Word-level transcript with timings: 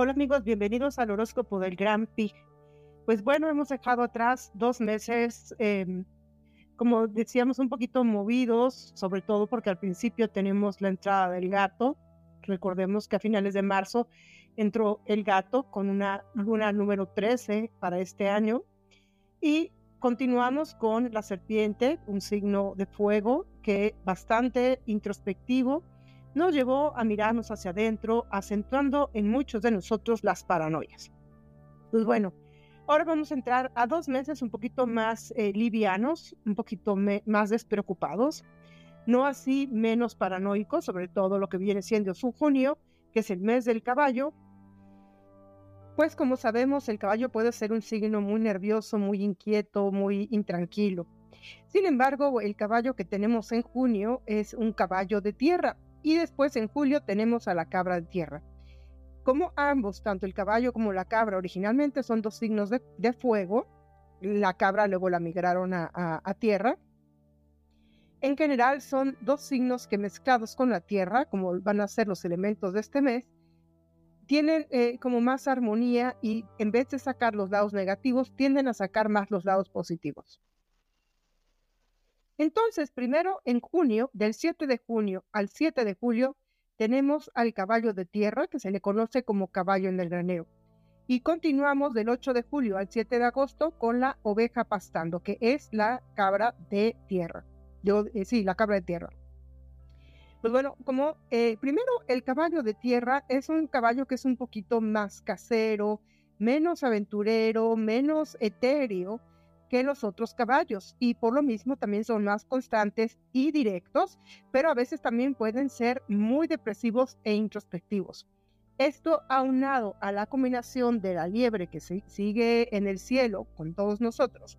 Hola 0.00 0.12
amigos, 0.12 0.44
bienvenidos 0.44 1.00
al 1.00 1.10
horóscopo 1.10 1.58
del 1.58 1.74
Gran 1.74 2.06
Pig. 2.06 2.32
Pues 3.04 3.24
bueno, 3.24 3.48
hemos 3.48 3.68
dejado 3.68 4.04
atrás 4.04 4.52
dos 4.54 4.80
meses, 4.80 5.52
em, 5.58 6.04
como 6.76 7.08
decíamos, 7.08 7.58
un 7.58 7.68
poquito 7.68 8.04
movidos, 8.04 8.92
sobre 8.94 9.22
todo 9.22 9.48
porque 9.48 9.70
al 9.70 9.80
principio 9.80 10.30
tenemos 10.30 10.80
la 10.80 10.90
entrada 10.90 11.30
del 11.30 11.48
gato. 11.48 11.96
Recordemos 12.42 13.08
que 13.08 13.16
a 13.16 13.18
finales 13.18 13.54
de 13.54 13.62
marzo 13.62 14.06
entró 14.56 15.00
el 15.04 15.24
gato 15.24 15.68
con 15.68 15.90
una 15.90 16.22
luna 16.32 16.70
número 16.70 17.08
13 17.08 17.72
para 17.80 17.98
este 17.98 18.28
año. 18.28 18.62
Y 19.40 19.72
continuamos 19.98 20.76
con 20.76 21.12
la 21.12 21.22
serpiente, 21.22 21.98
un 22.06 22.20
signo 22.20 22.74
de 22.76 22.86
fuego 22.86 23.46
que 23.62 23.96
bastante 24.04 24.80
introspectivo 24.86 25.82
nos 26.38 26.54
llevó 26.54 26.96
a 26.96 27.04
mirarnos 27.04 27.50
hacia 27.50 27.72
adentro, 27.72 28.26
acentuando 28.30 29.10
en 29.12 29.28
muchos 29.28 29.60
de 29.60 29.72
nosotros 29.72 30.24
las 30.24 30.44
paranoias. 30.44 31.10
Pues 31.90 32.04
bueno, 32.04 32.32
ahora 32.86 33.04
vamos 33.04 33.30
a 33.30 33.34
entrar 33.34 33.72
a 33.74 33.86
dos 33.86 34.08
meses 34.08 34.40
un 34.40 34.48
poquito 34.48 34.86
más 34.86 35.34
eh, 35.36 35.52
livianos, 35.52 36.36
un 36.46 36.54
poquito 36.54 36.96
más 37.26 37.50
despreocupados, 37.50 38.44
no 39.06 39.26
así 39.26 39.68
menos 39.72 40.14
paranoicos, 40.14 40.84
sobre 40.84 41.08
todo 41.08 41.38
lo 41.38 41.48
que 41.48 41.58
viene 41.58 41.82
siendo 41.82 42.14
su 42.14 42.30
junio, 42.32 42.78
que 43.12 43.20
es 43.20 43.30
el 43.30 43.40
mes 43.40 43.64
del 43.64 43.82
caballo. 43.82 44.32
Pues 45.96 46.14
como 46.14 46.36
sabemos, 46.36 46.88
el 46.88 46.98
caballo 46.98 47.30
puede 47.30 47.50
ser 47.50 47.72
un 47.72 47.82
signo 47.82 48.20
muy 48.20 48.40
nervioso, 48.40 48.98
muy 48.98 49.24
inquieto, 49.24 49.90
muy 49.90 50.28
intranquilo. 50.30 51.06
Sin 51.66 51.86
embargo, 51.86 52.40
el 52.40 52.54
caballo 52.54 52.94
que 52.94 53.04
tenemos 53.04 53.50
en 53.52 53.62
junio 53.62 54.22
es 54.26 54.54
un 54.54 54.72
caballo 54.72 55.20
de 55.20 55.32
tierra, 55.32 55.76
y 56.02 56.16
después 56.16 56.56
en 56.56 56.68
julio 56.68 57.02
tenemos 57.02 57.48
a 57.48 57.54
la 57.54 57.66
cabra 57.68 58.00
de 58.00 58.06
tierra. 58.06 58.42
Como 59.22 59.52
ambos, 59.56 60.02
tanto 60.02 60.26
el 60.26 60.34
caballo 60.34 60.72
como 60.72 60.92
la 60.92 61.04
cabra 61.04 61.36
originalmente 61.36 62.02
son 62.02 62.22
dos 62.22 62.36
signos 62.36 62.70
de, 62.70 63.12
fuego, 63.12 63.66
la 64.20 64.54
cabra 64.54 64.86
luego 64.86 65.10
la 65.10 65.20
migraron 65.20 65.74
a, 65.74 66.36
tierra. 66.38 66.78
En 68.20 68.36
general 68.36 68.80
son 68.80 69.16
dos 69.20 69.42
signos 69.42 69.86
que 69.86 69.98
mezclados 69.98 70.56
con 70.56 70.70
la 70.70 70.80
tierra, 70.80 71.26
como 71.26 71.60
van 71.60 71.80
a 71.80 71.88
ser 71.88 72.08
los 72.08 72.24
elementos 72.24 72.72
de 72.72 72.80
este 72.80 73.02
mes, 73.02 73.28
tienen 74.26 74.66
eh, 74.70 74.98
como 74.98 75.20
más 75.20 75.46
armonía 75.46 76.16
y 76.20 76.44
en 76.58 76.70
vez 76.70 76.88
de 76.88 76.98
sacar 76.98 77.34
los 77.34 77.50
lados 77.50 77.72
negativos, 77.72 78.34
tienden 78.34 78.68
a 78.68 78.74
sacar 78.74 79.08
más 79.08 79.30
los 79.30 79.44
lados 79.44 79.68
positivos. 79.68 80.40
Entonces, 82.38 82.92
primero 82.92 83.40
en 83.44 83.60
junio, 83.60 84.10
del 84.12 84.32
7 84.32 84.68
de 84.68 84.78
junio 84.78 85.24
al 85.32 85.48
7 85.48 85.84
de 85.84 85.94
julio, 85.94 86.36
tenemos 86.76 87.32
al 87.34 87.52
caballo 87.52 87.92
de 87.92 88.04
tierra, 88.04 88.46
que 88.46 88.60
se 88.60 88.70
le 88.70 88.80
conoce 88.80 89.24
como 89.24 89.48
caballo 89.48 89.88
en 89.88 89.98
el 89.98 90.08
granero. 90.08 90.46
Y 91.08 91.20
continuamos 91.20 91.94
del 91.94 92.08
8 92.08 92.34
de 92.34 92.42
julio 92.42 92.78
al 92.78 92.88
7 92.88 93.18
de 93.18 93.24
agosto 93.24 93.72
con 93.72 93.98
la 93.98 94.18
oveja 94.22 94.62
pastando, 94.62 95.20
que 95.20 95.38
es 95.40 95.68
la 95.72 96.00
cabra 96.14 96.54
de 96.70 96.94
tierra. 97.08 97.44
Yo, 97.82 98.04
eh, 98.14 98.24
sí, 98.24 98.44
la 98.44 98.54
cabra 98.54 98.76
de 98.76 98.82
tierra. 98.82 99.10
Pues 100.40 100.52
bueno, 100.52 100.76
como 100.84 101.16
eh, 101.32 101.56
primero 101.60 101.90
el 102.06 102.22
caballo 102.22 102.62
de 102.62 102.74
tierra 102.74 103.24
es 103.28 103.48
un 103.48 103.66
caballo 103.66 104.06
que 104.06 104.14
es 104.14 104.24
un 104.24 104.36
poquito 104.36 104.80
más 104.80 105.22
casero, 105.22 106.00
menos 106.38 106.84
aventurero, 106.84 107.74
menos 107.74 108.36
etéreo, 108.38 109.20
que 109.68 109.82
los 109.82 110.04
otros 110.04 110.34
caballos 110.34 110.96
y 110.98 111.14
por 111.14 111.34
lo 111.34 111.42
mismo 111.42 111.76
también 111.76 112.04
son 112.04 112.24
más 112.24 112.44
constantes 112.44 113.18
y 113.32 113.52
directos, 113.52 114.18
pero 114.50 114.70
a 114.70 114.74
veces 114.74 115.00
también 115.00 115.34
pueden 115.34 115.68
ser 115.68 116.02
muy 116.08 116.46
depresivos 116.46 117.18
e 117.24 117.34
introspectivos. 117.34 118.26
Esto 118.78 119.22
aunado 119.28 119.96
a 120.00 120.12
la 120.12 120.26
combinación 120.26 121.00
de 121.00 121.14
la 121.14 121.26
liebre 121.26 121.66
que 121.66 121.80
sigue 121.80 122.76
en 122.76 122.86
el 122.86 122.98
cielo 122.98 123.46
con 123.56 123.74
todos 123.74 124.00
nosotros. 124.00 124.58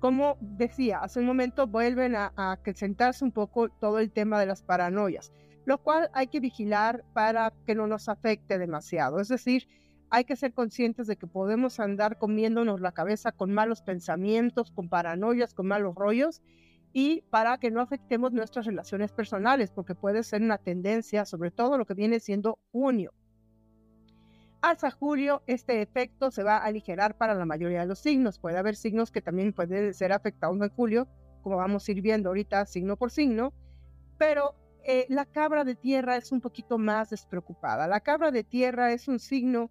Como 0.00 0.36
decía 0.40 0.98
hace 0.98 1.20
un 1.20 1.26
momento, 1.26 1.68
vuelven 1.68 2.16
a, 2.16 2.32
a 2.34 2.52
acrecentarse 2.52 3.24
un 3.24 3.30
poco 3.30 3.68
todo 3.68 4.00
el 4.00 4.10
tema 4.10 4.40
de 4.40 4.46
las 4.46 4.62
paranoias, 4.62 5.32
lo 5.64 5.78
cual 5.78 6.10
hay 6.12 6.26
que 6.26 6.40
vigilar 6.40 7.04
para 7.12 7.52
que 7.66 7.76
no 7.76 7.86
nos 7.86 8.08
afecte 8.08 8.58
demasiado. 8.58 9.20
Es 9.20 9.28
decir, 9.28 9.68
hay 10.12 10.24
que 10.24 10.36
ser 10.36 10.52
conscientes 10.52 11.06
de 11.06 11.16
que 11.16 11.26
podemos 11.26 11.80
andar 11.80 12.18
comiéndonos 12.18 12.82
la 12.82 12.92
cabeza 12.92 13.32
con 13.32 13.50
malos 13.50 13.80
pensamientos, 13.80 14.70
con 14.70 14.90
paranoias, 14.90 15.54
con 15.54 15.66
malos 15.66 15.94
rollos 15.94 16.42
y 16.92 17.22
para 17.30 17.56
que 17.56 17.70
no 17.70 17.80
afectemos 17.80 18.30
nuestras 18.30 18.66
relaciones 18.66 19.10
personales, 19.10 19.70
porque 19.70 19.94
puede 19.94 20.22
ser 20.22 20.42
una 20.42 20.58
tendencia, 20.58 21.24
sobre 21.24 21.50
todo 21.50 21.78
lo 21.78 21.86
que 21.86 21.94
viene 21.94 22.20
siendo 22.20 22.58
junio. 22.72 23.14
Hasta 24.60 24.90
julio, 24.90 25.42
este 25.46 25.80
efecto 25.80 26.30
se 26.30 26.42
va 26.42 26.58
a 26.58 26.66
aligerar 26.66 27.16
para 27.16 27.34
la 27.34 27.46
mayoría 27.46 27.80
de 27.80 27.86
los 27.86 27.98
signos. 27.98 28.38
Puede 28.38 28.58
haber 28.58 28.76
signos 28.76 29.10
que 29.10 29.22
también 29.22 29.54
pueden 29.54 29.94
ser 29.94 30.12
afectados 30.12 30.60
en 30.60 30.68
julio, 30.68 31.08
como 31.40 31.56
vamos 31.56 31.88
a 31.88 31.90
ir 31.90 32.02
viendo 32.02 32.28
ahorita 32.28 32.66
signo 32.66 32.98
por 32.98 33.10
signo, 33.10 33.54
pero 34.18 34.56
eh, 34.84 35.06
la 35.08 35.24
cabra 35.24 35.64
de 35.64 35.74
tierra 35.74 36.18
es 36.18 36.32
un 36.32 36.42
poquito 36.42 36.76
más 36.76 37.08
despreocupada. 37.08 37.88
La 37.88 38.00
cabra 38.00 38.30
de 38.30 38.44
tierra 38.44 38.92
es 38.92 39.08
un 39.08 39.18
signo 39.18 39.70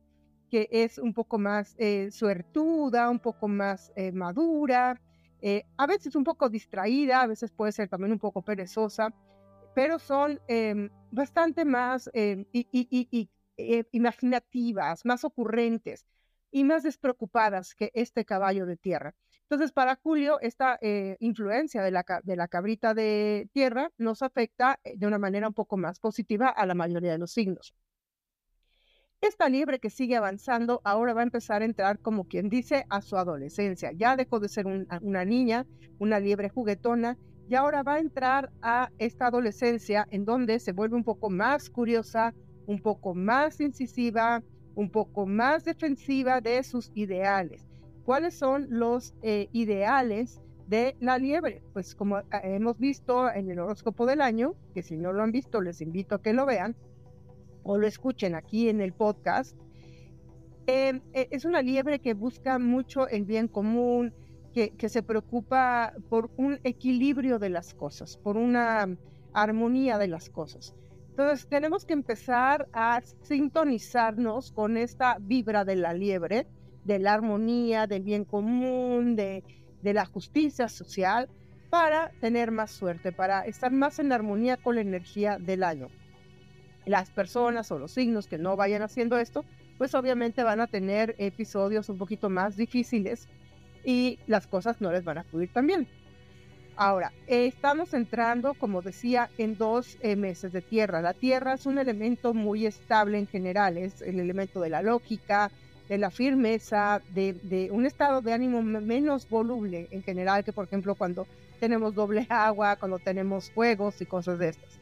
que 0.52 0.68
es 0.70 0.98
un 0.98 1.14
poco 1.14 1.40
más 1.40 1.76
eh, 1.78 2.12
suertuda, 2.12 3.10
un 3.10 3.20
poco 3.20 3.48
más 3.48 3.94
eh, 3.96 4.12
madura, 4.12 5.00
eh, 5.42 5.64
a 5.78 5.88
veces 5.88 6.14
un 6.18 6.26
poco 6.26 6.50
distraída, 6.50 7.22
a 7.22 7.28
veces 7.28 7.52
puede 7.52 7.72
ser 7.72 7.88
también 7.88 8.12
un 8.12 8.20
poco 8.20 8.42
perezosa, 8.42 9.14
pero 9.74 9.98
son 9.98 10.42
em, 10.50 10.90
bastante 11.10 11.64
más 11.64 12.10
em, 12.14 12.46
imaginativas, 13.94 15.06
más 15.06 15.24
ocurrentes 15.24 16.06
y 16.52 16.66
más 16.66 16.84
despreocupadas 16.84 17.74
que 17.74 17.90
este 17.94 18.26
caballo 18.26 18.66
de 18.66 18.76
tierra. 18.76 19.16
Entonces, 19.44 19.72
para 19.72 19.96
Julio, 20.04 20.40
esta 20.42 20.80
influencia 21.20 21.82
de 21.82 21.92
la, 21.92 22.06
de 22.24 22.36
la 22.36 22.48
cabrita 22.50 22.94
de 22.94 23.50
tierra 23.54 23.90
nos 23.98 24.22
afecta 24.22 24.80
de 24.84 25.08
una 25.08 25.18
manera 25.18 25.48
un 25.48 25.54
poco 25.54 25.78
más 25.78 26.00
positiva 26.00 26.50
a 26.50 26.66
la 26.66 26.74
mayoría 26.76 27.12
de 27.14 27.18
los 27.20 27.32
signos. 27.32 27.74
Esta 29.22 29.50
liebre 29.50 29.78
que 29.78 29.92
sigue 29.92 30.16
avanzando 30.16 30.82
ahora 30.84 31.14
va 31.14 31.22
a 31.22 31.26
empezar 31.26 31.62
a 31.62 31.66
entrar, 31.66 32.00
como 32.00 32.24
quien 32.24 32.50
dice, 32.50 32.88
a 32.90 33.02
su 33.02 33.18
adolescencia. 33.18 33.92
Ya 33.92 34.16
dejó 34.16 34.40
de 34.40 34.50
ser 34.50 34.66
una 34.66 35.26
niña, 35.26 35.68
una 36.00 36.20
liebre 36.20 36.50
juguetona, 36.50 37.20
y 37.48 37.54
ahora 37.54 37.84
va 37.84 37.96
a 37.96 38.00
entrar 38.00 38.52
a 38.64 38.90
esta 38.98 39.28
adolescencia 39.28 40.08
en 40.10 40.26
donde 40.26 40.58
se 40.58 40.72
vuelve 40.72 40.96
un 40.96 41.04
poco 41.04 41.30
más 41.30 41.70
curiosa, 41.70 42.34
un 42.66 42.82
poco 42.82 43.14
más 43.14 43.62
incisiva, 43.62 44.42
un 44.74 44.90
poco 44.90 45.28
más 45.28 45.66
defensiva 45.66 46.42
de 46.42 46.64
sus 46.64 46.92
ideales. 46.96 47.68
¿Cuáles 48.04 48.34
son 48.34 48.66
los 48.72 49.14
eh, 49.22 49.50
ideales 49.52 50.42
de 50.66 50.96
la 51.00 51.20
liebre? 51.20 51.62
Pues 51.74 51.94
como 51.94 52.18
eh, 52.18 52.24
hemos 52.42 52.80
visto 52.80 53.32
en 53.32 53.52
el 53.52 53.60
horóscopo 53.60 54.08
del 54.08 54.22
año, 54.22 54.56
que 54.74 54.82
si 54.82 54.98
no 54.98 55.14
lo 55.14 55.22
han 55.22 55.32
visto 55.32 55.62
les 55.62 55.80
invito 55.80 56.16
a 56.16 56.22
que 56.24 56.34
lo 56.34 56.48
vean, 56.48 56.76
o 57.64 57.78
lo 57.78 57.88
escuchen 57.88 58.36
aquí 58.36 58.70
en 58.70 58.82
el 58.82 58.94
podcast, 58.94 59.56
em, 60.68 61.02
e, 61.14 61.28
es 61.32 61.46
una 61.46 61.62
liebre 61.62 62.00
que 62.00 62.14
busca 62.14 62.60
mucho 62.60 63.08
el 63.08 63.26
bien 63.26 63.48
común, 63.48 64.14
que, 64.54 64.72
que, 64.72 64.90
se 64.90 65.02
preocupa 65.02 65.94
por 66.10 66.30
un 66.38 66.60
equilibrio 66.64 67.40
de 67.40 67.50
las 67.50 67.74
cosas, 67.74 68.18
por 68.18 68.38
una 68.38 68.98
armonía 69.34 69.98
de 69.98 70.08
las 70.08 70.30
cosas. 70.30 70.76
Entonces 71.10 71.48
tenemos 71.48 71.86
que 71.86 71.94
empezar 71.94 72.68
a 72.74 73.02
sintonizarnos 73.22 74.52
con 74.52 74.78
esta 74.78 75.18
vibra 75.20 75.64
de 75.64 75.76
la 75.76 75.94
liebre, 75.94 76.48
de 76.84 77.00
la 77.00 77.14
armonía, 77.14 77.88
del 77.88 78.04
bien 78.04 78.26
común, 78.26 79.16
de, 79.16 79.44
de 79.82 79.94
la 79.94 80.06
justicia 80.06 80.68
social, 80.68 81.30
para 81.70 82.12
tener 82.20 82.52
más 82.52 82.72
suerte, 82.72 83.14
para 83.14 83.46
estar 83.46 83.72
más 83.72 84.00
en 84.00 84.12
armonía 84.12 84.58
con 84.58 84.76
la 84.76 84.82
energía 84.82 85.38
del 85.40 85.64
año 85.64 85.88
las 86.86 87.10
personas 87.10 87.72
o 87.72 87.80
los 87.80 87.92
signos 87.92 88.28
que 88.28 88.38
no 88.38 88.56
vayan 88.56 88.82
haciendo 88.82 89.18
esto, 89.18 89.46
pues 89.78 89.96
obviamente 89.96 90.44
van 90.44 90.62
a 90.62 90.68
tener 90.68 91.16
episodios 91.18 91.90
un 91.90 91.98
poquito 91.98 92.30
más 92.30 92.56
difíciles 92.56 93.28
y 93.84 94.20
las 94.28 94.48
cosas 94.48 94.82
no 94.82 94.92
les 94.92 95.04
van 95.04 95.20
a 95.20 95.24
fluir 95.24 95.52
tan 95.52 95.68
bien. 95.68 95.88
Ahora, 96.76 97.12
estamos 97.28 97.94
entrando, 97.94 98.54
como 98.54 98.82
decía, 98.82 99.30
en 99.38 99.58
dos 99.58 99.98
eh, 100.02 100.16
meses 100.16 100.52
de 100.52 100.62
tierra. 100.62 101.02
La 101.02 101.14
tierra 101.14 101.54
es 101.54 101.66
un 101.66 101.78
elemento 101.78 102.34
muy 102.34 102.66
estable 102.66 103.20
en 103.20 103.28
general, 103.28 103.78
es 103.78 104.02
el 104.02 104.20
elemento 104.20 104.62
de 104.62 104.70
la 104.70 104.82
lógica, 104.82 105.52
de 105.90 105.98
la 105.98 106.10
firmeza, 106.10 107.02
de, 107.14 107.34
de 107.34 107.70
un 107.70 107.86
estado 107.86 108.22
de 108.22 108.34
ánimo 108.34 108.64
menos 108.64 109.28
voluble 109.30 109.90
en 109.92 110.02
general 110.04 110.44
que, 110.44 110.54
por 110.54 110.66
ejemplo, 110.66 110.96
cuando 110.96 111.28
tenemos 111.60 111.94
doble 111.94 112.26
agua, 112.30 112.78
cuando 112.78 112.98
tenemos 112.98 113.52
fuegos 113.52 114.02
y 114.02 114.06
cosas 114.06 114.40
de 114.40 114.50
estas. 114.50 114.81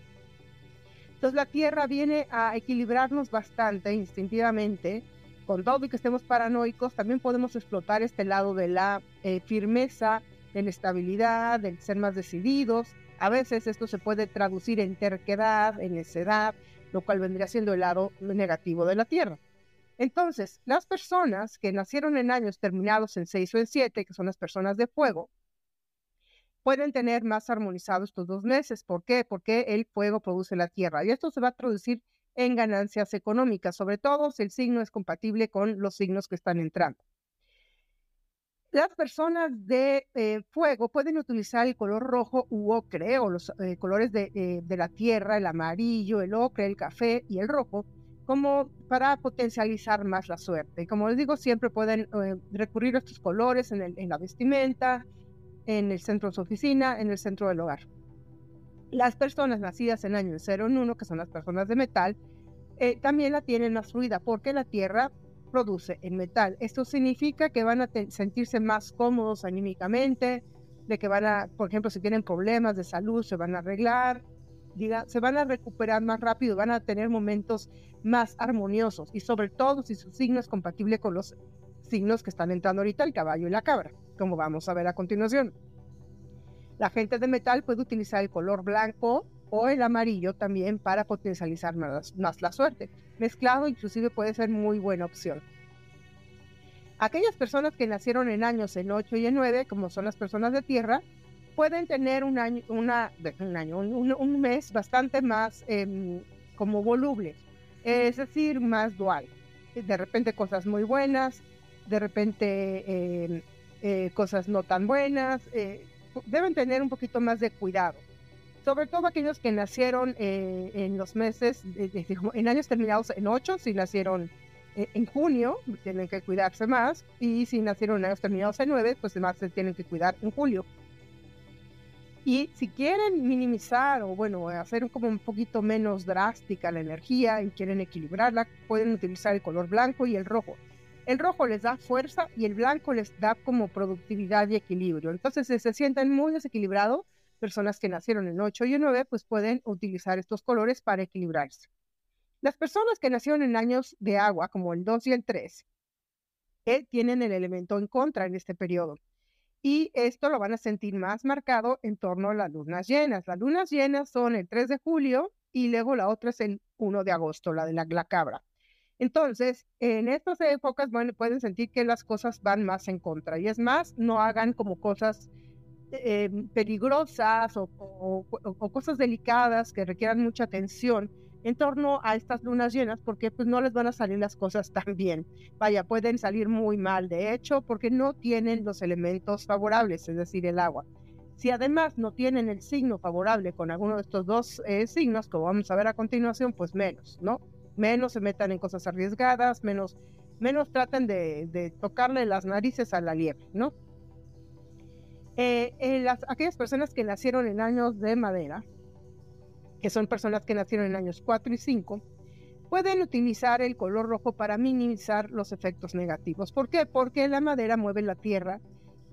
Entonces 1.19 1.35
la 1.35 1.47
Tierra 1.47 1.85
viene 1.85 2.27
a 2.31 2.55
equilibrarnos 2.55 3.29
bastante 3.29 3.93
instintivamente. 3.93 5.03
Con 5.45 5.65
todo 5.65 5.85
y 5.85 5.89
que 5.89 5.97
estemos 5.97 6.23
paranoicos, 6.23 6.93
también 6.93 7.19
podemos 7.19 7.57
explotar 7.57 8.01
este 8.01 8.23
lado 8.23 8.53
de 8.53 8.69
la 8.69 9.01
eh, 9.23 9.41
firmeza, 9.41 10.21
de 10.53 10.61
la 10.61 10.69
estabilidad, 10.69 11.59
de 11.59 11.75
ser 11.81 11.97
más 11.97 12.15
decididos. 12.15 12.87
A 13.19 13.27
veces 13.27 13.67
esto 13.67 13.85
se 13.85 13.97
puede 13.97 14.27
traducir 14.27 14.79
en 14.79 14.95
terquedad, 14.95 15.81
en 15.81 15.95
necedad, 15.95 16.55
lo 16.93 17.01
cual 17.01 17.19
vendría 17.19 17.47
siendo 17.47 17.73
el 17.73 17.81
lado 17.81 18.13
negativo 18.21 18.85
de 18.85 18.95
la 18.95 19.03
Tierra. 19.03 19.37
Entonces, 19.97 20.61
las 20.63 20.85
personas 20.85 21.57
que 21.57 21.73
nacieron 21.73 22.15
en 22.15 22.31
años 22.31 22.59
terminados 22.59 23.17
en 23.17 23.25
6 23.25 23.55
o 23.55 23.57
en 23.57 23.67
7, 23.67 24.05
que 24.05 24.13
son 24.13 24.27
las 24.27 24.37
personas 24.37 24.77
de 24.77 24.87
fuego, 24.87 25.29
pueden 26.63 26.91
tener 26.91 27.23
más 27.23 27.49
armonizados 27.49 28.09
estos 28.09 28.27
dos 28.27 28.43
meses. 28.43 28.83
¿Por 28.83 29.03
qué? 29.03 29.25
Porque 29.27 29.61
el 29.69 29.85
fuego 29.85 30.19
produce 30.19 30.55
la 30.55 30.67
tierra 30.67 31.03
y 31.03 31.11
esto 31.11 31.31
se 31.31 31.41
va 31.41 31.49
a 31.49 31.51
traducir 31.53 32.01
en 32.35 32.55
ganancias 32.55 33.13
económicas, 33.13 33.75
sobre 33.75 33.97
todo 33.97 34.31
si 34.31 34.43
el 34.43 34.51
signo 34.51 34.81
es 34.81 34.91
compatible 34.91 35.49
con 35.49 35.79
los 35.79 35.95
signos 35.95 36.27
que 36.27 36.35
están 36.35 36.59
entrando. 36.59 37.03
Las 38.71 38.89
personas 38.89 39.49
de 39.65 40.07
eh, 40.13 40.41
fuego 40.51 40.89
pueden 40.89 41.17
utilizar 41.17 41.65
el 41.65 41.75
color 41.75 42.03
rojo 42.03 42.45
u 42.51 42.71
ocre 42.71 43.17
o 43.17 43.29
los 43.29 43.51
eh, 43.59 43.77
colores 43.77 44.11
de, 44.11 44.31
eh, 44.35 44.59
de, 44.61 44.77
la 44.77 44.89
tierra, 44.89 45.37
el 45.37 45.47
amarillo, 45.47 46.21
el 46.21 46.35
ocre, 46.35 46.67
el 46.67 46.75
café 46.75 47.25
y 47.27 47.39
el 47.39 47.47
rojo, 47.47 47.85
como 48.25 48.69
para 48.87 49.17
potencializar 49.17 50.05
más 50.05 50.29
la 50.29 50.37
suerte. 50.37 50.85
Como 50.85 51.09
les 51.09 51.17
digo, 51.17 51.35
siempre 51.35 51.71
pueden 51.71 52.07
recurrir 52.51 52.95
a 52.95 52.99
estos 52.99 53.19
colores 53.19 53.71
en 53.71 54.07
la 54.07 54.17
vestimenta, 54.19 55.03
en 55.77 55.91
el 55.91 55.99
centro 55.99 56.29
de 56.29 56.33
su 56.33 56.41
oficina, 56.41 56.99
en 56.99 57.11
el 57.11 57.19
centro 57.19 57.47
del 57.47 57.59
hogar. 57.59 57.87
Las 58.89 59.15
personas 59.15 59.59
nacidas 59.59 60.03
en 60.03 60.15
año 60.15 60.39
0 60.39 60.65
en 60.65 60.77
1, 60.79 60.97
que 60.97 61.05
son 61.05 61.19
las 61.19 61.29
personas 61.29 61.67
de 61.67 61.75
metal, 61.75 62.17
eh, 62.79 62.97
también 62.99 63.33
la 63.33 63.41
tienen 63.41 63.73
más 63.73 63.91
fluida 63.91 64.19
porque 64.19 64.51
la 64.51 64.63
Tierra 64.63 65.11
produce 65.51 65.99
el 66.01 66.13
metal. 66.13 66.57
Esto 66.59 66.85
significa 66.85 67.49
que 67.49 67.63
van 67.63 67.81
a 67.81 67.89
sentirse 68.07 68.59
más 68.59 68.93
cómodos 68.93 69.45
anímicamente, 69.45 70.43
de 70.87 70.97
que 70.97 71.07
van 71.07 71.25
a, 71.25 71.47
por 71.55 71.67
ejemplo, 71.67 71.91
si 71.91 71.99
tienen 71.99 72.23
problemas 72.23 72.75
de 72.75 72.83
salud, 72.83 73.21
se 73.21 73.35
van 73.35 73.55
a 73.55 73.59
arreglar, 73.59 74.23
diga, 74.73 75.05
se 75.07 75.19
van 75.19 75.37
a 75.37 75.45
recuperar 75.45 76.01
más 76.01 76.19
rápido, 76.19 76.55
van 76.55 76.71
a 76.71 76.79
tener 76.79 77.09
momentos 77.09 77.69
más 78.01 78.35
armoniosos 78.39 79.11
y 79.13 79.19
sobre 79.19 79.49
todo 79.49 79.83
si 79.83 79.93
su 79.93 80.09
signo 80.09 80.39
es 80.39 80.47
compatible 80.47 80.97
con 80.97 81.13
los 81.13 81.35
signos 81.89 82.23
que 82.23 82.29
están 82.29 82.51
entrando 82.51 82.81
ahorita, 82.81 83.03
el 83.03 83.13
caballo 83.13 83.47
y 83.47 83.51
la 83.51 83.61
cabra 83.61 83.91
como 84.19 84.35
vamos 84.35 84.69
a 84.69 84.73
ver 84.75 84.85
a 84.85 84.93
continuación. 84.93 85.53
La 86.77 86.91
gente 86.91 87.17
de 87.17 87.27
metal 87.27 87.63
puede 87.63 87.81
utilizar 87.81 88.21
el 88.21 88.29
color 88.29 88.63
blanco 88.63 89.25
o 89.49 89.69
el 89.69 89.81
amarillo 89.81 90.33
también 90.35 90.77
para 90.77 91.05
potencializar 91.05 91.75
más, 91.75 92.13
la 92.15 92.51
suerte. 92.51 92.89
Mezclado 93.17 93.67
inclusive 93.67 94.11
puede 94.11 94.35
ser 94.35 94.49
muy 94.49 94.77
buena 94.77 95.05
opción. 95.05 95.41
Aquellas 96.99 97.35
personas 97.35 97.75
que 97.75 97.87
nacieron 97.87 98.29
en 98.29 98.43
años 98.43 98.75
en 98.75 98.91
8 98.91 99.15
y 99.15 99.25
en 99.25 99.35
9, 99.35 99.65
como 99.65 99.89
son 99.89 100.05
las 100.05 100.17
personas 100.17 100.51
de 100.51 100.61
tierra, 100.61 101.01
pueden 101.55 101.87
tener 101.87 102.23
un 102.23 102.37
año, 102.37 102.61
una, 102.67 103.11
un, 103.39 103.57
año, 103.57 103.79
un, 103.79 104.41
mes 104.41 104.71
bastante 104.73 105.21
más 105.21 105.63
em, 105.67 106.21
como 106.55 106.83
voluble, 106.83 107.35
es 107.85 108.17
decir, 108.17 108.59
más 108.59 108.97
dual. 108.97 109.25
De 109.75 109.97
repente 109.97 110.33
cosas 110.33 110.65
muy 110.65 110.83
buenas, 110.83 111.41
de 111.89 111.99
repente 111.99 113.23
em, 113.25 113.41
eh, 113.81 114.11
cosas 114.13 114.47
no 114.47 114.63
tan 114.63 114.87
buenas, 114.87 115.41
eh, 115.53 115.83
deben 116.25 116.53
tener 116.53 116.81
un 116.81 116.89
poquito 116.89 117.19
más 117.19 117.39
de 117.39 117.51
cuidado. 117.51 117.97
Sobre 118.63 118.87
todo 118.87 119.07
aquellos 119.07 119.39
que 119.39 119.51
nacieron 119.51 120.15
eh, 120.19 120.71
en 120.73 120.97
los 120.97 121.15
meses, 121.15 121.63
en 121.75 122.47
años 122.47 122.67
terminados 122.67 123.11
en 123.15 123.27
8, 123.27 123.57
si 123.57 123.73
nacieron 123.73 124.29
en 124.75 125.05
junio, 125.07 125.57
tienen 125.83 126.07
que 126.07 126.21
cuidarse 126.21 126.65
más, 126.67 127.03
y 127.19 127.45
si 127.47 127.59
nacieron 127.59 127.97
en 127.97 128.05
años 128.05 128.21
terminados 128.21 128.59
en 128.59 128.69
9, 128.69 128.97
pues 129.01 129.13
además 129.13 129.35
se 129.37 129.49
tienen 129.49 129.73
que 129.73 129.83
cuidar 129.83 130.15
en 130.21 130.31
julio. 130.31 130.65
Y 132.25 132.49
si 132.53 132.67
quieren 132.67 133.27
minimizar 133.27 134.03
o 134.03 134.15
bueno, 134.15 134.47
hacer 134.49 134.89
como 134.91 135.07
un 135.07 135.19
poquito 135.19 135.61
menos 135.61 136.05
drástica 136.05 136.71
la 136.71 136.81
energía 136.81 137.41
y 137.41 137.49
quieren 137.49 137.81
equilibrarla, 137.81 138.47
pueden 138.67 138.93
utilizar 138.93 139.33
el 139.33 139.41
color 139.41 139.67
blanco 139.67 140.05
y 140.05 140.15
el 140.15 140.25
rojo. 140.25 140.55
El 141.09 141.17
rojo 141.17 141.47
les 141.47 141.63
da 141.63 141.75
fuerza 141.75 142.27
y 142.37 142.45
el 142.45 142.53
blanco 142.53 142.93
les 142.93 143.19
da 143.19 143.33
como 143.33 143.67
productividad 143.67 144.47
y 144.47 144.55
equilibrio. 144.55 145.09
Entonces, 145.09 145.47
si 145.47 145.57
se 145.57 145.73
sienten 145.73 146.11
muy 146.11 146.31
desequilibrados, 146.31 147.03
personas 147.39 147.79
que 147.79 147.89
nacieron 147.89 148.27
en 148.27 148.39
8 148.39 148.65
y 148.65 148.75
en 148.75 148.81
9, 148.81 149.05
pues 149.05 149.23
pueden 149.23 149.59
utilizar 149.65 150.19
estos 150.19 150.43
colores 150.43 150.83
para 150.83 151.01
equilibrarse. 151.01 151.67
Las 152.41 152.57
personas 152.57 152.99
que 152.99 153.09
nacieron 153.09 153.41
en 153.41 153.55
años 153.55 153.97
de 153.99 154.19
agua, 154.19 154.49
como 154.49 154.71
el 154.75 154.83
2 154.83 155.07
y 155.07 155.13
el 155.13 155.23
3, 155.25 155.65
eh, 156.65 156.85
tienen 156.85 157.23
el 157.23 157.31
elemento 157.31 157.79
en 157.79 157.87
contra 157.87 158.27
en 158.27 158.35
este 158.35 158.53
periodo. 158.53 158.93
Y 159.63 159.89
esto 159.95 160.29
lo 160.29 160.37
van 160.37 160.53
a 160.53 160.57
sentir 160.57 160.93
más 160.93 161.25
marcado 161.25 161.79
en 161.81 161.97
torno 161.97 162.29
a 162.29 162.35
las 162.35 162.51
lunas 162.51 162.87
llenas. 162.87 163.25
Las 163.25 163.39
lunas 163.39 163.71
llenas 163.71 164.11
son 164.11 164.35
el 164.35 164.47
3 164.47 164.67
de 164.67 164.77
julio 164.77 165.33
y 165.53 165.69
luego 165.69 165.95
la 165.95 166.07
otra 166.07 166.29
es 166.29 166.39
el 166.39 166.61
1 166.77 167.03
de 167.03 167.11
agosto, 167.11 167.51
la 167.51 167.65
de 167.65 167.73
la, 167.73 167.87
la 167.89 168.05
cabra. 168.05 168.43
Entonces, 168.99 169.65
en 169.79 170.09
estas 170.09 170.41
épocas 170.41 170.89
pueden 171.17 171.39
sentir 171.39 171.71
que 171.71 171.85
las 171.85 172.03
cosas 172.03 172.41
van 172.41 172.65
más 172.65 172.89
en 172.89 172.99
contra. 172.99 173.39
Y 173.39 173.47
es 173.47 173.57
más, 173.57 173.93
no 173.97 174.19
hagan 174.19 174.51
como 174.51 174.75
cosas 174.75 175.29
eh, 175.91 176.29
peligrosas 176.53 177.55
o, 177.55 178.25
cosas 178.71 178.97
delicadas 178.97 179.73
que 179.73 179.85
requieran 179.85 180.21
mucha 180.21 180.43
atención 180.43 181.09
en 181.43 181.55
torno 181.55 182.01
a 182.03 182.15
estas 182.15 182.43
lunas 182.43 182.73
llenas, 182.73 182.99
porque 182.99 183.31
pues 183.31 183.47
no 183.47 183.61
les 183.61 183.71
van 183.71 183.87
a 183.87 183.93
salir 183.93 184.19
las 184.19 184.35
cosas 184.35 184.71
tan 184.73 184.97
bien. 184.97 185.25
Vaya, 185.57 185.85
pueden 185.85 186.17
salir 186.17 186.49
muy 186.49 186.75
mal, 186.75 187.07
de 187.07 187.33
hecho, 187.33 187.61
porque 187.61 187.89
no 187.89 188.13
tienen 188.13 188.65
los 188.65 188.81
elementos 188.81 189.45
favorables, 189.45 190.09
es 190.09 190.17
decir, 190.17 190.45
el 190.45 190.59
agua. 190.59 190.83
Si 191.37 191.49
además 191.51 191.97
no 191.97 192.11
tienen 192.11 192.49
el 192.49 192.61
signo 192.61 192.97
favorable 192.97 193.53
con 193.53 193.71
alguno 193.71 193.95
de 193.95 194.01
estos 194.01 194.25
dos 194.25 194.61
eh, 194.67 194.85
signos, 194.87 195.29
como 195.29 195.45
vamos 195.45 195.71
a 195.71 195.75
ver 195.77 195.87
a 195.87 195.93
continuación, 195.93 196.51
pues 196.51 196.75
menos, 196.75 197.17
¿no? 197.21 197.39
Menos 197.79 198.13
se 198.13 198.19
metan 198.19 198.51
en 198.51 198.59
cosas 198.59 198.85
arriesgadas, 198.85 199.63
menos, 199.63 199.97
menos 200.39 200.71
traten 200.71 201.07
de, 201.07 201.73
tocarle 201.79 202.25
las 202.25 202.45
narices 202.45 202.93
a 202.93 203.01
la 203.01 203.15
liebre, 203.15 203.43
¿no? 203.53 203.73
Eh, 205.37 206.01
las, 206.03 206.19
aquellas 206.27 206.57
personas 206.57 206.93
que 206.93 207.03
nacieron 207.03 207.47
en 207.47 207.61
años 207.61 207.99
de 207.99 208.15
madera, 208.15 208.63
que 209.81 209.89
son 209.89 210.07
personas 210.07 210.43
que 210.43 210.53
nacieron 210.53 210.85
en 210.85 210.95
años 210.97 211.23
4 211.25 211.53
y 211.53 211.57
5, 211.57 212.01
pueden 212.69 213.01
utilizar 213.01 213.61
el 213.61 213.77
color 213.77 214.07
rojo 214.07 214.33
para 214.33 214.57
minimizar 214.57 215.31
los 215.31 215.51
efectos 215.53 215.95
negativos. 215.95 216.51
¿Por 216.51 216.69
qué? 216.69 216.85
Porque 216.85 217.27
la 217.27 217.41
madera 217.41 217.77
mueve 217.77 218.01
la 218.01 218.15
tierra, 218.15 218.59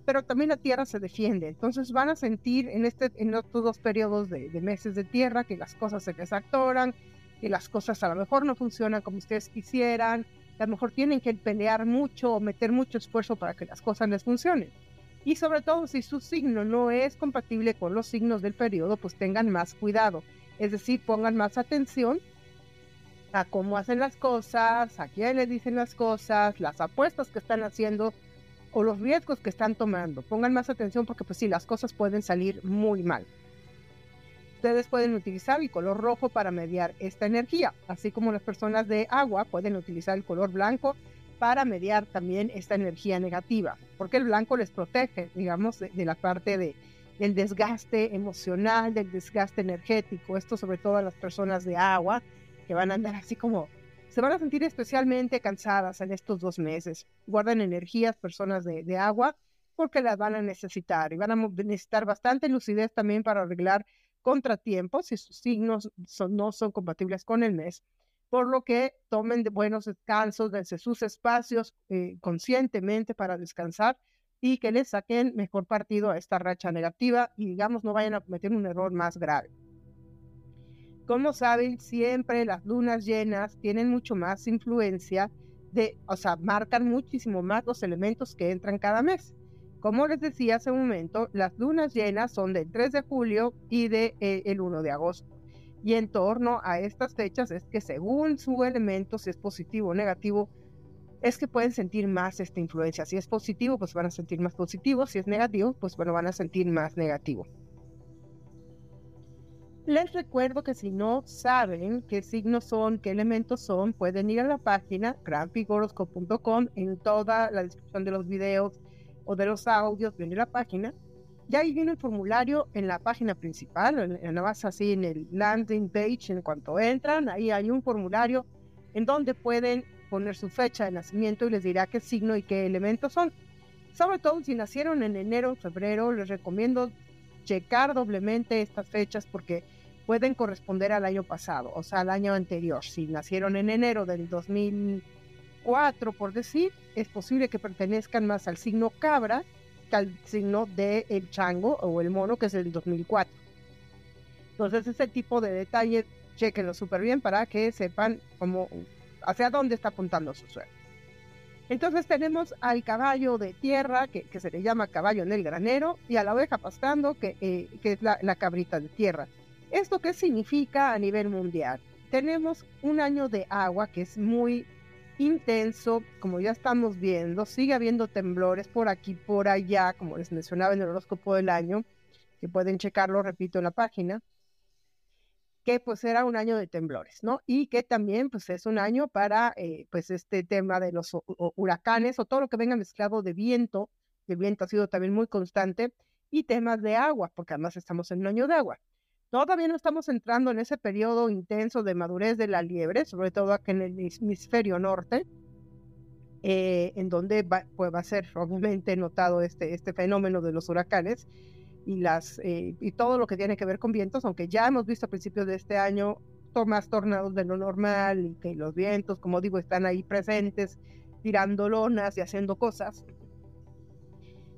pero 0.05 0.25
también 0.25 0.51
la 0.51 0.57
tierra 0.57 0.85
se 0.85 0.99
defiende. 0.99 1.49
Entonces 1.49 1.93
van 1.93 2.11
a 2.11 2.17
sentir 2.17 2.69
en, 2.69 2.85
este, 2.85 3.13
estos 3.17 3.65
dos 3.65 3.79
periodos 3.79 4.29
de, 4.29 4.51
de 4.51 4.61
meses 4.61 4.95
de 4.95 5.05
tierra 5.05 5.45
que 5.45 5.57
las 5.57 5.75
cosas 5.75 6.03
se 6.03 6.13
desactoran, 6.13 6.95
y 7.43 7.49
las 7.49 7.69
cosas 7.69 8.03
a 8.03 8.09
lo 8.09 8.15
mejor 8.15 8.45
no 8.45 8.55
funcionan 8.55 9.03
como 9.03 9.19
ustedes 9.19 9.49
quisieran, 9.49 10.25
a 10.59 10.65
lo 10.65 10.71
mejor 10.71 10.93
tienen 10.93 11.21
que 11.21 11.35
pelear 11.35 11.85
mucho 11.87 12.35
o 12.35 12.41
meter 12.41 12.73
mucho 12.73 12.99
esfuerzo 12.99 13.37
para 13.37 13.55
que 13.55 13.67
las 13.67 13.81
cosas 13.81 14.09
les 14.09 14.25
funcionen. 14.25 14.71
Y 15.25 15.37
sobre 15.37 15.61
todo 15.61 15.87
si 15.87 16.03
su 16.03 16.21
signo 16.21 16.65
no 16.65 16.91
es 16.91 17.17
compatible 17.17 17.75
con 17.75 17.95
los 17.95 18.07
signos 18.07 18.43
del 18.43 18.55
periodo, 18.55 18.97
pues 18.97 19.17
tengan 19.17 19.51
más 19.51 19.75
cuidado. 19.75 20.23
Es 20.59 20.71
decir, 20.71 21.01
pongan 21.05 21.37
más 21.37 21.59
atención 21.59 22.21
a 23.33 23.45
cómo 23.45 23.77
hacen 23.77 23.99
las 23.99 24.17
cosas, 24.17 24.99
a 24.99 25.09
quién 25.09 25.37
les 25.37 25.49
dicen 25.49 25.75
las 25.75 25.95
cosas, 25.95 26.59
las 26.61 26.81
apuestas 26.81 27.29
que 27.29 27.41
están 27.41 27.63
haciendo 27.65 28.15
o 28.73 28.83
los 28.83 29.01
riesgos 29.01 29.41
que 29.41 29.51
están 29.51 29.75
tomando. 29.75 30.23
Pongan 30.23 30.53
más 30.55 30.71
atención 30.71 31.07
porque 31.07 31.25
pues 31.25 31.39
sí, 31.39 31.49
las 31.49 31.67
cosas 31.67 31.93
pueden 31.93 32.23
salir 32.23 32.65
muy 32.65 33.03
mal. 33.03 33.27
Ustedes 34.57 34.89
pueden 34.89 35.15
utilizar 35.15 35.61
el 35.61 35.71
color 35.71 35.99
rojo 35.99 36.31
para 36.31 36.51
mediar 36.51 36.95
esta 36.99 37.27
energía, 37.27 37.75
así 37.89 38.11
como 38.11 38.33
las 38.33 38.41
personas 38.41 38.89
de 38.89 39.07
agua 39.11 39.45
pueden 39.45 39.77
utilizar 39.77 40.17
el 40.17 40.25
color 40.25 40.51
blanco 40.51 40.97
para 41.39 41.67
mediar 41.67 42.07
también 42.07 42.51
esta 42.55 42.75
energía 42.75 43.21
negativa, 43.21 43.77
porque 43.99 44.17
el 44.17 44.25
blanco 44.25 44.57
les 44.57 44.71
protege, 44.71 45.29
digamos, 45.35 45.79
de, 45.79 46.05
la 46.07 46.15
parte 46.15 46.57
de, 46.57 46.75
del 47.19 47.35
desgaste 47.35 48.15
emocional, 48.15 48.95
del 48.95 49.13
desgaste 49.13 49.61
energético. 49.61 50.39
Esto 50.39 50.57
sobre 50.57 50.79
todo 50.79 50.97
a 50.97 51.03
las 51.03 51.15
personas 51.15 51.67
de 51.67 51.77
agua, 51.77 52.23
que 52.67 52.73
van 52.73 52.91
a 52.91 52.95
andar 52.95 53.15
así 53.15 53.37
como, 53.37 53.69
se 54.09 54.23
van 54.23 54.33
a 54.33 54.39
sentir 54.39 54.63
especialmente 54.63 55.41
cansadas 55.41 56.01
en 56.01 56.13
estos 56.13 56.41
dos 56.41 56.59
meses. 56.59 57.07
Guarden 57.27 57.61
energías, 57.61 58.17
personas 58.17 58.65
de, 58.65 58.83
de 58.85 58.97
agua, 58.97 59.37
porque 59.75 60.01
las 60.01 60.17
van 60.17 60.35
a 60.35 60.41
necesitar 60.41 61.13
y 61.13 61.19
van 61.19 61.33
a 61.33 61.37
necesitar 61.37 62.07
bastante 62.07 62.49
lucidez 62.49 62.91
también 62.95 63.23
para 63.23 63.43
arreglar 63.43 63.85
contratiempos 64.27 65.07
si 65.07 65.17
sus 65.17 65.37
signos 65.37 65.89
no 66.29 66.51
son 66.51 66.73
compatibles 66.73 67.25
con 67.25 67.45
el 67.45 67.53
mes, 67.53 67.85
por 68.29 68.49
lo 68.49 68.63
que 68.63 68.95
tomen 69.09 69.45
buenos 69.53 69.85
descansos 69.85 70.51
desde 70.51 70.79
sus 70.79 71.03
espacios 71.03 71.77
eh, 71.91 72.19
conscientemente 72.21 73.15
para 73.15 73.39
descansar 73.39 74.01
y 74.41 74.59
que 74.59 74.73
les 74.73 74.89
saquen 74.89 75.33
mejor 75.37 75.65
partido 75.65 76.11
a 76.11 76.19
esta 76.19 76.41
racha 76.41 76.73
negativa 76.73 77.31
y 77.37 77.47
digamos 77.51 77.85
no 77.85 77.93
vayan 77.93 78.15
a 78.15 78.21
cometer 78.21 78.51
un 78.51 78.67
error 78.67 78.91
más 78.91 79.17
grave. 79.17 79.49
Como 81.07 81.33
saben, 81.33 81.79
siempre 81.79 82.45
las 82.45 82.65
lunas 82.65 83.05
llenas 83.05 83.57
tienen 83.61 83.89
mucho 83.89 84.17
más 84.17 84.49
influencia 84.49 85.31
de, 85.71 86.01
o 86.07 86.17
sea, 86.17 86.35
marcan 86.35 86.91
muchísimo 86.91 87.45
más 87.45 87.65
los 87.65 87.81
elementos 87.85 88.35
que 88.35 88.51
entran 88.51 88.81
cada 88.81 89.05
mes. 89.05 89.36
Como 89.81 90.07
les 90.07 90.21
decía 90.21 90.57
hace 90.57 90.71
un 90.71 90.81
momento, 90.81 91.29
las 91.33 91.57
lunas 91.59 91.95
llenas 91.95 92.33
son 92.33 92.53
del 92.53 92.71
3 92.71 92.93
de 92.93 93.03
julio 93.03 93.55
y 93.69 93.89
del 93.89 94.15
de, 94.19 94.37
eh, 94.37 94.43
el 94.47 94.61
1 94.61 94.83
de 94.83 94.91
agosto. 94.91 95.37
Y 95.85 95.95
en 95.95 96.09
torno 96.09 96.61
a 96.65 96.81
estas 96.81 97.15
fechas 97.15 97.51
es 97.51 97.65
que 97.67 97.81
según 97.81 98.39
su 98.39 98.65
elemento, 98.65 99.19
si 99.19 99.31
es 99.31 99.37
positivo 99.37 99.91
o 99.91 99.95
negativo, 99.95 100.49
es 101.23 101.39
que 101.39 101.49
pueden 101.49 101.73
sentir 101.73 102.09
más 102.09 102.41
esta 102.41 102.61
influencia. 102.61 103.05
Si 103.07 103.17
es 103.17 103.29
positivo, 103.29 103.79
pues 103.79 103.95
van 103.95 104.07
a 104.07 104.11
sentir 104.11 104.41
más 104.41 104.55
positivo. 104.55 105.07
Si 105.07 105.19
es 105.19 105.27
negativo, 105.27 105.75
pues 105.75 105.97
bueno, 105.97 106.13
van 106.13 106.27
a 106.27 106.33
sentir 106.33 106.67
más 106.67 106.97
negativo. 106.97 107.47
Les 109.87 110.13
recuerdo 110.13 110.65
que 110.65 110.75
si 110.75 110.91
no 110.91 111.23
saben 111.27 112.03
qué 112.03 112.21
signos 112.23 112.65
son, 112.65 112.99
qué 112.99 113.13
elementos 113.13 113.61
son, 113.61 113.93
pueden 113.93 114.29
ir 114.31 114.41
a 114.41 114.49
la 114.49 114.59
página 114.59 115.17
granfigoroscope.com 115.25 116.67
en 116.75 116.97
toda 116.97 117.53
la 117.53 117.63
descripción 117.63 118.05
de 118.05 118.11
los 118.11 118.27
videos 118.27 118.81
o 119.27 119.37
de 119.37 119.45
los 119.45 119.69
audios, 119.69 120.17
viene 120.17 120.35
la 120.37 120.47
página. 120.47 120.95
Y 121.49 121.55
ahí 121.55 121.73
viene 121.73 121.93
el 121.93 121.99
formulario 121.99 122.69
en 122.75 122.89
la 122.89 122.99
página 122.99 123.35
principal, 123.35 124.19
en, 124.21 124.35
más 124.35 124.65
así 124.65 124.93
en 124.93 125.05
el 125.05 125.29
landing 125.31 125.89
page, 125.89 126.33
en 126.33 126.43
cuanto 126.43 126.79
entran, 126.81 127.29
ahí 127.29 127.51
hay 127.51 127.71
un 127.71 127.83
formulario 127.83 128.47
en 128.95 129.05
donde 129.05 129.35
pueden 129.35 129.85
poner 130.11 130.35
su 130.35 130.49
fecha 130.49 130.87
de 130.87 130.93
nacimiento 130.93 131.47
y 131.47 131.51
les 131.51 131.63
dirá 131.63 131.87
qué 131.87 132.01
signo 132.01 132.37
y 132.37 132.43
qué 132.43 132.67
elementos 132.67 133.13
son. 133.13 133.33
Sobre 133.93 134.19
todo 134.19 134.43
si 134.43 134.55
nacieron 134.55 135.03
en 135.03 135.17
enero 135.17 135.53
o 135.53 135.57
febrero, 135.57 136.13
les 136.13 136.29
recomiendo 136.29 136.91
checar 137.45 137.95
doblemente 137.95 138.61
estas 138.61 138.89
fechas 138.89 139.27
porque 139.27 139.63
pueden 140.05 140.35
corresponder 140.35 140.93
al 140.93 141.05
año 141.05 141.23
pasado, 141.23 141.73
o 141.75 141.83
sea, 141.83 142.01
al 142.01 142.11
año 142.11 142.33
anterior. 142.33 142.85
Si 142.85 143.07
nacieron 143.07 143.57
en 143.57 143.71
enero 143.71 144.05
del 144.07 144.29
2004, 145.67 146.13
por 146.13 146.33
decir, 146.33 146.73
es 146.95 147.09
posible 147.09 147.49
que 147.49 147.59
pertenezcan 147.59 148.27
más 148.27 148.47
al 148.47 148.57
signo 148.57 148.91
cabra 148.91 149.43
que 149.91 149.97
al 149.97 150.19
signo 150.25 150.67
del 150.67 151.05
el 151.09 151.31
chango 151.31 151.77
o 151.77 152.01
el 152.01 152.11
mono, 152.11 152.37
que 152.37 152.47
es 152.47 152.55
el 152.55 152.73
2004. 152.73 153.33
Entonces, 154.53 154.87
ese 154.87 155.07
tipo 155.07 155.41
de 155.41 155.53
detalles, 155.53 156.07
chequenlo 156.37 156.75
súper 156.75 157.01
bien 157.01 157.21
para 157.21 157.47
que 157.47 157.71
sepan 157.73 158.21
cómo, 158.39 158.69
hacia 159.23 159.51
dónde 159.51 159.75
está 159.75 159.89
apuntando 159.89 160.35
su 160.35 160.47
suerte. 160.47 160.73
Entonces 161.69 162.07
tenemos 162.07 162.55
al 162.61 162.85
caballo 162.85 163.39
de 163.39 163.53
tierra, 163.53 164.07
que, 164.07 164.25
se 164.39 164.51
le 164.51 164.63
llama 164.63 164.87
caballo 164.87 165.25
en 165.25 165.33
el 165.33 165.43
granero, 165.43 165.99
y 166.09 166.17
a 166.17 166.25
la 166.25 166.33
oveja 166.33 166.59
pastando, 166.59 167.15
que, 167.15 167.37
eh, 167.41 167.69
que 167.83 167.93
es 167.93 168.03
la, 168.03 168.19
la, 168.23 168.37
cabrita 168.37 168.79
de 168.79 168.89
tierra. 168.89 169.27
¿Esto 169.73 169.99
qué 169.99 170.13
significa 170.13 170.93
a 170.93 170.99
nivel 170.99 171.29
mundial? 171.29 171.81
Tenemos 172.11 172.65
un 172.83 173.01
año 173.01 173.29
de 173.29 173.47
agua 173.51 173.89
que 173.89 174.03
es 174.03 174.17
muy 174.17 174.65
intenso, 175.19 176.03
como 176.21 176.41
ya 176.41 176.51
estamos 176.51 176.99
viendo, 176.99 177.47
sigue 177.47 177.75
habiendo 177.75 178.09
temblores 178.09 178.69
por 178.69 178.89
aquí, 178.89 179.15
por 179.15 179.49
allá, 179.49 179.93
como 179.95 180.19
les 180.19 180.33
mencionaba 180.33 180.75
en 180.75 180.83
el 180.83 180.89
horóscopo 180.89 181.35
del 181.35 181.49
año, 181.49 181.85
que 182.41 182.49
pueden 182.49 182.79
checarlo, 182.79 183.23
repito, 183.23 183.59
en 183.59 183.65
la 183.65 183.71
página, 183.71 184.21
que 185.65 185.81
pues 185.81 186.05
era 186.05 186.25
un 186.25 186.37
año 186.37 186.57
de 186.57 186.69
temblores, 186.69 187.23
¿no? 187.23 187.41
Y 187.47 187.67
que 187.67 187.83
también 187.83 188.31
pues 188.31 188.49
es 188.51 188.67
un 188.67 188.79
año 188.79 189.09
para 189.09 189.53
eh, 189.57 189.87
pues 189.91 190.11
este 190.11 190.45
tema 190.45 190.79
de 190.79 190.93
los 190.93 191.11
huracanes 191.57 192.19
o 192.19 192.25
todo 192.25 192.41
lo 192.41 192.49
que 192.49 192.57
venga 192.57 192.77
mezclado 192.77 193.23
de 193.23 193.33
viento, 193.33 193.91
el 194.29 194.37
viento 194.37 194.65
ha 194.65 194.69
sido 194.69 194.89
también 194.89 195.13
muy 195.13 195.27
constante, 195.27 195.93
y 196.31 196.45
temas 196.45 196.83
de 196.83 196.97
agua, 196.97 197.31
porque 197.35 197.55
además 197.55 197.77
estamos 197.77 198.11
en 198.11 198.21
un 198.21 198.27
año 198.29 198.47
de 198.47 198.55
agua. 198.55 198.79
Todavía 199.31 199.69
no 199.69 199.77
estamos 199.77 200.09
entrando 200.09 200.51
en 200.51 200.59
ese 200.59 200.79
periodo 200.79 201.29
intenso 201.31 201.83
de 201.83 201.95
madurez 201.95 202.39
de 202.39 202.47
la 202.47 202.63
liebre, 202.63 203.05
sobre 203.05 203.31
todo 203.31 203.53
aquí 203.53 203.73
en 203.73 203.83
el 203.83 203.99
hemisferio 203.99 204.79
norte, 204.79 205.27
eh, 206.43 206.93
en 206.95 207.09
donde 207.09 207.43
va, 207.43 207.67
pues 207.77 207.93
va 207.93 207.99
a 207.99 208.05
ser 208.05 208.27
obviamente 208.35 208.97
notado 208.97 209.43
este, 209.43 209.75
este 209.75 209.93
fenómeno 209.93 210.41
de 210.41 210.53
los 210.53 210.69
huracanes 210.69 211.27
y, 211.85 211.97
las, 211.97 212.39
eh, 212.39 212.77
y 212.81 212.93
todo 212.93 213.19
lo 213.19 213.27
que 213.27 213.37
tiene 213.37 213.57
que 213.57 213.65
ver 213.65 213.81
con 213.81 213.91
vientos, 213.91 214.25
aunque 214.25 214.47
ya 214.49 214.69
hemos 214.69 214.87
visto 214.87 215.07
a 215.07 215.11
principios 215.11 215.47
de 215.47 215.57
este 215.57 215.77
año 215.77 216.19
más 216.65 216.89
tornados 216.89 217.35
de 217.35 217.45
lo 217.45 217.59
normal 217.59 218.25
y 218.25 218.35
que 218.37 218.55
los 218.55 218.75
vientos, 218.75 219.19
como 219.19 219.41
digo, 219.41 219.59
están 219.59 219.85
ahí 219.85 220.03
presentes, 220.03 220.79
tirando 221.23 221.69
lonas 221.69 222.17
y 222.17 222.23
haciendo 222.23 222.57
cosas 222.57 223.05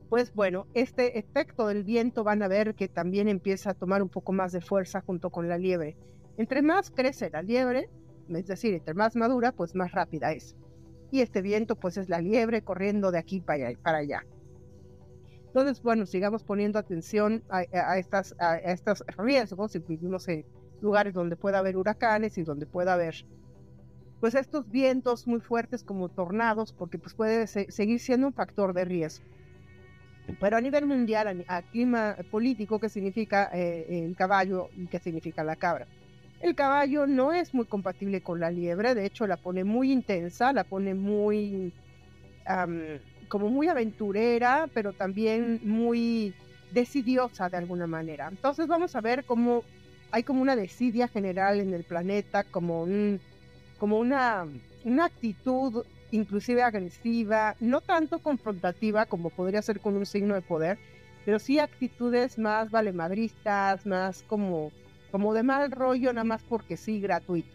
pues 0.08 0.32
bueno, 0.34 0.66
este 0.74 1.18
efecto 1.18 1.66
del 1.66 1.84
viento 1.84 2.24
van 2.24 2.42
a 2.42 2.48
ver 2.48 2.74
que 2.74 2.88
también 2.88 3.28
empieza 3.28 3.70
a 3.70 3.74
tomar 3.74 4.02
un 4.02 4.08
poco 4.08 4.32
más 4.32 4.52
de 4.52 4.60
fuerza 4.60 5.02
junto 5.02 5.30
con 5.30 5.48
la 5.48 5.58
liebre. 5.58 5.96
Entre 6.38 6.62
más 6.62 6.90
crece 6.90 7.30
la 7.30 7.42
liebre, 7.42 7.90
es 8.28 8.46
decir, 8.46 8.74
entre 8.74 8.94
más 8.94 9.16
madura, 9.16 9.52
pues 9.52 9.74
más 9.74 9.92
rápida 9.92 10.32
es. 10.32 10.56
Y 11.10 11.20
este 11.20 11.42
viento 11.42 11.76
pues 11.76 11.96
es 11.96 12.08
la 12.08 12.20
liebre 12.20 12.62
corriendo 12.62 13.10
de 13.10 13.18
aquí 13.18 13.40
para 13.40 13.98
allá. 13.98 14.24
Entonces, 15.46 15.82
bueno, 15.82 16.06
sigamos 16.06 16.44
poniendo 16.44 16.78
atención 16.78 17.42
a, 17.48 17.98
estas, 17.98 18.34
a, 18.38 18.56
estos 18.58 19.02
riesgos 19.16 19.72
si 19.72 19.78
vivimos 19.78 20.28
en 20.28 20.44
lugares 20.80 21.14
donde 21.14 21.36
pueda 21.36 21.58
haber 21.58 21.76
huracanes 21.76 22.38
y 22.38 22.42
donde 22.42 22.66
pueda 22.66 22.94
haber 22.94 23.26
pues 24.20 24.34
estos 24.34 24.68
vientos 24.68 25.26
muy 25.26 25.40
fuertes 25.40 25.84
como 25.84 26.08
tornados, 26.08 26.72
porque 26.72 26.98
pues 26.98 27.14
puede 27.14 27.46
seguir 27.46 28.00
siendo 28.00 28.26
un 28.26 28.32
factor 28.32 28.74
de 28.74 28.84
riesgo. 28.84 29.24
Pero 30.40 30.56
a 30.56 30.60
nivel 30.60 30.86
mundial, 30.86 31.44
a, 31.48 31.62
clima 31.62 32.16
político, 32.30 32.78
¿qué 32.78 32.88
significa 32.88 33.50
eh, 33.52 34.04
el 34.06 34.14
caballo 34.14 34.68
y 34.76 34.86
qué 34.86 34.98
significa 34.98 35.42
la 35.42 35.56
cabra? 35.56 35.86
El 36.40 36.54
caballo 36.54 37.06
no 37.06 37.32
es 37.32 37.52
muy 37.52 37.64
compatible 37.64 38.20
con 38.20 38.38
la 38.38 38.50
liebre, 38.50 38.94
de 38.94 39.06
hecho 39.06 39.26
la 39.26 39.36
pone 39.36 39.64
muy 39.64 39.90
intensa, 39.90 40.52
la 40.52 40.62
pone 40.62 40.94
muy, 40.94 41.72
como 43.28 43.48
muy 43.48 43.66
aventurera, 43.66 44.68
pero 44.72 44.92
también 44.92 45.60
muy 45.64 46.34
decidiosa 46.70 47.48
de 47.48 47.56
alguna 47.56 47.88
manera. 47.88 48.28
Entonces 48.28 48.68
vamos 48.68 48.94
a 48.94 49.00
ver 49.00 49.24
cómo 49.24 49.64
hay 50.12 50.22
como 50.22 50.40
una 50.40 50.54
desidia 50.54 51.08
general 51.08 51.60
en 51.60 51.74
el 51.74 51.82
planeta, 51.82 52.44
como, 52.44 52.84
un, 52.84 53.20
como 53.78 53.98
una, 53.98 54.46
una 54.84 55.06
actitud 55.06 55.84
inclusive 56.10 56.62
agresiva, 56.62 57.56
no 57.60 57.80
tanto 57.80 58.18
confrontativa 58.20 59.06
como 59.06 59.30
podría 59.30 59.62
ser 59.62 59.80
con 59.80 59.96
un 59.96 60.06
signo 60.06 60.34
de 60.34 60.42
poder, 60.42 60.78
pero 61.24 61.38
sí 61.38 61.58
actitudes 61.58 62.38
más 62.38 62.70
valemadristas, 62.70 63.84
más 63.84 64.22
como, 64.22 64.72
como 65.10 65.34
de 65.34 65.42
mal 65.42 65.70
rollo, 65.70 66.12
nada 66.12 66.24
más 66.24 66.42
porque 66.42 66.76
sí, 66.76 67.00
gratuito. 67.00 67.52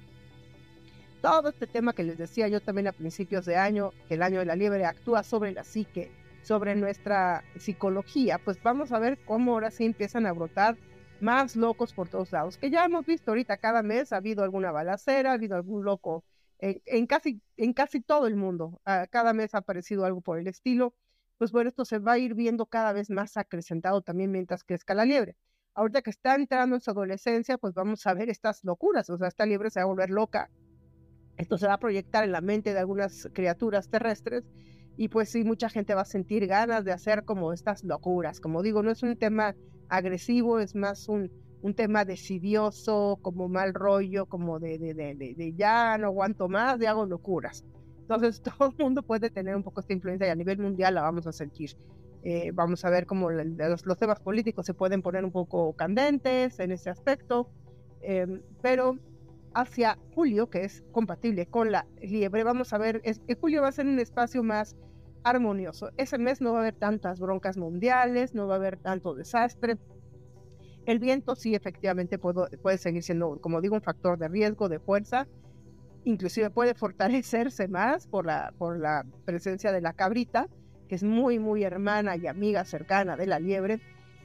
Todo 1.22 1.50
este 1.50 1.68
tema 1.68 1.94
que 1.94 2.04
les 2.04 2.18
decía 2.18 2.48
yo 2.50 2.60
también 2.60 2.88
a 2.88 2.92
principios 2.92 3.46
de 3.46 3.56
año, 3.56 3.92
que 4.08 4.16
el 4.16 4.24
año 4.24 4.40
de 4.40 4.46
la 4.46 4.56
liebre 4.56 4.86
actúa 4.86 5.24
sobre 5.24 5.54
la 5.54 5.64
psique, 5.64 6.12
sobre 6.44 6.76
nuestra 6.76 7.44
psicología, 7.58 8.38
pues 8.38 8.62
vamos 8.62 8.92
a 8.92 9.00
ver 9.00 9.18
cómo 9.26 9.54
ahora 9.54 9.72
sí 9.72 9.86
empiezan 9.86 10.26
a 10.26 10.34
brotar 10.34 10.76
más 11.22 11.56
locos 11.56 11.94
por 11.94 12.10
todos 12.10 12.34
lados, 12.34 12.58
que 12.58 12.70
ya 12.70 12.84
hemos 12.84 13.06
visto 13.06 13.32
ahorita 13.32 13.56
cada 13.58 13.82
mes, 13.82 14.12
ha 14.12 14.18
habido 14.18 14.44
alguna 14.44 14.72
balacera, 14.72 15.32
ha 15.32 15.36
habido 15.36 15.56
algún 15.56 15.86
loco 15.86 16.26
en, 16.64 17.08
casi, 17.08 17.42
en 17.58 17.74
casi 17.74 18.00
todo 18.00 18.28
el 18.28 18.36
mundo. 18.38 18.82
Cada 19.12 19.34
mes 19.34 19.54
ha 19.54 19.60
aparecido 19.60 20.06
algo 20.06 20.22
por 20.22 20.40
el 20.40 20.48
estilo. 20.48 20.96
Pues 21.38 21.52
bueno, 21.52 21.68
esto 21.68 21.84
se 21.84 22.00
va 22.00 22.14
a 22.14 22.18
ir 22.18 22.36
viendo 22.36 22.66
cada 22.68 22.94
vez 22.94 23.10
más 23.10 23.36
acrecentado 23.36 24.02
también 24.02 24.32
mientras 24.32 24.64
crezca 24.64 24.94
la 24.94 25.04
liebre. 25.04 25.36
Ahorita 25.74 26.02
que 26.02 26.12
está 26.12 26.36
entrando 26.36 26.76
en 26.76 26.82
su 26.82 26.92
adolescencia, 26.92 27.58
pues 27.58 27.74
vamos 27.74 28.06
a 28.08 28.14
ver 28.14 28.30
estas 28.30 28.64
locuras. 28.64 29.10
O 29.10 29.18
sea, 29.18 29.28
esta 29.28 29.46
liebre 29.46 29.72
se 29.72 29.80
va 29.80 29.84
a 29.84 29.88
volver 29.88 30.10
loca. 30.10 30.50
Esto 31.36 31.58
se 31.58 31.68
va 31.68 31.74
a 31.74 31.80
proyectar 31.80 32.24
en 32.24 32.32
la 32.32 32.42
mente 32.42 32.74
de 32.74 32.80
algunas 32.80 33.28
criaturas 33.34 33.90
terrestres 33.90 34.46
y 34.96 35.10
pues 35.10 35.30
sí, 35.30 35.44
mucha 35.44 35.70
gente 35.70 35.96
va 35.96 36.02
a 36.02 36.06
sentir 36.06 36.48
ganas 36.48 36.86
de 36.86 36.94
hacer 36.94 37.26
como 37.26 37.52
estas 37.52 37.84
locuras. 37.84 38.40
Como 38.40 38.62
digo, 38.62 38.84
no 38.84 38.92
es 38.92 39.04
un 39.04 39.18
tema 39.18 39.56
agresivo, 39.90 40.60
es 40.60 40.76
más 40.76 41.10
un, 41.10 41.32
un 41.64 41.74
tema 41.74 42.04
decidioso, 42.04 43.18
como 43.22 43.48
mal 43.48 43.74
rollo, 43.74 44.26
como 44.26 44.60
de, 44.60 44.78
de, 44.78 44.94
de, 44.94 45.16
de, 45.16 45.54
ya 45.54 45.98
no 45.98 46.08
aguanto 46.08 46.50
más, 46.50 46.78
de 46.78 46.88
hago 46.88 47.06
locuras. 47.06 47.64
Entonces 48.02 48.42
todo 48.58 48.70
el 48.70 48.76
mundo 48.78 49.02
puede 49.02 49.30
tener 49.30 49.56
un 49.56 49.64
poco 49.64 49.80
esta 49.80 49.94
influencia 49.94 50.28
y 50.28 50.30
a 50.30 50.36
nivel 50.36 50.60
mundial 50.60 50.94
la 50.94 51.02
vamos 51.02 51.26
a 51.26 51.32
sentir. 51.32 51.72
Eh, 52.26 52.52
vamos 52.54 52.84
a 52.86 52.90
ver 52.90 53.06
cómo 53.06 53.32
los, 53.32 53.86
los, 53.86 53.98
temas 53.98 54.20
políticos 54.20 54.66
se 54.66 54.74
pueden 54.74 55.02
poner 55.02 55.26
un 55.26 55.32
poco 55.32 55.74
candentes 55.74 56.60
en 56.60 56.72
ese 56.72 56.90
aspecto, 56.90 57.50
em, 58.02 58.42
pero 58.62 58.98
hacia 59.54 59.98
julio, 60.16 60.50
que 60.50 60.64
es 60.64 60.84
compatible 60.92 61.46
con 61.46 61.72
la 61.72 61.86
liebre, 62.02 62.44
vamos 62.44 62.74
a 62.74 62.78
ver, 62.78 63.02
es, 63.04 63.22
julio 63.40 63.62
va 63.62 63.70
a 63.70 63.72
ser 63.72 63.86
un 63.86 64.00
espacio 64.00 64.44
más 64.44 64.76
armonioso. 65.24 65.92
Ese 65.98 66.18
mes 66.18 66.42
no 66.42 66.52
va 66.52 66.60
a 66.60 66.62
haber 66.62 66.76
tantas 66.76 67.20
broncas 67.20 67.58
mundiales, 67.58 68.34
no 68.34 68.48
va 68.48 68.56
a 68.56 68.58
haber 68.58 68.78
tanto 68.78 69.14
desastre, 69.16 69.78
el 70.86 71.00
viento 71.00 71.36
sí 71.36 71.56
efectivamente 71.56 72.18
puede, 72.18 72.58
puede 72.58 72.78
seguir 72.78 73.04
siendo, 73.04 73.40
como 73.42 73.62
digo, 73.62 73.76
un 73.76 73.82
factor 73.82 74.18
de 74.18 74.28
riesgo, 74.28 74.70
de 74.70 74.80
fuerza, 74.80 75.28
inclusive 76.06 76.50
puede 76.50 76.74
fortalecerse 76.74 77.68
más 77.68 78.08
por 78.08 78.26
la, 78.26 78.54
por 78.58 78.80
la 78.80 79.06
presencia 79.26 79.72
de 79.72 79.82
la 79.82 79.94
cabrita, 79.94 80.48
que 80.88 80.96
es 80.96 81.04
muy, 81.04 81.40
muy 81.40 81.64
hermana 81.64 82.18
y 82.18 82.28
amiga 82.28 82.66
cercana 82.66 83.16
de 83.16 83.28
la 83.28 83.40
liebre. 83.40 83.80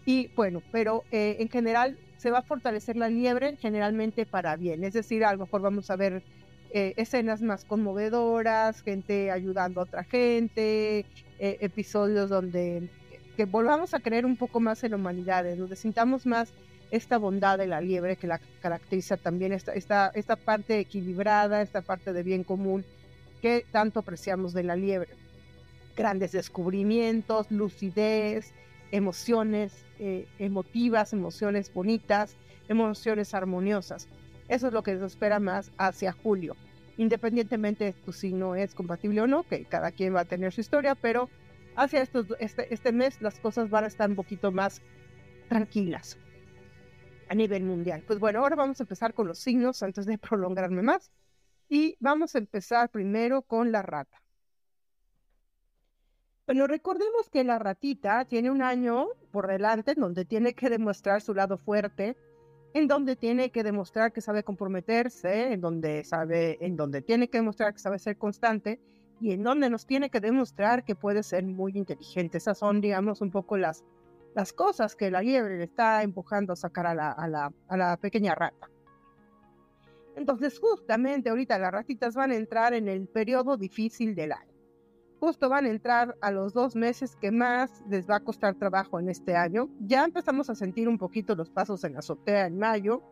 Y 0.04 0.28
bueno, 0.34 0.62
pero 0.72 1.04
eh, 1.10 1.36
en 1.38 1.48
general 1.48 1.98
se 2.16 2.30
va 2.30 2.38
a 2.38 2.42
fortalecer 2.42 2.96
la 2.96 3.08
liebre 3.08 3.56
generalmente 3.56 4.26
para 4.26 4.56
bien, 4.56 4.82
es 4.84 4.94
decir, 4.94 5.24
a 5.24 5.32
lo 5.32 5.40
mejor 5.40 5.60
vamos 5.62 5.90
a 5.90 5.96
ver 5.96 6.24
eh, 6.70 6.94
escenas 6.96 7.40
más 7.40 7.64
conmovedoras, 7.64 8.82
gente 8.82 9.30
ayudando 9.30 9.80
a 9.80 9.84
otra 9.84 10.04
gente, 10.04 11.06
eh, 11.38 11.58
episodios 11.60 12.28
donde 12.28 12.90
que 13.38 13.44
volvamos 13.44 13.94
a 13.94 14.00
creer 14.00 14.26
un 14.26 14.36
poco 14.36 14.58
más 14.58 14.82
en 14.82 14.90
la 14.90 14.96
humanidad, 14.96 15.44
donde 15.56 15.76
sintamos 15.76 16.26
más 16.26 16.52
esta 16.90 17.18
bondad 17.18 17.56
de 17.56 17.68
la 17.68 17.80
liebre 17.80 18.16
que 18.16 18.26
la 18.26 18.40
caracteriza 18.60 19.16
también, 19.16 19.52
esta, 19.52 19.74
esta, 19.74 20.10
esta 20.12 20.34
parte 20.34 20.80
equilibrada, 20.80 21.62
esta 21.62 21.80
parte 21.80 22.12
de 22.12 22.24
bien 22.24 22.42
común 22.42 22.84
que 23.40 23.64
tanto 23.70 24.00
apreciamos 24.00 24.54
de 24.54 24.64
la 24.64 24.74
liebre. 24.74 25.10
Grandes 25.96 26.32
descubrimientos, 26.32 27.48
lucidez, 27.52 28.54
emociones 28.90 29.72
eh, 30.00 30.26
emotivas, 30.40 31.12
emociones 31.12 31.72
bonitas, 31.72 32.34
emociones 32.68 33.34
armoniosas. 33.34 34.08
Eso 34.48 34.66
es 34.66 34.72
lo 34.72 34.82
que 34.82 34.94
nos 34.94 35.12
espera 35.12 35.38
más 35.38 35.70
hacia 35.78 36.10
julio. 36.10 36.56
Independientemente 36.96 37.84
de 37.84 37.92
tu 37.92 38.12
signo 38.12 38.56
es 38.56 38.74
compatible 38.74 39.20
o 39.20 39.28
no, 39.28 39.44
que 39.44 39.64
cada 39.64 39.92
quien 39.92 40.12
va 40.12 40.22
a 40.22 40.24
tener 40.24 40.52
su 40.52 40.60
historia, 40.60 40.96
pero 40.96 41.30
hacia 41.78 42.02
estos, 42.02 42.26
este, 42.40 42.72
este 42.74 42.92
mes 42.92 43.22
las 43.22 43.38
cosas 43.38 43.70
van 43.70 43.84
a 43.84 43.86
estar 43.86 44.10
un 44.10 44.16
poquito 44.16 44.50
más 44.50 44.82
tranquilas 45.48 46.18
a 47.28 47.34
nivel 47.34 47.62
mundial. 47.62 48.02
Pues 48.06 48.18
bueno, 48.18 48.40
ahora 48.40 48.56
vamos 48.56 48.80
a 48.80 48.82
empezar 48.82 49.14
con 49.14 49.28
los 49.28 49.38
signos 49.38 49.82
antes 49.82 50.04
de 50.04 50.18
prolongarme 50.18 50.82
más. 50.82 51.10
Y 51.68 51.96
vamos 52.00 52.34
a 52.34 52.38
empezar 52.38 52.90
primero 52.90 53.42
con 53.42 53.70
la 53.70 53.82
rata. 53.82 54.22
Bueno, 56.46 56.66
recordemos 56.66 57.28
que 57.30 57.44
la 57.44 57.58
ratita 57.58 58.24
tiene 58.24 58.50
un 58.50 58.62
año 58.62 59.08
por 59.30 59.46
delante 59.46 59.92
en 59.92 60.00
donde 60.00 60.24
tiene 60.24 60.54
que 60.54 60.70
demostrar 60.70 61.20
su 61.20 61.34
lado 61.34 61.58
fuerte, 61.58 62.16
en 62.72 62.88
donde 62.88 63.16
tiene 63.16 63.50
que 63.50 63.62
demostrar 63.62 64.12
que 64.12 64.22
sabe 64.22 64.42
comprometerse, 64.42 65.52
en 65.52 65.60
donde 65.60 66.04
sabe, 66.04 66.56
en 66.64 66.74
donde 66.76 67.02
tiene 67.02 67.28
que 67.28 67.38
demostrar 67.38 67.74
que 67.74 67.80
sabe 67.80 67.98
ser 67.98 68.16
constante 68.16 68.80
y 69.20 69.32
en 69.32 69.42
donde 69.42 69.70
nos 69.70 69.86
tiene 69.86 70.10
que 70.10 70.20
demostrar 70.20 70.84
que 70.84 70.94
puede 70.94 71.22
ser 71.22 71.44
muy 71.44 71.72
inteligente. 71.76 72.38
Esas 72.38 72.58
son, 72.58 72.80
digamos, 72.80 73.20
un 73.20 73.30
poco 73.30 73.56
las, 73.56 73.84
las 74.34 74.52
cosas 74.52 74.94
que 74.96 75.10
la 75.10 75.22
liebre 75.22 75.58
le 75.58 75.64
está 75.64 76.02
empujando 76.02 76.52
a 76.52 76.56
sacar 76.56 76.86
a 76.86 76.94
la, 76.94 77.12
a 77.12 77.28
la, 77.28 77.52
a 77.68 77.76
la 77.76 77.96
pequeña 77.96 78.34
rata. 78.34 78.70
Entonces, 80.16 80.58
justamente 80.58 81.30
ahorita 81.30 81.58
las 81.58 81.72
ratitas 81.72 82.14
van 82.14 82.32
a 82.32 82.36
entrar 82.36 82.74
en 82.74 82.88
el 82.88 83.06
periodo 83.08 83.56
difícil 83.56 84.14
del 84.14 84.32
año 84.32 84.58
justo 85.18 85.48
van 85.48 85.66
a 85.66 85.70
entrar 85.70 86.16
a 86.20 86.30
los 86.30 86.52
dos 86.52 86.76
meses 86.76 87.16
que 87.16 87.30
más 87.30 87.82
les 87.88 88.08
va 88.08 88.16
a 88.16 88.20
costar 88.20 88.54
trabajo 88.54 89.00
en 89.00 89.08
este 89.08 89.36
año. 89.36 89.68
Ya 89.80 90.04
empezamos 90.04 90.48
a 90.50 90.54
sentir 90.54 90.88
un 90.88 90.98
poquito 90.98 91.34
los 91.34 91.50
pasos 91.50 91.84
en 91.84 91.94
la 91.94 91.98
azotea 92.00 92.46
en 92.46 92.58
mayo. 92.58 93.02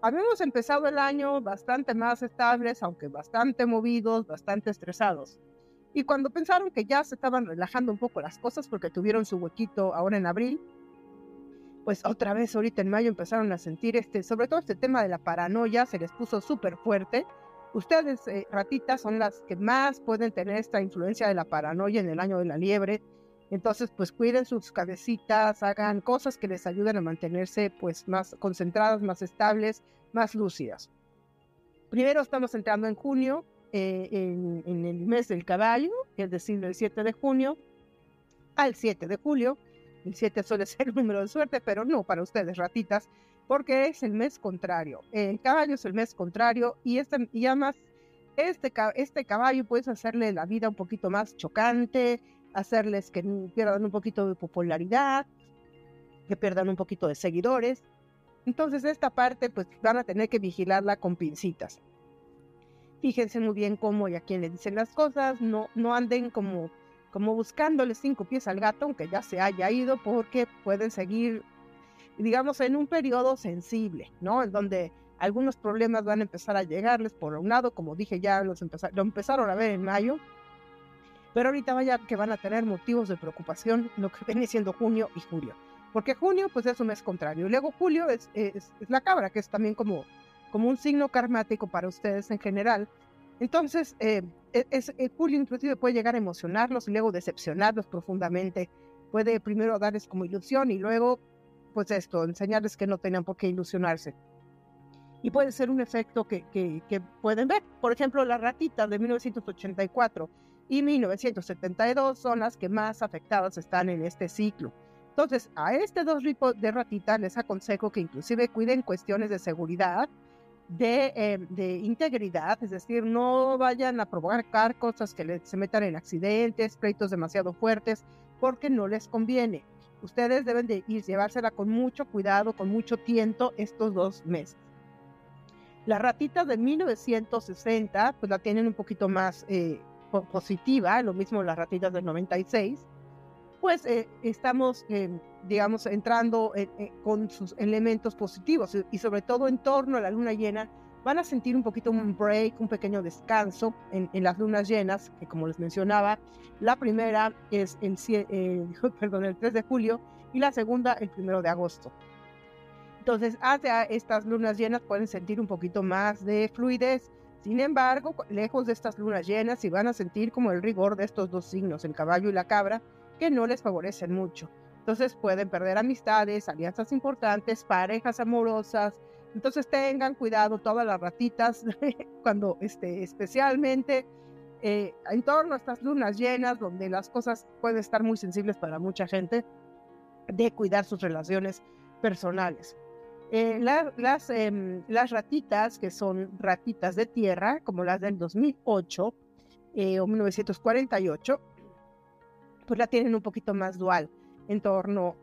Habíamos 0.00 0.40
empezado 0.40 0.86
el 0.88 0.98
año 0.98 1.40
bastante 1.40 1.94
más 1.94 2.22
estables, 2.22 2.82
aunque 2.82 3.08
bastante 3.08 3.66
movidos, 3.66 4.26
bastante 4.26 4.70
estresados. 4.70 5.38
Y 5.94 6.04
cuando 6.04 6.30
pensaron 6.30 6.70
que 6.70 6.84
ya 6.84 7.04
se 7.04 7.14
estaban 7.14 7.46
relajando 7.46 7.92
un 7.92 7.98
poco 7.98 8.20
las 8.20 8.38
cosas 8.38 8.68
porque 8.68 8.90
tuvieron 8.90 9.24
su 9.24 9.36
huequito 9.36 9.94
ahora 9.94 10.16
en 10.16 10.26
abril, 10.26 10.60
pues 11.84 12.04
otra 12.04 12.32
vez 12.32 12.54
ahorita 12.54 12.80
en 12.82 12.90
mayo 12.90 13.08
empezaron 13.08 13.52
a 13.52 13.58
sentir 13.58 13.96
este, 13.96 14.22
sobre 14.22 14.48
todo 14.48 14.60
este 14.60 14.74
tema 14.74 15.02
de 15.02 15.08
la 15.08 15.18
paranoia, 15.18 15.84
se 15.84 15.98
les 15.98 16.12
puso 16.12 16.40
súper 16.40 16.76
fuerte 16.76 17.26
Ustedes, 17.74 18.28
eh, 18.28 18.46
ratitas, 18.50 19.00
son 19.00 19.18
las 19.18 19.40
que 19.48 19.56
más 19.56 20.00
pueden 20.00 20.30
tener 20.30 20.56
esta 20.56 20.82
influencia 20.82 21.26
de 21.26 21.34
la 21.34 21.44
paranoia 21.44 22.00
en 22.00 22.10
el 22.10 22.20
año 22.20 22.38
de 22.38 22.44
la 22.44 22.58
liebre. 22.58 23.02
Entonces, 23.50 23.90
pues 23.90 24.12
cuiden 24.12 24.44
sus 24.44 24.72
cabecitas, 24.72 25.62
hagan 25.62 26.02
cosas 26.02 26.36
que 26.36 26.48
les 26.48 26.66
ayuden 26.66 26.98
a 26.98 27.00
mantenerse 27.00 27.70
pues 27.70 28.06
más 28.08 28.36
concentradas, 28.38 29.00
más 29.00 29.22
estables, 29.22 29.82
más 30.12 30.34
lúcidas. 30.34 30.90
Primero 31.88 32.20
estamos 32.20 32.54
entrando 32.54 32.86
en 32.86 32.94
junio, 32.94 33.44
eh, 33.72 34.08
en, 34.10 34.62
en, 34.66 34.86
el 34.86 35.06
mes 35.06 35.28
del 35.28 35.44
caballo, 35.44 35.90
es 36.16 36.30
decir, 36.30 36.60
del 36.60 36.74
7 36.74 37.02
de 37.02 37.12
junio 37.12 37.56
al 38.56 38.74
7 38.74 39.06
de 39.06 39.16
julio. 39.16 39.58
El 40.04 40.14
7 40.14 40.42
suele 40.42 40.66
ser 40.66 40.88
el 40.88 40.94
número 40.94 41.20
de 41.20 41.28
suerte, 41.28 41.60
pero 41.60 41.84
no 41.84 42.02
para 42.02 42.22
ustedes, 42.22 42.56
ratitas 42.56 43.08
porque 43.52 43.86
es 43.88 44.02
el 44.02 44.12
mes 44.12 44.38
contrario. 44.38 45.00
El 45.12 45.40
caballo 45.40 45.74
es 45.74 45.84
el 45.84 45.92
mes 45.92 46.14
contrario 46.14 46.76
y, 46.84 46.98
este, 46.98 47.28
y 47.32 47.46
además 47.46 47.76
este, 48.36 48.72
este 48.94 49.24
caballo 49.24 49.64
puede 49.64 49.90
hacerle 49.90 50.32
la 50.32 50.46
vida 50.46 50.68
un 50.68 50.74
poquito 50.74 51.10
más 51.10 51.36
chocante, 51.36 52.20
hacerles 52.54 53.10
que 53.10 53.22
pierdan 53.54 53.84
un 53.84 53.90
poquito 53.90 54.28
de 54.28 54.34
popularidad, 54.34 55.26
que 56.28 56.36
pierdan 56.36 56.68
un 56.68 56.76
poquito 56.76 57.08
de 57.08 57.14
seguidores. 57.14 57.82
Entonces 58.46 58.84
esta 58.84 59.10
parte 59.10 59.50
pues 59.50 59.66
van 59.82 59.98
a 59.98 60.04
tener 60.04 60.28
que 60.28 60.38
vigilarla 60.38 60.96
con 60.96 61.16
pincitas. 61.16 61.78
Fíjense 63.02 63.38
muy 63.40 63.54
bien 63.54 63.76
cómo 63.76 64.08
y 64.08 64.14
a 64.14 64.20
quién 64.20 64.40
le 64.40 64.48
dicen 64.48 64.74
las 64.74 64.88
cosas, 64.94 65.40
no, 65.40 65.68
no 65.74 65.94
anden 65.94 66.30
como, 66.30 66.70
como 67.10 67.34
buscándole 67.34 67.94
cinco 67.94 68.24
pies 68.24 68.48
al 68.48 68.60
gato, 68.60 68.86
aunque 68.86 69.08
ya 69.08 69.22
se 69.22 69.40
haya 69.40 69.70
ido, 69.70 69.98
porque 70.02 70.46
pueden 70.64 70.90
seguir 70.90 71.42
digamos, 72.18 72.60
en 72.60 72.76
un 72.76 72.86
periodo 72.86 73.36
sensible, 73.36 74.10
¿no? 74.20 74.42
En 74.42 74.52
donde 74.52 74.92
algunos 75.18 75.56
problemas 75.56 76.04
van 76.04 76.20
a 76.20 76.22
empezar 76.22 76.56
a 76.56 76.62
llegarles 76.62 77.12
por 77.12 77.34
un 77.34 77.48
lado, 77.48 77.72
como 77.72 77.94
dije 77.94 78.20
ya, 78.20 78.42
los 78.42 78.62
lo 78.92 79.02
empezaron 79.02 79.50
a 79.50 79.54
ver 79.54 79.70
en 79.70 79.82
mayo, 79.82 80.18
pero 81.34 81.48
ahorita 81.48 81.74
vaya 81.74 81.98
que 81.98 82.16
van 82.16 82.32
a 82.32 82.36
tener 82.36 82.64
motivos 82.64 83.08
de 83.08 83.16
preocupación 83.16 83.90
lo 83.96 84.10
que 84.10 84.24
viene 84.26 84.46
siendo 84.46 84.72
junio 84.72 85.10
y 85.14 85.20
julio, 85.20 85.54
porque 85.92 86.14
junio 86.14 86.48
pues 86.52 86.66
es 86.66 86.80
un 86.80 86.88
mes 86.88 87.02
contrario, 87.02 87.48
luego 87.48 87.72
julio 87.72 88.08
es, 88.08 88.28
es, 88.34 88.72
la 88.88 89.00
cabra, 89.00 89.30
que 89.30 89.38
es 89.38 89.48
también 89.48 89.74
como, 89.74 90.04
como 90.52 90.68
un 90.68 90.76
signo 90.76 91.08
karmático 91.08 91.66
para 91.66 91.88
ustedes 91.88 92.30
en 92.30 92.38
general, 92.38 92.88
entonces, 93.40 93.96
eh, 93.98 94.22
e, 94.52 94.66
es, 94.70 94.94
eh, 94.98 95.10
julio 95.16 95.40
inclusive 95.40 95.74
puede 95.74 95.94
llegar 95.94 96.14
a 96.14 96.18
emocionarlos 96.18 96.86
y 96.86 96.92
luego 96.92 97.10
decepcionarlos 97.10 97.88
profundamente. 97.88 98.70
Puede 99.10 99.40
primero 99.40 99.80
darles 99.80 100.06
como 100.06 100.24
ilusión 100.24 100.70
y 100.70 100.78
luego 100.78 101.18
pues 101.74 101.90
esto, 101.90 102.22
enseñarles 102.22 102.76
que 102.76 102.86
no 102.86 102.98
tenían 102.98 103.24
por 103.24 103.36
qué 103.36 103.48
ilusionarse. 103.48 104.14
Y 105.22 105.30
puede 105.30 105.50
ser 105.50 105.70
un 105.70 105.80
efecto 105.80 106.28
que, 106.28 106.44
que, 106.52 107.00
pueden 107.20 107.48
ver. 107.48 107.62
Por 107.80 107.92
ejemplo, 107.92 108.24
las 108.24 108.40
ratitas 108.40 108.88
de 108.88 108.98
1984 108.98 110.30
y 110.68 110.82
1972 110.82 112.18
son 112.18 112.40
las 112.40 112.56
que 112.56 112.68
más 112.68 113.02
afectadas 113.02 113.58
están 113.58 113.88
en 113.88 114.04
este 114.04 114.28
ciclo. 114.28 114.72
Entonces, 115.10 115.50
a 115.54 115.74
este 115.74 116.04
dos 116.04 116.22
tipos 116.22 116.60
de 116.60 116.70
ratitas 116.70 117.20
les 117.20 117.36
aconsejo 117.36 117.90
que 117.90 118.00
inclusive 118.00 118.48
cuiden 118.48 118.82
cuestiones 118.82 119.30
de 119.30 119.38
seguridad, 119.38 120.08
de, 120.78 121.12
eh, 121.14 121.38
de, 121.50 121.76
integridad, 121.76 122.62
es 122.62 122.70
decir, 122.70 123.04
no 123.04 123.58
vayan 123.58 124.00
a 124.00 124.06
provocar 124.06 124.76
cosas 124.76 125.14
que 125.14 125.24
les, 125.24 125.42
se 125.42 125.56
metan 125.56 125.82
en 125.82 125.96
accidentes, 125.96 126.76
pleitos 126.76 127.10
demasiado 127.10 127.52
fuertes, 127.52 128.04
porque 128.40 128.70
no 128.70 128.88
les 128.88 129.08
conviene 129.08 129.64
ustedes 130.02 130.44
deben 130.44 130.66
de 130.66 130.84
ir, 130.86 131.02
llevársela 131.04 131.50
con 131.50 131.68
mucho 131.68 132.04
cuidado, 132.04 132.52
con 132.52 132.68
mucho 132.68 132.96
tiento 132.96 133.52
estos 133.56 133.94
dos 133.94 134.24
meses. 134.26 134.56
La 135.86 135.98
ratita 135.98 136.44
de 136.44 136.56
1960, 136.56 138.16
pues 138.20 138.30
la 138.30 138.38
tienen 138.38 138.66
un 138.66 138.74
poquito 138.74 139.08
más 139.08 139.44
eh, 139.48 139.80
positiva, 140.30 141.00
lo 141.02 141.12
mismo 141.12 141.42
las 141.42 141.56
ratitas 141.56 141.92
del 141.92 142.04
96, 142.04 142.86
pues 143.60 143.86
eh, 143.86 144.08
estamos, 144.22 144.84
eh, 144.88 145.08
digamos, 145.48 145.86
entrando 145.86 146.52
con 147.02 147.28
sus 147.30 147.54
elementos 147.58 148.14
positivos 148.14 148.76
y 148.90 148.98
sobre 148.98 149.22
todo 149.22 149.48
en 149.48 149.58
torno 149.58 149.96
a 149.96 150.00
la 150.00 150.10
luna 150.10 150.32
llena, 150.32 150.68
van 151.04 151.18
a 151.18 151.24
sentir 151.24 151.56
un 151.56 151.62
poquito 151.62 151.90
un 151.90 152.16
break, 152.16 152.60
un 152.60 152.68
pequeño 152.68 153.02
descanso 153.02 153.74
en, 153.90 154.08
las 154.22 154.38
lunas 154.38 154.68
llenas, 154.68 155.10
que 155.18 155.26
como 155.26 155.46
les 155.46 155.58
mencionaba, 155.58 156.18
la 156.60 156.76
primera 156.76 157.32
es 157.50 157.76
el, 157.80 157.96
perdón, 159.00 159.24
el 159.24 159.36
3 159.36 159.52
de 159.52 159.62
julio 159.62 160.00
y 160.32 160.38
la 160.38 160.52
segunda 160.52 160.92
el 160.94 161.10
1 161.16 161.42
de 161.42 161.48
agosto. 161.48 161.92
Entonces, 162.98 163.36
hacia 163.40 163.82
estas 163.82 164.24
lunas 164.24 164.56
llenas 164.56 164.80
pueden 164.82 165.08
sentir 165.08 165.40
un 165.40 165.48
poquito 165.48 165.82
más 165.82 166.24
de 166.24 166.50
fluidez. 166.54 167.10
Sin 167.40 167.58
embargo, 167.58 168.14
lejos 168.28 168.66
de 168.66 168.72
estas 168.72 168.96
lunas 168.96 169.26
llenas, 169.26 169.58
si 169.58 169.68
van 169.68 169.88
a 169.88 169.92
sentir 169.92 170.30
como 170.30 170.52
el 170.52 170.62
rigor 170.62 170.94
de 170.94 171.04
estos 171.04 171.28
dos 171.28 171.44
signos, 171.46 171.84
el 171.84 171.94
caballo 171.94 172.28
y 172.28 172.32
la 172.32 172.46
cabra, 172.46 172.80
que 173.18 173.28
no 173.28 173.48
les 173.48 173.60
favorecen 173.60 174.14
mucho. 174.14 174.48
Entonces 174.82 175.14
pueden 175.14 175.48
perder 175.48 175.78
amistades, 175.78 176.48
alianzas 176.48 176.90
importantes, 176.90 177.62
parejas 177.62 178.18
amorosas, 178.18 179.00
entonces 179.32 179.68
tengan 179.68 180.16
cuidado 180.16 180.58
todas 180.58 180.84
las 180.84 181.00
ratitas 181.00 181.64
cuando 182.24 182.58
este, 182.60 183.04
especialmente 183.04 184.04
eh, 184.60 184.92
en 185.08 185.22
torno 185.22 185.54
a 185.54 185.58
estas 185.58 185.80
lunas 185.82 186.18
llenas 186.18 186.58
donde 186.58 186.90
las 186.90 187.08
cosas 187.10 187.46
pueden 187.60 187.78
estar 187.78 188.02
muy 188.02 188.16
sensibles 188.16 188.56
para 188.56 188.80
mucha 188.80 189.06
gente, 189.06 189.44
de 190.26 190.50
cuidar 190.50 190.84
sus 190.84 191.00
relaciones 191.00 191.62
personales. 192.00 192.76
Eh, 193.30 193.60
las, 193.60 194.30
em, 194.30 194.82
las 194.88 195.10
ratitas, 195.10 195.78
que 195.78 195.92
son 195.92 196.28
ratitas 196.40 196.96
de 196.96 197.06
tierra, 197.06 197.60
como 197.60 197.84
las 197.84 198.00
del 198.00 198.18
2008 198.18 199.14
eh, 199.74 200.00
o 200.00 200.08
1948, 200.08 201.40
pues 202.66 202.78
la 202.78 202.88
tienen 202.88 203.14
un 203.14 203.22
poquito 203.22 203.54
más 203.54 203.78
dual 203.78 204.10
en 204.48 204.60
torno 204.60 205.16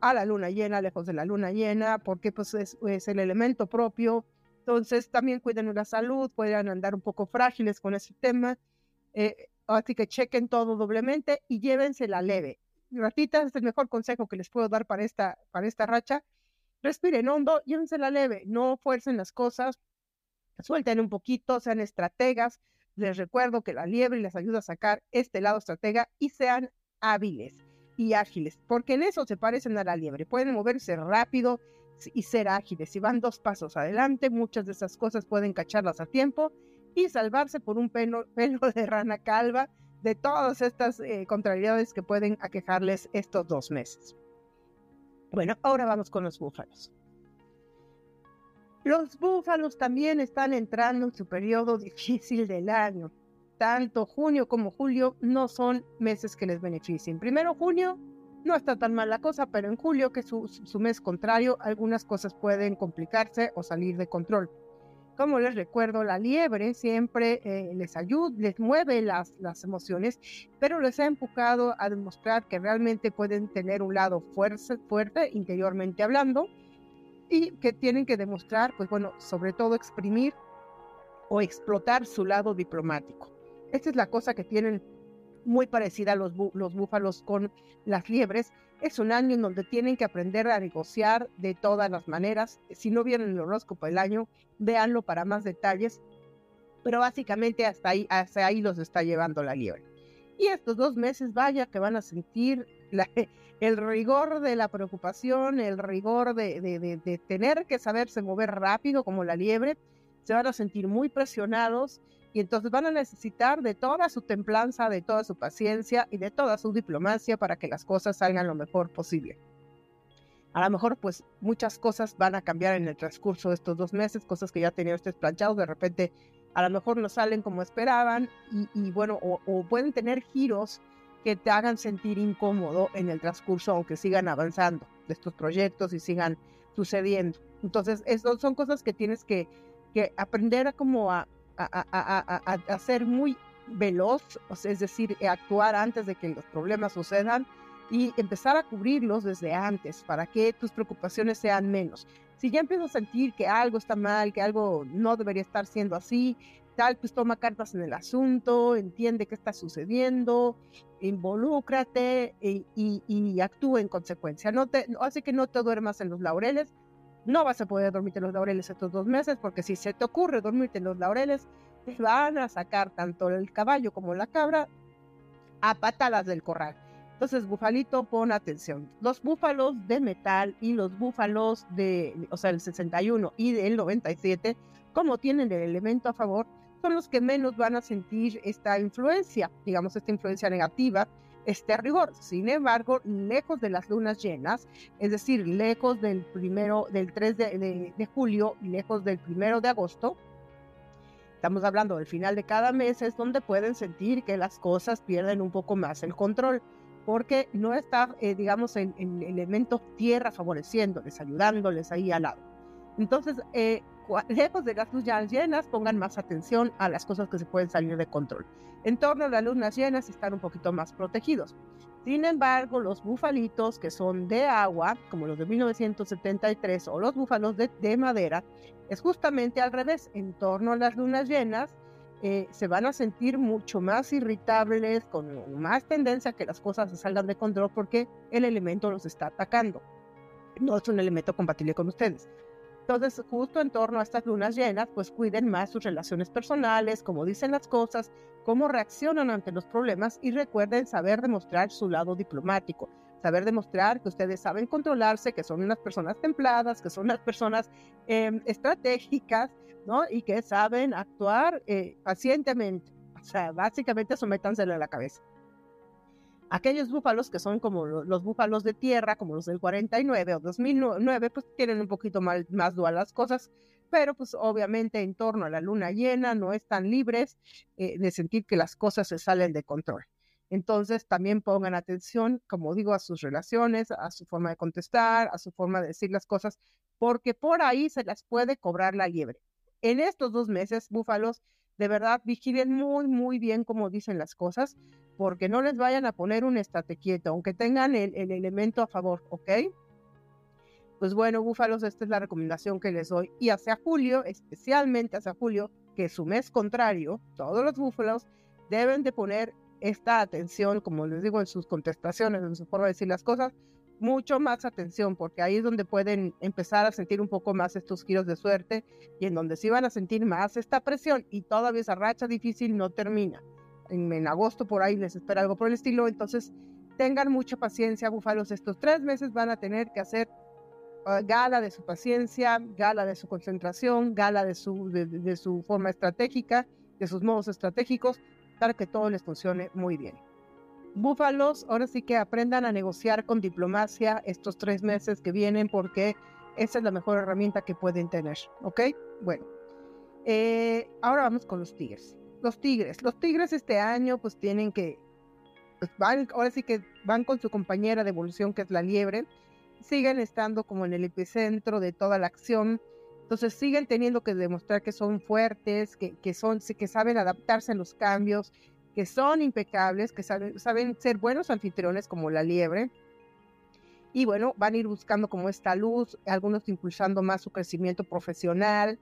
a 0.00 0.14
la 0.14 0.24
luna 0.24 0.50
llena, 0.50 0.80
lejos 0.80 1.06
de 1.06 1.12
la 1.12 1.24
luna 1.24 1.52
llena, 1.52 1.98
porque 1.98 2.32
pues 2.32 2.54
es, 2.54 2.76
el 3.08 3.18
elemento 3.18 3.66
propio. 3.66 4.24
Entonces 4.60 5.10
también 5.10 5.40
cuiden 5.40 5.72
la 5.74 5.84
salud, 5.84 6.30
pueden 6.30 6.68
andar 6.68 6.94
un 6.94 7.00
poco 7.00 7.26
frágiles 7.26 7.80
con 7.80 7.94
ese 7.94 8.14
tema. 8.14 8.58
Eh, 9.14 9.48
así 9.66 9.94
que 9.94 10.06
chequen 10.06 10.48
todo 10.48 10.76
doblemente 10.76 11.42
y 11.48 11.60
llévensela 11.60 12.22
leve. 12.22 12.58
Ratitas, 12.90 13.46
es 13.46 13.56
el 13.56 13.62
mejor 13.62 13.88
consejo 13.88 14.26
que 14.26 14.36
les 14.36 14.48
puedo 14.48 14.68
dar 14.68 14.86
para 14.86 15.04
esta, 15.04 15.38
para 15.50 15.66
esta 15.66 15.86
racha. 15.86 16.24
respiren 16.82 17.28
hondo, 17.28 17.62
la 17.98 18.10
leve, 18.10 18.44
no 18.46 18.76
fuercen 18.76 19.16
las 19.16 19.32
cosas, 19.32 19.78
suelten 20.60 21.00
un 21.00 21.08
poquito, 21.08 21.58
sean 21.60 21.80
estrategas. 21.80 22.60
Les 22.94 23.16
recuerdo 23.16 23.62
que 23.62 23.74
la 23.74 23.86
liebre 23.86 24.20
les 24.20 24.36
ayuda 24.36 24.60
a 24.60 24.62
sacar 24.62 25.02
este 25.10 25.40
lado 25.40 25.58
estratega 25.58 26.08
y 26.18 26.30
sean 26.30 26.70
hábiles 27.00 27.75
y 27.96 28.12
ágiles, 28.12 28.58
porque 28.66 28.94
en 28.94 29.02
eso 29.02 29.24
se 29.24 29.36
parecen 29.36 29.76
a 29.78 29.84
la 29.84 29.96
liebre. 29.96 30.26
Pueden 30.26 30.52
moverse 30.52 30.96
rápido 30.96 31.60
y 32.12 32.22
ser 32.22 32.48
ágiles. 32.48 32.90
Si 32.90 33.00
van 33.00 33.20
dos 33.20 33.38
pasos 33.38 33.76
adelante, 33.76 34.30
muchas 34.30 34.66
de 34.66 34.72
esas 34.72 34.96
cosas 34.96 35.24
pueden 35.24 35.52
cacharlas 35.52 36.00
a 36.00 36.06
tiempo 36.06 36.52
y 36.94 37.08
salvarse 37.08 37.60
por 37.60 37.78
un 37.78 37.90
pelo, 37.90 38.26
de 38.34 38.86
rana 38.86 39.18
calva 39.18 39.68
de 40.02 40.14
todas 40.14 40.60
estas 40.60 41.00
eh, 41.00 41.26
contrariedades 41.26 41.92
que 41.92 42.02
pueden 42.02 42.38
aquejarles 42.40 43.08
estos 43.12 43.46
dos 43.46 43.70
meses. 43.70 44.14
Bueno, 45.32 45.54
ahora 45.62 45.84
vamos 45.84 46.10
con 46.10 46.24
los 46.24 46.38
búfalos. 46.38 46.92
Los 48.84 49.18
búfalos 49.18 49.76
también 49.76 50.20
están 50.20 50.52
entrando 50.52 51.06
en 51.06 51.12
su 51.12 51.26
periodo 51.26 51.76
difícil 51.76 52.46
del 52.46 52.68
año. 52.68 53.10
Tanto 53.58 54.06
junio 54.06 54.48
como 54.48 54.70
julio 54.70 55.16
no 55.20 55.48
son 55.48 55.84
meses 55.98 56.36
que 56.36 56.46
les 56.46 56.60
beneficien. 56.60 57.18
Primero 57.18 57.54
junio 57.54 57.98
no 58.44 58.54
está 58.54 58.76
tan 58.76 58.94
mal 58.94 59.10
la 59.10 59.20
cosa, 59.20 59.46
pero 59.46 59.68
en 59.68 59.76
julio, 59.76 60.12
que 60.12 60.20
es 60.20 60.26
su 60.26 60.78
mes 60.78 61.00
contrario, 61.00 61.56
algunas 61.60 62.04
cosas 62.04 62.34
pueden 62.34 62.76
complicarse 62.76 63.50
o 63.54 63.62
salir 63.62 63.96
de 63.96 64.06
control. 64.06 64.50
Como 65.16 65.40
les 65.40 65.54
recuerdo, 65.54 66.04
la 66.04 66.18
liebre 66.18 66.74
siempre 66.74 67.40
eh, 67.42 67.72
les 67.74 67.96
ayuda, 67.96 68.34
les 68.36 68.60
mueve 68.60 69.00
las, 69.00 69.34
las 69.40 69.64
emociones, 69.64 70.20
pero 70.60 70.78
les 70.78 71.00
ha 71.00 71.06
empujado 71.06 71.74
a 71.78 71.88
demostrar 71.88 72.46
que 72.48 72.58
realmente 72.58 73.10
pueden 73.10 73.48
tener 73.48 73.80
un 73.80 73.94
lado 73.94 74.20
fuerte, 74.34 74.76
fuerte 74.88 75.30
interiormente 75.32 76.02
hablando 76.02 76.48
y 77.30 77.52
que 77.52 77.72
tienen 77.72 78.04
que 78.04 78.18
demostrar, 78.18 78.74
pues 78.76 78.90
bueno, 78.90 79.12
sobre 79.18 79.54
todo 79.54 79.74
exprimir 79.74 80.34
o 81.30 81.40
explotar 81.40 82.04
su 82.04 82.26
lado 82.26 82.54
diplomático. 82.54 83.35
Esta 83.72 83.90
es 83.90 83.96
la 83.96 84.06
cosa 84.06 84.34
que 84.34 84.44
tienen 84.44 84.82
muy 85.44 85.66
parecida 85.66 86.12
a 86.12 86.16
los, 86.16 86.32
los 86.54 86.74
búfalos 86.74 87.22
con 87.22 87.52
las 87.84 88.08
liebres, 88.08 88.52
es 88.80 88.98
un 88.98 89.10
año 89.10 89.34
en 89.34 89.42
donde 89.42 89.64
tienen 89.64 89.96
que 89.96 90.04
aprender 90.04 90.48
a 90.48 90.60
negociar 90.60 91.30
de 91.38 91.54
todas 91.54 91.90
las 91.90 92.08
maneras. 92.08 92.60
Si 92.70 92.90
no 92.90 93.04
vieron 93.04 93.30
el 93.30 93.40
horóscopo 93.40 93.86
del 93.86 93.96
año, 93.96 94.28
véanlo 94.58 95.02
para 95.02 95.24
más 95.24 95.44
detalles. 95.44 96.00
Pero 96.82 97.00
básicamente 97.00 97.64
hasta 97.64 97.90
ahí, 97.90 98.06
hasta 98.10 98.44
ahí 98.44 98.60
los 98.60 98.78
está 98.78 99.02
llevando 99.02 99.42
la 99.42 99.54
liebre. 99.54 99.82
Y 100.38 100.48
estos 100.48 100.76
dos 100.76 100.96
meses, 100.96 101.32
vaya 101.32 101.66
que 101.66 101.78
van 101.78 101.96
a 101.96 102.02
sentir 102.02 102.66
el 103.60 103.76
rigor 103.78 104.40
de 104.40 104.56
la 104.56 104.68
preocupación, 104.68 105.58
el 105.58 105.78
rigor 105.78 106.34
de, 106.34 106.60
de 106.60 107.18
tener 107.26 107.64
que 107.64 107.78
saberse 107.78 108.20
mover 108.20 108.50
rápido 108.50 109.04
como 109.04 109.24
la 109.24 109.36
liebre. 109.36 109.78
Se 110.24 110.34
van 110.34 110.46
a 110.46 110.52
sentir 110.52 110.86
muy 110.86 111.08
presionados 111.08 112.02
y 112.36 112.40
entonces 112.40 112.70
van 112.70 112.84
a 112.84 112.90
necesitar 112.90 113.62
de 113.62 113.74
toda 113.74 114.10
su 114.10 114.20
templanza, 114.20 114.90
de 114.90 115.00
toda 115.00 115.24
su 115.24 115.36
paciencia 115.36 116.06
y 116.10 116.18
de 116.18 116.30
toda 116.30 116.58
su 116.58 116.70
diplomacia 116.70 117.38
para 117.38 117.56
que 117.56 117.66
las 117.66 117.86
cosas 117.86 118.18
salgan 118.18 118.46
lo 118.46 118.54
mejor 118.54 118.90
posible. 118.90 119.38
A 120.52 120.62
lo 120.62 120.68
mejor 120.68 120.98
pues 120.98 121.24
muchas 121.40 121.78
cosas 121.78 122.14
van 122.18 122.34
a 122.34 122.42
cambiar 122.42 122.74
en 122.74 122.88
el 122.88 122.96
transcurso 122.98 123.48
de 123.48 123.54
estos 123.54 123.78
dos 123.78 123.94
meses, 123.94 124.26
cosas 124.26 124.52
que 124.52 124.60
ya 124.60 124.70
tenían 124.70 124.96
ustedes 124.96 125.16
planchados, 125.16 125.56
de 125.56 125.64
repente 125.64 126.12
a 126.52 126.60
lo 126.60 126.68
mejor 126.68 126.98
no 126.98 127.08
salen 127.08 127.40
como 127.40 127.62
esperaban 127.62 128.28
y, 128.74 128.90
bueno, 128.90 129.18
o, 129.22 129.64
pueden 129.66 129.94
tener 129.94 130.20
giros 130.20 130.82
que 131.24 131.36
te 131.36 131.48
hagan 131.48 131.78
sentir 131.78 132.18
incómodo 132.18 132.90
en 132.92 133.08
el 133.08 133.18
transcurso, 133.18 133.72
aunque 133.72 133.96
sigan 133.96 134.28
avanzando 134.28 134.86
estos 135.08 135.32
proyectos 135.32 135.94
y 135.94 136.00
sigan 136.00 136.36
sucediendo. 136.74 137.38
Entonces, 137.62 138.02
eso 138.04 138.38
son 138.38 138.54
cosas 138.54 138.82
que 138.82 138.92
tienes 138.92 139.24
que, 139.24 139.48
que 139.94 140.12
aprender 140.18 140.66
a 140.66 140.74
como 140.74 141.10
a, 141.10 141.26
a, 141.58 142.78
ser 142.78 143.06
muy 143.06 143.36
veloz, 143.68 144.22
es 144.64 144.78
decir, 144.78 145.16
eh, 145.20 145.28
actuar 145.28 145.74
antes 145.74 146.06
de 146.06 146.14
que 146.14 146.28
los 146.28 146.44
problemas 146.46 146.92
sucedan 146.92 147.46
y 147.90 148.12
empezar 148.16 148.56
a 148.56 148.62
cubrirlos 148.64 149.24
desde 149.24 149.52
antes 149.52 150.02
para 150.04 150.26
que 150.26 150.52
tus 150.52 150.70
preocupaciones 150.70 151.38
sean 151.38 151.70
menos. 151.70 152.06
Si 152.36 152.50
ya 152.50 152.60
empiezas 152.60 152.90
a 152.90 152.92
sentir 152.92 153.32
que 153.32 153.46
algo 153.46 153.78
está 153.78 153.96
mal, 153.96 154.32
que 154.32 154.42
algo 154.42 154.84
no 154.86 155.16
debería 155.16 155.42
estar 155.42 155.66
siendo 155.66 155.96
así, 155.96 156.36
tal, 156.76 156.96
pues 156.96 157.12
toma 157.12 157.36
cartas 157.36 157.74
en 157.74 157.80
el 157.80 157.92
asunto, 157.92 158.76
entiende 158.76 159.26
qué 159.26 159.34
está 159.34 159.52
sucediendo, 159.52 160.56
involúcrate 161.00 162.34
y, 162.40 162.66
y, 162.74 163.02
y 163.08 163.40
actúa 163.40 163.80
en 163.80 163.88
consecuencia. 163.88 164.52
No 164.52 164.66
te, 164.66 164.86
así 165.00 165.22
que 165.22 165.32
no 165.32 165.46
te 165.46 165.62
duermas 165.62 166.00
en 166.00 166.10
los 166.10 166.20
laureles, 166.20 166.74
no 167.26 167.44
vas 167.44 167.60
a 167.60 167.66
poder 167.66 167.92
dormirte 167.92 168.20
los 168.20 168.32
laureles 168.32 168.70
estos 168.70 168.92
dos 168.92 169.06
meses 169.06 169.36
porque 169.40 169.62
si 169.62 169.76
se 169.76 169.92
te 169.92 170.04
ocurre 170.04 170.40
dormirte 170.40 170.80
los 170.80 170.96
laureles, 170.98 171.48
te 171.84 172.00
van 172.00 172.38
a 172.38 172.48
sacar 172.48 172.90
tanto 172.90 173.28
el 173.28 173.52
caballo 173.52 173.92
como 173.92 174.14
la 174.14 174.26
cabra 174.26 174.68
a 175.60 175.74
patadas 175.74 176.26
del 176.26 176.42
corral. 176.42 176.76
Entonces, 177.14 177.46
bufalito, 177.46 178.04
pon 178.04 178.30
atención. 178.30 178.90
Los 179.00 179.22
búfalos 179.22 179.74
de 179.88 180.00
metal 180.00 180.54
y 180.60 180.74
los 180.74 180.96
búfalos 180.98 181.66
de, 181.70 182.28
o 182.30 182.36
sea, 182.36 182.50
el 182.50 182.60
61 182.60 183.32
y 183.38 183.52
del 183.52 183.76
97, 183.76 184.56
como 184.92 185.16
tienen 185.16 185.50
el 185.50 185.62
elemento 185.62 186.10
a 186.10 186.12
favor, 186.12 186.46
son 186.82 186.94
los 186.94 187.08
que 187.08 187.22
menos 187.22 187.56
van 187.56 187.74
a 187.74 187.80
sentir 187.80 188.40
esta 188.44 188.78
influencia, 188.78 189.50
digamos, 189.64 189.96
esta 189.96 190.10
influencia 190.10 190.50
negativa 190.50 191.08
este 191.46 191.76
rigor. 191.76 192.12
Sin 192.20 192.48
embargo, 192.48 193.00
lejos 193.04 193.60
de 193.60 193.70
las 193.70 193.88
lunas 193.88 194.18
llenas, 194.22 194.68
es 194.98 195.10
decir, 195.10 195.46
lejos 195.46 196.00
del 196.00 196.24
primero, 196.24 196.86
del 196.90 197.12
3 197.12 197.36
de, 197.36 197.92
de, 197.96 198.06
julio, 198.06 198.56
lejos 198.60 199.04
del 199.04 199.18
primero 199.18 199.60
de 199.60 199.68
agosto, 199.68 200.16
estamos 201.34 201.64
hablando 201.64 201.96
del 201.96 202.06
final 202.06 202.34
de 202.34 202.42
cada 202.42 202.72
mes, 202.72 203.00
es 203.02 203.16
donde 203.16 203.40
pueden 203.40 203.74
sentir 203.74 204.24
que 204.24 204.36
las 204.36 204.58
cosas 204.58 205.00
pierden 205.00 205.40
un 205.40 205.50
poco 205.50 205.76
más 205.76 206.02
el 206.02 206.14
control, 206.14 206.62
porque 207.06 207.48
no 207.52 207.72
está, 207.72 208.16
eh, 208.20 208.34
digamos, 208.34 208.76
en, 208.76 208.92
en 208.98 209.22
elemento 209.22 209.80
tierra 209.96 210.32
favoreciéndoles, 210.32 211.20
ayudándoles 211.20 211.92
ahí 211.92 212.10
al 212.10 212.22
lado. 212.22 212.42
Entonces, 212.98 213.36
eh, 213.52 213.82
lejos 214.28 214.64
de 214.64 214.74
las 214.74 214.92
lunas 214.92 215.30
llenas, 215.30 215.66
pongan 215.66 215.98
más 215.98 216.18
atención 216.18 216.72
a 216.78 216.88
las 216.88 217.06
cosas 217.06 217.28
que 217.28 217.38
se 217.38 217.46
pueden 217.46 217.70
salir 217.70 217.96
de 217.96 218.06
control. 218.06 218.46
En 218.84 218.96
torno 218.96 219.24
a 219.24 219.28
las 219.28 219.42
lunas 219.42 219.76
llenas 219.76 220.08
están 220.08 220.34
un 220.34 220.40
poquito 220.40 220.72
más 220.72 220.92
protegidos. 220.92 221.56
Sin 222.04 222.24
embargo, 222.24 222.78
los 222.78 223.02
bufalitos 223.02 223.80
que 223.80 223.90
son 223.90 224.28
de 224.28 224.44
agua, 224.44 224.96
como 225.10 225.26
los 225.26 225.36
de 225.36 225.44
1973 225.44 226.86
o 226.86 227.00
los 227.00 227.16
búfalos 227.16 227.56
de, 227.56 227.96
madera, 227.96 228.44
es 228.88 229.00
justamente 229.00 229.60
al 229.60 229.72
revés. 229.72 230.08
En 230.14 230.34
torno 230.34 230.72
a 230.72 230.76
las 230.76 230.94
lunas 230.94 231.28
llenas, 231.28 231.74
eh, 232.22 232.46
se 232.52 232.68
van 232.68 232.86
a 232.86 232.92
sentir 232.92 233.38
mucho 233.38 233.80
más 233.80 234.12
irritables, 234.12 235.04
con 235.06 235.60
más 235.60 235.84
tendencia 235.84 236.30
a 236.30 236.34
que 236.34 236.46
las 236.46 236.60
cosas 236.60 236.90
se 236.90 236.96
salgan 236.96 237.26
de 237.26 237.34
control 237.34 237.70
porque 237.74 238.06
el 238.30 238.44
elemento 238.44 238.88
los 238.88 239.04
está 239.04 239.26
atacando. 239.26 239.82
No 240.60 240.76
es 240.76 240.88
un 240.88 241.00
elemento 241.00 241.34
compatible 241.34 241.74
con 241.74 241.88
ustedes. 241.88 242.28
Entonces, 242.88 243.20
justo 243.28 243.60
en 243.60 243.70
torno 243.70 243.98
a 243.98 244.04
estas 244.04 244.24
lunas 244.26 244.54
llenas, 244.54 244.88
pues 244.94 245.10
cuiden 245.10 245.48
más 245.48 245.70
sus 245.70 245.82
relaciones 245.82 246.30
personales, 246.30 247.02
cómo 247.02 247.24
dicen 247.24 247.50
las 247.50 247.66
cosas, 247.66 248.12
cómo 248.44 248.68
reaccionan 248.68 249.28
ante 249.28 249.50
los 249.50 249.64
problemas 249.66 250.20
y 250.22 250.30
recuerden 250.30 250.86
saber 250.86 251.20
demostrar 251.20 251.72
su 251.72 251.90
lado 251.90 252.14
diplomático, 252.14 252.88
saber 253.24 253.44
demostrar 253.44 254.00
que 254.00 254.08
ustedes 254.08 254.38
saben 254.38 254.68
controlarse, 254.68 255.32
que 255.32 255.42
son 255.42 255.64
unas 255.64 255.78
personas 255.78 256.16
templadas, 256.20 256.80
que 256.80 256.88
son 256.88 257.06
unas 257.06 257.18
personas 257.18 257.68
em, 258.06 258.40
estratégicas, 258.44 259.50
¿no? 259.84 260.02
Y 260.08 260.22
que 260.22 260.40
saben 260.40 260.94
actuar 260.94 261.64
eh, 261.66 261.98
pacientemente. 262.04 262.92
O 263.20 263.24
sea, 263.24 263.50
básicamente 263.50 264.16
sométanselo 264.16 264.74
a 264.74 264.78
la 264.78 264.86
cabeza. 264.86 265.20
Aquellos 266.48 266.90
búfalos 266.90 267.28
que 267.28 267.38
son 267.38 267.58
como 267.58 267.86
los 267.86 268.22
búfalos 268.22 268.62
de 268.62 268.72
tierra, 268.72 269.16
como 269.16 269.34
los 269.34 269.46
del 269.46 269.58
49 269.58 270.34
o 270.36 270.40
2009, 270.40 271.30
pues 271.30 271.46
tienen 271.56 271.80
un 271.80 271.88
poquito 271.88 272.20
más, 272.20 272.48
más 272.50 272.74
dual 272.74 272.94
las 272.94 273.12
cosas, 273.12 273.50
pero 273.90 274.14
pues 274.14 274.34
obviamente 274.34 275.00
en 275.00 275.14
torno 275.14 275.46
a 275.46 275.50
la 275.50 275.60
luna 275.60 275.90
llena 275.90 276.34
no 276.34 276.52
están 276.52 276.90
libres 276.90 277.36
eh, 277.76 277.98
de 277.98 278.10
sentir 278.10 278.44
que 278.46 278.56
las 278.56 278.76
cosas 278.76 279.08
se 279.08 279.18
salen 279.18 279.52
de 279.52 279.64
control. 279.64 280.04
Entonces 280.48 281.06
también 281.06 281.42
pongan 281.42 281.74
atención, 281.74 282.40
como 282.46 282.74
digo, 282.74 282.94
a 282.94 283.00
sus 283.00 283.20
relaciones, 283.20 283.90
a 283.90 284.10
su 284.10 284.24
forma 284.26 284.50
de 284.50 284.56
contestar, 284.56 285.28
a 285.32 285.38
su 285.38 285.50
forma 285.50 285.80
de 285.80 285.88
decir 285.88 286.10
las 286.10 286.26
cosas, 286.26 286.58
porque 286.98 287.34
por 287.34 287.62
ahí 287.62 287.90
se 287.90 288.04
las 288.04 288.22
puede 288.22 288.56
cobrar 288.56 288.94
la 288.94 289.08
liebre. 289.08 289.40
En 289.82 290.00
estos 290.00 290.32
dos 290.32 290.48
meses, 290.48 290.88
búfalos, 290.88 291.42
de 291.78 291.88
verdad, 291.88 292.22
vigilen 292.24 292.72
muy, 292.72 293.06
muy 293.06 293.38
bien 293.38 293.64
cómo 293.64 293.90
dicen 293.90 294.18
las 294.18 294.34
cosas, 294.34 294.76
porque 295.16 295.48
no 295.48 295.62
les 295.62 295.76
vayan 295.76 296.06
a 296.06 296.12
poner 296.12 296.44
un 296.44 296.56
estate 296.56 296.96
quieto, 296.96 297.30
aunque 297.30 297.54
tengan 297.54 297.94
el, 297.94 298.14
elemento 298.14 298.82
a 298.82 298.86
favor, 298.86 299.24
¿ok? 299.30 299.50
Pues 300.98 301.14
bueno, 301.14 301.42
búfalos, 301.42 301.82
esta 301.82 302.04
es 302.04 302.10
la 302.10 302.20
recomendación 302.20 302.80
que 302.80 302.92
les 302.92 303.08
doy. 303.08 303.30
Y 303.38 303.50
hacia 303.50 303.76
julio, 303.76 304.24
especialmente 304.24 305.16
hacia 305.16 305.34
julio, 305.34 305.70
que 305.94 306.06
es 306.06 306.12
su 306.12 306.24
mes 306.24 306.50
contrario, 306.50 307.20
todos 307.36 307.64
los 307.64 307.74
búfalos 307.74 308.26
deben 308.70 309.02
de 309.02 309.12
poner 309.12 309.54
esta 309.80 310.20
atención, 310.20 310.80
como 310.80 311.06
les 311.06 311.22
digo, 311.22 311.40
en 311.40 311.46
sus 311.46 311.66
contestaciones, 311.66 312.42
en 312.42 312.56
su 312.56 312.64
forma 312.66 312.86
de 312.86 312.92
decir 312.92 313.08
las 313.08 313.22
cosas, 313.22 313.54
mucho 314.00 314.40
más 314.40 314.64
atención, 314.64 315.16
porque 315.16 315.42
ahí 315.42 315.56
es 315.56 315.64
donde 315.64 315.84
pueden 315.84 316.34
empezar 316.40 316.86
a 316.86 316.92
sentir 316.92 317.20
un 317.20 317.28
poco 317.28 317.54
más 317.54 317.76
estos 317.76 318.04
giros 318.04 318.26
de 318.26 318.36
suerte 318.36 318.84
y 319.20 319.26
en 319.26 319.34
donde 319.34 319.56
sí 319.56 319.70
van 319.70 319.84
a 319.84 319.90
sentir 319.90 320.24
más 320.26 320.56
esta 320.56 320.80
presión 320.80 321.26
y 321.30 321.42
todavía 321.42 321.80
esa 321.80 321.94
racha 321.94 322.26
difícil 322.26 322.76
no 322.76 322.90
termina. 322.90 323.42
En, 323.88 324.26
agosto 324.26 324.66
por 324.66 324.82
ahí 324.82 324.96
les 324.96 325.16
espera 325.16 325.42
algo 325.42 325.56
por 325.56 325.68
el 325.68 325.74
estilo, 325.74 326.08
entonces 326.08 326.52
tengan 326.96 327.30
mucha 327.30 327.56
paciencia, 327.56 328.10
búfalos. 328.10 328.50
Estos 328.50 328.78
tres 328.78 329.00
meses 329.00 329.32
van 329.32 329.50
a 329.50 329.56
tener 329.58 329.92
que 329.92 330.00
hacer 330.00 330.28
ah, 331.06 331.20
gala 331.22 331.60
de 331.60 331.70
su 331.70 331.84
paciencia, 331.84 332.58
gala 332.76 333.06
de 333.06 333.14
su 333.14 333.28
concentración, 333.28 334.14
gala 334.14 334.44
de 334.44 334.54
su, 334.54 334.90
de 334.90 335.36
su 335.36 335.62
forma 335.62 335.90
estratégica, 335.90 336.66
de 336.98 337.06
sus 337.06 337.22
modos 337.22 337.48
estratégicos, 337.48 338.20
para 338.58 338.74
que 338.74 338.86
todo 338.86 339.10
les 339.10 339.22
funcione 339.22 339.70
muy 339.74 339.96
bien. 339.96 340.25
Búfalos, 340.96 341.66
ahora 341.68 341.86
sí 341.86 342.00
que 342.00 342.16
aprendan 342.16 342.64
a 342.64 342.72
negociar 342.72 343.26
con 343.26 343.42
diplomacia 343.42 344.22
estos 344.24 344.56
tres 344.56 344.82
meses 344.82 345.20
que 345.20 345.30
vienen 345.30 345.68
porque 345.68 346.16
esa 346.56 346.78
es 346.78 346.84
la 346.84 346.90
mejor 346.90 347.18
herramienta 347.18 347.60
que 347.60 347.74
pueden 347.74 348.08
tener, 348.08 348.38
¿ok? 348.62 348.80
Bueno, 349.20 349.44
eh, 350.24 350.88
ahora 351.02 351.24
vamos 351.24 351.44
con 351.44 351.58
los 351.58 351.76
tigres. 351.76 352.16
Los 352.42 352.58
tigres, 352.58 353.02
los 353.02 353.20
tigres 353.20 353.52
este 353.52 353.78
año 353.78 354.16
pues 354.16 354.38
tienen 354.38 354.72
que, 354.72 354.98
pues 355.80 355.90
van, 355.98 356.28
ahora 356.32 356.50
sí 356.50 356.62
que 356.62 356.82
van 357.04 357.24
con 357.24 357.38
su 357.42 357.50
compañera 357.50 358.02
de 358.02 358.08
evolución 358.08 358.54
que 358.54 358.62
es 358.62 358.70
la 358.70 358.80
liebre, 358.80 359.26
siguen 359.82 360.18
estando 360.18 360.64
como 360.64 360.86
en 360.86 360.94
el 360.94 361.04
epicentro 361.04 361.78
de 361.78 361.92
toda 361.92 362.18
la 362.18 362.28
acción, 362.28 362.80
entonces 363.20 363.52
siguen 363.52 363.86
teniendo 363.86 364.22
que 364.22 364.34
demostrar 364.34 364.80
que 364.80 364.92
son 364.92 365.20
fuertes, 365.20 365.94
que, 365.98 366.16
que, 366.22 366.32
son, 366.32 366.60
que 366.60 366.86
saben 366.86 367.18
adaptarse 367.18 367.72
a 367.72 367.74
los 367.74 367.92
cambios, 367.92 368.50
que 368.96 369.04
son 369.04 369.42
impecables, 369.42 370.10
que 370.10 370.22
saben, 370.22 370.96
ser 370.98 371.18
buenos 371.18 371.50
anfitriones 371.50 372.08
como 372.08 372.30
la 372.30 372.42
liebre. 372.42 372.90
Y 374.14 374.24
bueno, 374.24 374.54
van 374.56 374.72
a 374.72 374.78
ir 374.78 374.86
buscando 374.88 375.28
como 375.28 375.50
esta 375.50 375.74
luz, 375.74 376.18
algunos 376.24 376.66
impulsando 376.66 377.22
más 377.22 377.42
su 377.42 377.50
crecimiento 377.50 378.04
profesional, 378.04 378.98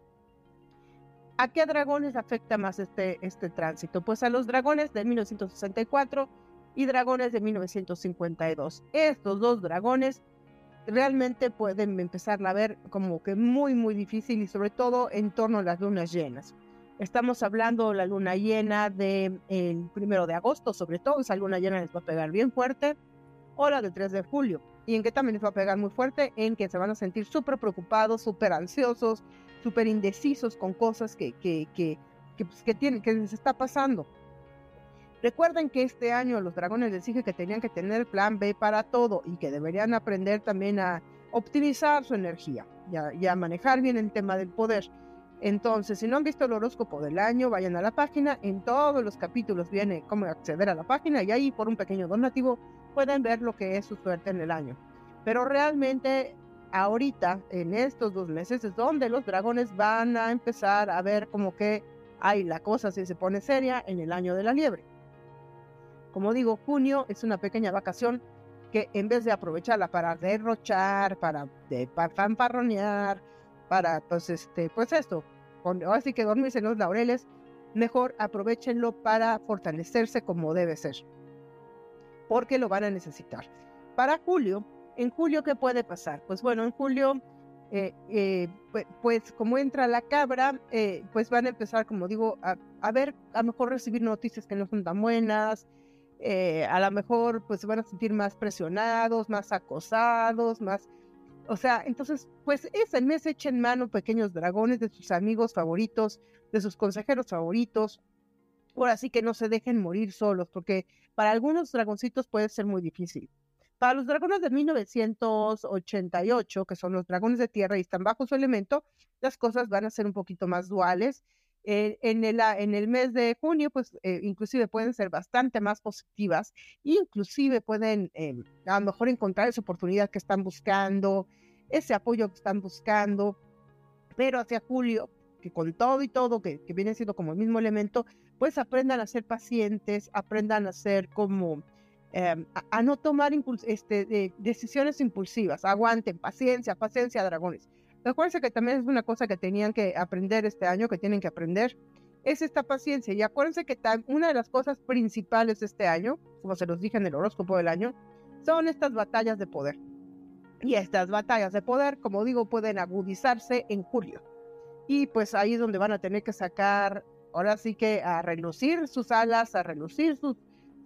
¿A 1.38 1.48
qué 1.48 1.64
dragones 1.64 2.16
afecta 2.16 2.58
más 2.58 2.78
este, 2.80 3.18
este 3.20 3.50
tránsito? 3.50 4.00
Pues 4.00 4.22
a 4.22 4.30
los 4.30 4.46
dragones 4.46 4.92
de 4.92 5.04
1964 5.04 6.28
y 6.76 6.86
dragones 6.86 7.32
de 7.32 7.40
1952. 7.40 8.84
Estos 8.92 9.40
dos 9.40 9.62
dragones 9.62 10.22
realmente 10.86 11.50
pueden 11.50 11.98
empezar 11.98 12.46
a 12.46 12.52
ver 12.52 12.78
como 12.90 13.22
que 13.22 13.34
muy, 13.34 13.74
muy 13.74 13.94
difícil 13.94 14.42
y 14.42 14.46
sobre 14.46 14.70
todo 14.70 15.08
en 15.10 15.32
torno 15.32 15.58
a 15.58 15.62
las 15.62 15.80
lunas 15.80 16.12
llenas. 16.12 16.54
Estamos 16.98 17.42
hablando 17.42 17.90
de 17.90 17.96
la 17.96 18.06
luna 18.06 18.36
llena 18.36 18.88
del 18.88 19.40
el 19.48 19.90
primero 19.92 20.26
de 20.26 20.34
agosto, 20.34 20.72
sobre 20.72 20.98
todo, 20.98 21.20
esa 21.20 21.34
luna 21.34 21.58
llena 21.58 21.80
les 21.80 21.94
va 21.94 22.00
a 22.00 22.04
pegar 22.04 22.30
bien 22.30 22.52
fuerte, 22.52 22.96
o 23.56 23.68
la 23.68 23.82
del 23.82 23.92
3 23.92 24.12
de 24.12 24.22
julio. 24.22 24.62
¿Y 24.86 24.94
en 24.94 25.02
qué 25.02 25.10
también 25.10 25.34
les 25.34 25.44
va 25.44 25.48
a 25.48 25.52
pegar 25.52 25.76
muy 25.76 25.90
fuerte? 25.90 26.32
En 26.36 26.56
que 26.56 26.68
se 26.68 26.78
van 26.78 26.90
a 26.90 26.94
sentir 26.94 27.26
súper 27.26 27.58
preocupados, 27.58 28.22
súper 28.22 28.52
ansiosos, 28.52 29.24
súper 29.62 29.88
indecisos 29.88 30.56
con 30.56 30.72
cosas 30.72 31.16
que, 31.16 31.32
que, 31.32 31.66
que, 31.74 31.98
que, 32.36 32.44
pues, 32.44 32.62
que, 32.62 32.74
tienen, 32.74 33.02
que 33.02 33.12
les 33.12 33.32
está 33.32 33.52
pasando. 33.52 34.06
Recuerden 35.22 35.70
que 35.70 35.82
este 35.82 36.12
año 36.12 36.40
los 36.40 36.54
dragones 36.54 36.92
les 36.92 37.04
dije 37.04 37.22
que 37.22 37.32
tenían 37.32 37.60
que 37.60 37.68
tener 37.68 38.06
plan 38.06 38.38
B 38.38 38.54
para 38.54 38.82
todo 38.82 39.22
y 39.24 39.36
que 39.36 39.50
deberían 39.50 39.94
aprender 39.94 40.40
también 40.40 40.78
a 40.78 41.02
optimizar 41.32 42.04
su 42.04 42.14
energía 42.14 42.66
y 43.18 43.26
a, 43.26 43.36
manejar 43.36 43.80
bien 43.80 43.96
el 43.96 44.12
tema 44.12 44.36
del 44.36 44.48
poder. 44.48 44.90
Entonces, 45.40 45.98
si 45.98 46.06
no 46.06 46.16
han 46.16 46.24
visto 46.24 46.44
el 46.44 46.52
horóscopo 46.52 47.00
del 47.00 47.18
año, 47.18 47.50
vayan 47.50 47.76
a 47.76 47.82
la 47.82 47.90
página. 47.90 48.38
En 48.42 48.62
todos 48.62 49.02
los 49.02 49.16
capítulos 49.16 49.70
viene 49.70 50.04
cómo 50.06 50.26
acceder 50.26 50.68
a 50.68 50.74
la 50.74 50.84
página 50.84 51.22
y 51.22 51.30
ahí 51.30 51.50
por 51.50 51.68
un 51.68 51.76
pequeño 51.76 52.08
donativo 52.08 52.58
pueden 52.94 53.22
ver 53.22 53.42
lo 53.42 53.54
que 53.54 53.76
es 53.76 53.84
su 53.84 53.96
suerte 53.96 54.30
en 54.30 54.40
el 54.40 54.50
año. 54.50 54.76
Pero 55.24 55.44
realmente 55.44 56.34
ahorita, 56.72 57.40
en 57.50 57.74
estos 57.74 58.14
dos 58.14 58.28
meses, 58.28 58.64
es 58.64 58.74
donde 58.76 59.08
los 59.08 59.26
dragones 59.26 59.74
van 59.76 60.16
a 60.16 60.30
empezar 60.30 60.88
a 60.88 61.02
ver 61.02 61.28
como 61.28 61.54
que 61.54 61.82
hay 62.20 62.44
la 62.44 62.60
cosa 62.60 62.90
si 62.90 63.04
se 63.04 63.14
pone 63.14 63.40
seria 63.40 63.84
en 63.86 64.00
el 64.00 64.12
año 64.12 64.34
de 64.34 64.42
la 64.42 64.52
liebre. 64.52 64.95
Como 66.16 66.32
digo, 66.32 66.58
junio 66.64 67.04
es 67.10 67.24
una 67.24 67.36
pequeña 67.36 67.70
vacación 67.70 68.22
que 68.72 68.88
en 68.94 69.06
vez 69.06 69.26
de 69.26 69.32
aprovecharla 69.32 69.88
para 69.88 70.16
derrochar, 70.16 71.18
para, 71.18 71.46
de, 71.68 71.86
para 71.88 72.08
fanfarronear, 72.08 73.20
para 73.68 74.00
pues 74.00 74.30
este, 74.30 74.70
pues 74.70 74.94
esto, 74.94 75.22
así 75.92 76.14
que 76.14 76.24
dormirse 76.24 76.60
en 76.60 76.64
los 76.64 76.78
laureles, 76.78 77.28
mejor 77.74 78.14
aprovechenlo 78.18 78.92
para 79.02 79.38
fortalecerse 79.40 80.22
como 80.22 80.54
debe 80.54 80.78
ser, 80.78 80.96
porque 82.30 82.58
lo 82.58 82.70
van 82.70 82.84
a 82.84 82.90
necesitar. 82.90 83.44
Para 83.94 84.16
julio, 84.16 84.64
en 84.96 85.10
julio, 85.10 85.42
¿qué 85.42 85.54
puede 85.54 85.84
pasar? 85.84 86.22
Pues 86.26 86.40
bueno, 86.40 86.64
en 86.64 86.70
julio, 86.70 87.20
eh, 87.70 87.92
eh, 88.08 88.48
pues, 89.02 89.32
como 89.32 89.58
entra 89.58 89.86
la 89.86 90.00
cabra, 90.00 90.58
eh, 90.70 91.04
pues 91.12 91.28
van 91.28 91.44
a 91.44 91.50
empezar, 91.50 91.84
como 91.84 92.08
digo, 92.08 92.38
a, 92.40 92.90
ver, 92.92 93.14
a 93.34 93.42
lo 93.42 93.48
mejor 93.48 93.68
recibir 93.68 94.00
noticias 94.00 94.46
que 94.46 94.56
no 94.56 94.66
son 94.66 94.82
tan 94.82 95.02
buenas, 95.02 95.66
a 96.20 96.80
lo 96.80 96.90
mejor 96.90 97.44
pues 97.46 97.60
se 97.60 97.66
van 97.66 97.80
a 97.80 97.82
sentir 97.82 98.12
más 98.12 98.36
presionados, 98.36 99.28
más 99.28 99.52
acosados, 99.52 100.60
más... 100.60 100.88
O 101.48 101.56
sea, 101.56 101.82
entonces, 101.86 102.26
pues 102.44 102.68
es 102.72 102.92
el 102.94 103.06
mes 103.06 103.24
echen 103.24 103.60
mano 103.60 103.88
pequeños 103.88 104.32
dragones 104.32 104.80
de 104.80 104.88
sus 104.88 105.12
amigos 105.12 105.54
favoritos, 105.54 106.20
de 106.52 106.60
sus 106.60 106.76
consejeros 106.76 107.28
favoritos. 107.28 108.00
Ahora 108.74 108.96
sí 108.96 109.10
que 109.10 109.22
no 109.22 109.32
se 109.32 109.48
dejen 109.48 109.80
morir 109.80 110.12
solos, 110.12 110.48
porque 110.52 110.86
para 111.14 111.30
algunos 111.30 111.70
dragoncitos 111.72 112.26
puede 112.26 112.48
ser 112.48 112.66
muy 112.66 112.82
difícil. 112.82 113.30
Para 113.78 113.94
los 113.94 114.06
dragones 114.06 114.40
de 114.40 114.50
1988, 114.50 116.64
que 116.64 116.76
son 116.76 116.94
los 116.94 117.06
dragones 117.06 117.38
de 117.38 117.48
tierra 117.48 117.78
y 117.78 117.82
están 117.82 118.02
bajo 118.04 118.26
su 118.26 118.34
elemento, 118.34 118.84
las 119.20 119.38
cosas 119.38 119.68
van 119.68 119.84
a 119.84 119.90
ser 119.90 120.06
un 120.06 120.12
poquito 120.12 120.48
más 120.48 120.68
duales. 120.68 121.24
Eh, 121.68 121.98
en, 122.02 122.22
el, 122.22 122.40
en 122.40 122.76
el 122.76 122.86
mes 122.86 123.12
de 123.12 123.36
junio, 123.40 123.70
pues 123.70 123.98
eh, 124.04 124.20
inclusive 124.22 124.68
pueden 124.68 124.94
ser 124.94 125.10
bastante 125.10 125.60
más 125.60 125.80
positivas, 125.80 126.54
inclusive 126.84 127.60
pueden 127.60 128.08
eh, 128.14 128.36
a 128.66 128.78
lo 128.78 128.86
mejor 128.86 129.08
encontrar 129.08 129.48
esa 129.48 129.62
oportunidad 129.62 130.08
que 130.08 130.18
están 130.18 130.44
buscando, 130.44 131.26
ese 131.68 131.92
apoyo 131.92 132.28
que 132.28 132.36
están 132.36 132.60
buscando, 132.60 133.36
pero 134.16 134.38
hacia 134.38 134.60
julio, 134.60 135.10
que 135.40 135.50
con 135.50 135.72
todo 135.72 136.02
y 136.02 136.08
todo, 136.08 136.40
que, 136.40 136.62
que 136.64 136.72
viene 136.72 136.94
siendo 136.94 137.14
como 137.14 137.32
el 137.32 137.38
mismo 137.38 137.58
elemento, 137.58 138.06
pues 138.38 138.58
aprendan 138.58 139.00
a 139.00 139.06
ser 139.08 139.24
pacientes, 139.24 140.08
aprendan 140.12 140.68
a 140.68 140.72
ser 140.72 141.08
como 141.08 141.64
Em, 142.18 142.46
a, 142.70 142.82
no 142.82 142.96
tomar 142.96 143.32
este, 143.66 144.32
decisiones 144.38 145.02
impulsivas. 145.02 145.66
Aguanten, 145.66 146.16
paciencia, 146.16 146.74
paciencia, 146.74 147.22
dragones. 147.22 147.68
Acuérdense 148.06 148.40
que 148.40 148.50
también 148.50 148.78
es 148.78 148.86
una 148.86 149.02
cosa 149.02 149.26
que 149.26 149.36
tenían 149.36 149.72
que 149.72 149.94
aprender 149.96 150.46
este 150.46 150.66
año, 150.66 150.88
que 150.88 150.96
tienen 150.96 151.20
que 151.20 151.26
aprender, 151.26 151.76
es 152.22 152.40
esta 152.40 152.62
paciencia. 152.62 153.12
Y 153.12 153.22
acuérdense 153.22 153.64
que 153.64 153.78
una 154.06 154.28
de 154.28 154.34
las 154.34 154.48
cosas 154.48 154.78
principales 154.78 155.60
de 155.60 155.66
este 155.66 155.88
año, 155.88 156.18
como 156.40 156.54
se 156.54 156.66
los 156.66 156.80
dije 156.80 156.98
en 156.98 157.06
el 157.06 157.14
horóscopo 157.14 157.56
del 157.56 157.68
año, 157.68 157.94
son 158.44 158.68
estas 158.68 158.92
batallas 158.92 159.38
de 159.38 159.48
poder. 159.48 159.76
Y 160.60 160.74
estas 160.74 161.08
batallas 161.08 161.52
de 161.52 161.62
poder, 161.62 161.98
como 161.98 162.24
digo, 162.24 162.48
pueden 162.48 162.78
agudizarse 162.78 163.66
en 163.68 163.82
julio. 163.82 164.22
Y 164.86 165.08
pues 165.08 165.34
ahí 165.34 165.54
es 165.54 165.60
donde 165.60 165.78
van 165.78 165.92
a 165.92 165.98
tener 165.98 166.22
que 166.22 166.32
sacar, 166.32 167.04
ahora 167.34 167.56
sí 167.56 167.74
que 167.74 168.02
a 168.02 168.22
relucir 168.22 168.86
sus 168.86 169.10
alas, 169.10 169.56
a 169.56 169.64
relucir 169.64 170.16
sus 170.16 170.36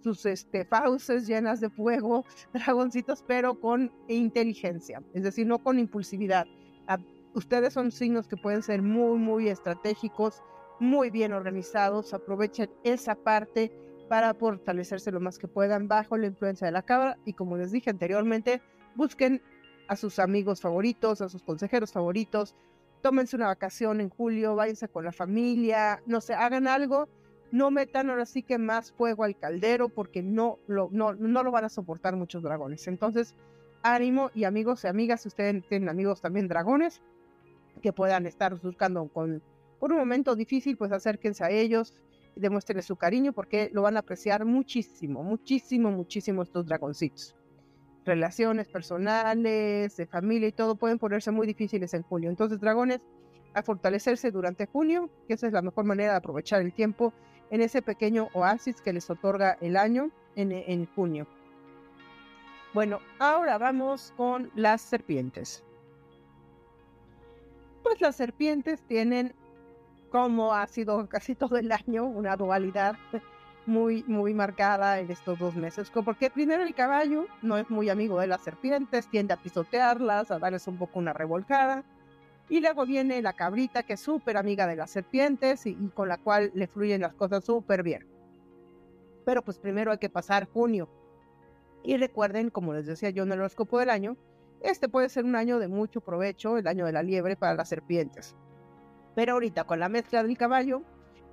sus 0.01 0.25
este, 0.25 0.65
fauces 0.65 1.27
llenas 1.27 1.59
de 1.59 1.69
fuego, 1.69 2.25
dragoncitos, 2.53 3.23
pero 3.27 3.59
con 3.59 3.91
inteligencia, 4.07 5.03
es 5.13 5.23
decir, 5.23 5.45
no 5.45 5.59
con 5.59 5.77
impulsividad. 5.79 6.47
Ustedes 7.33 7.73
son 7.73 7.91
signos 7.91 8.27
que 8.27 8.35
pueden 8.35 8.61
ser 8.61 8.81
muy, 8.81 9.17
muy 9.17 9.47
estratégicos, 9.47 10.43
muy 10.79 11.09
bien 11.09 11.31
organizados, 11.31 12.13
aprovechen 12.13 12.69
esa 12.83 13.15
parte 13.15 13.71
para 14.09 14.33
fortalecerse 14.33 15.11
lo 15.11 15.21
más 15.21 15.37
que 15.37 15.47
puedan 15.47 15.87
bajo 15.87 16.17
la 16.17 16.27
influencia 16.27 16.65
de 16.65 16.73
la 16.73 16.81
cabra 16.81 17.17
y 17.23 17.33
como 17.33 17.55
les 17.55 17.71
dije 17.71 17.89
anteriormente, 17.89 18.61
busquen 18.95 19.41
a 19.87 19.95
sus 19.95 20.19
amigos 20.19 20.59
favoritos, 20.59 21.21
a 21.21 21.29
sus 21.29 21.43
consejeros 21.43 21.93
favoritos, 21.93 22.55
tómense 23.01 23.37
una 23.37 23.47
vacación 23.47 24.01
en 24.01 24.09
julio, 24.09 24.55
váyanse 24.55 24.89
con 24.89 25.05
la 25.05 25.13
familia, 25.13 26.03
no 26.05 26.19
sé, 26.19 26.33
hagan 26.33 26.67
algo 26.67 27.07
no 27.51 27.69
metan 27.69 28.09
ahora 28.09 28.25
sí 28.25 28.43
que 28.43 28.57
más 28.57 28.91
fuego 28.91 29.23
al 29.23 29.37
caldero 29.37 29.89
porque 29.89 30.23
no 30.23 30.59
lo, 30.67 30.89
no, 30.91 31.13
no 31.13 31.43
lo 31.43 31.51
van 31.51 31.65
a 31.65 31.69
soportar 31.69 32.15
muchos 32.15 32.43
dragones. 32.43 32.87
Entonces, 32.87 33.35
ánimo 33.83 34.31
y 34.33 34.43
amigos 34.43 34.83
y 34.83 34.87
amigas, 34.87 35.21
si 35.21 35.27
ustedes 35.27 35.67
tienen 35.67 35.89
amigos 35.89 36.21
también 36.21 36.47
dragones 36.47 37.01
que 37.81 37.93
puedan 37.93 38.25
estar 38.25 38.59
buscando 38.59 39.07
con, 39.07 39.41
por 39.79 39.91
un 39.91 39.97
momento 39.97 40.35
difícil, 40.35 40.77
pues 40.77 40.91
acérquense 40.91 41.43
a 41.43 41.49
ellos, 41.49 41.93
demuéstrenles 42.35 42.85
su 42.85 42.95
cariño 42.95 43.33
porque 43.33 43.69
lo 43.73 43.81
van 43.81 43.97
a 43.97 44.01
apreciar 44.01 44.45
muchísimo, 44.45 45.23
muchísimo, 45.23 45.91
muchísimo 45.91 46.43
estos 46.43 46.65
dragoncitos. 46.65 47.35
Relaciones 48.05 48.67
personales, 48.67 49.95
de 49.95 50.05
familia 50.07 50.47
y 50.47 50.51
todo 50.51 50.75
pueden 50.75 50.97
ponerse 50.97 51.31
muy 51.31 51.45
difíciles 51.45 51.93
en 51.93 52.01
julio. 52.03 52.29
Entonces, 52.29 52.59
dragones, 52.59 53.01
a 53.53 53.63
fortalecerse 53.63 54.31
durante 54.31 54.65
junio, 54.65 55.09
que 55.27 55.33
esa 55.33 55.47
es 55.47 55.53
la 55.53 55.61
mejor 55.61 55.85
manera 55.85 56.11
de 56.11 56.17
aprovechar 56.17 56.61
el 56.61 56.73
tiempo 56.73 57.13
en 57.49 57.61
ese 57.61 57.81
pequeño 57.81 58.29
oasis 58.33 58.81
que 58.81 58.93
les 58.93 59.09
otorga 59.09 59.57
el 59.61 59.75
año 59.75 60.09
en, 60.35 60.85
junio. 60.95 61.27
Bueno, 62.73 62.99
ahora 63.19 63.57
vamos 63.57 64.13
con 64.15 64.49
las 64.55 64.81
serpientes. 64.81 65.63
Pues 67.83 67.99
las 67.99 68.15
serpientes 68.15 68.81
tienen 68.83 69.33
como 70.09 70.53
ha 70.53 70.67
sido 70.67 71.07
casi 71.07 71.35
todo 71.35 71.57
el 71.57 71.71
año, 71.71 72.05
una 72.05 72.35
dualidad 72.35 72.95
muy, 73.65 74.03
muy 74.07 74.33
marcada 74.33 74.99
en 74.99 75.09
estos 75.09 75.39
dos 75.39 75.55
meses. 75.55 75.89
Porque 75.89 76.29
primero 76.29 76.63
el 76.63 76.75
caballo 76.75 77.27
no 77.41 77.57
es 77.57 77.69
muy 77.69 77.89
amigo 77.89 78.19
de 78.19 78.27
las 78.27 78.41
serpientes, 78.41 79.07
tiende 79.07 79.33
a 79.33 79.37
pisotearlas, 79.37 80.31
a 80.31 80.39
darles 80.39 80.67
un 80.67 80.77
poco 80.77 80.99
una 80.99 81.13
revolcada. 81.13 81.83
Y 82.49 82.59
luego 82.59 82.85
viene 82.85 83.21
la 83.21 83.33
cabrita, 83.33 83.83
que 83.83 83.93
es 83.93 84.01
súper 84.01 84.35
amiga 84.35 84.67
de 84.67 84.75
las 84.75 84.91
serpientes 84.91 85.65
y, 85.65 85.75
con 85.93 86.09
la 86.09 86.17
cual 86.17 86.51
le 86.53 86.67
fluyen 86.67 87.01
las 87.01 87.13
cosas 87.13 87.45
súper 87.45 87.81
bien. 87.81 88.05
Pero 89.25 89.41
pues 89.41 89.57
primero 89.59 89.91
hay 89.91 89.97
que 89.97 90.09
pasar 90.09 90.49
junio. 90.49 90.89
Y 91.83 91.97
recuerden, 91.97 92.49
como 92.49 92.73
les 92.73 92.85
decía 92.85 93.09
yo 93.09 93.23
en 93.23 93.31
el 93.31 93.39
horóscopo 93.39 93.79
del 93.79 93.89
año, 93.89 94.17
este 94.61 94.87
puede 94.87 95.09
ser 95.09 95.25
un 95.25 95.35
año 95.35 95.59
de 95.59 95.67
mucho 95.67 96.01
provecho, 96.01 96.57
el 96.57 96.67
año 96.67 96.85
de 96.85 96.91
la 96.91 97.03
liebre 97.03 97.35
para 97.35 97.55
las 97.55 97.69
serpientes. 97.69 98.35
Pero 99.15 99.33
ahorita 99.33 99.63
con 99.63 99.79
la 99.79 99.89
mezcla 99.89 100.23
del 100.23 100.37
caballo, 100.37 100.83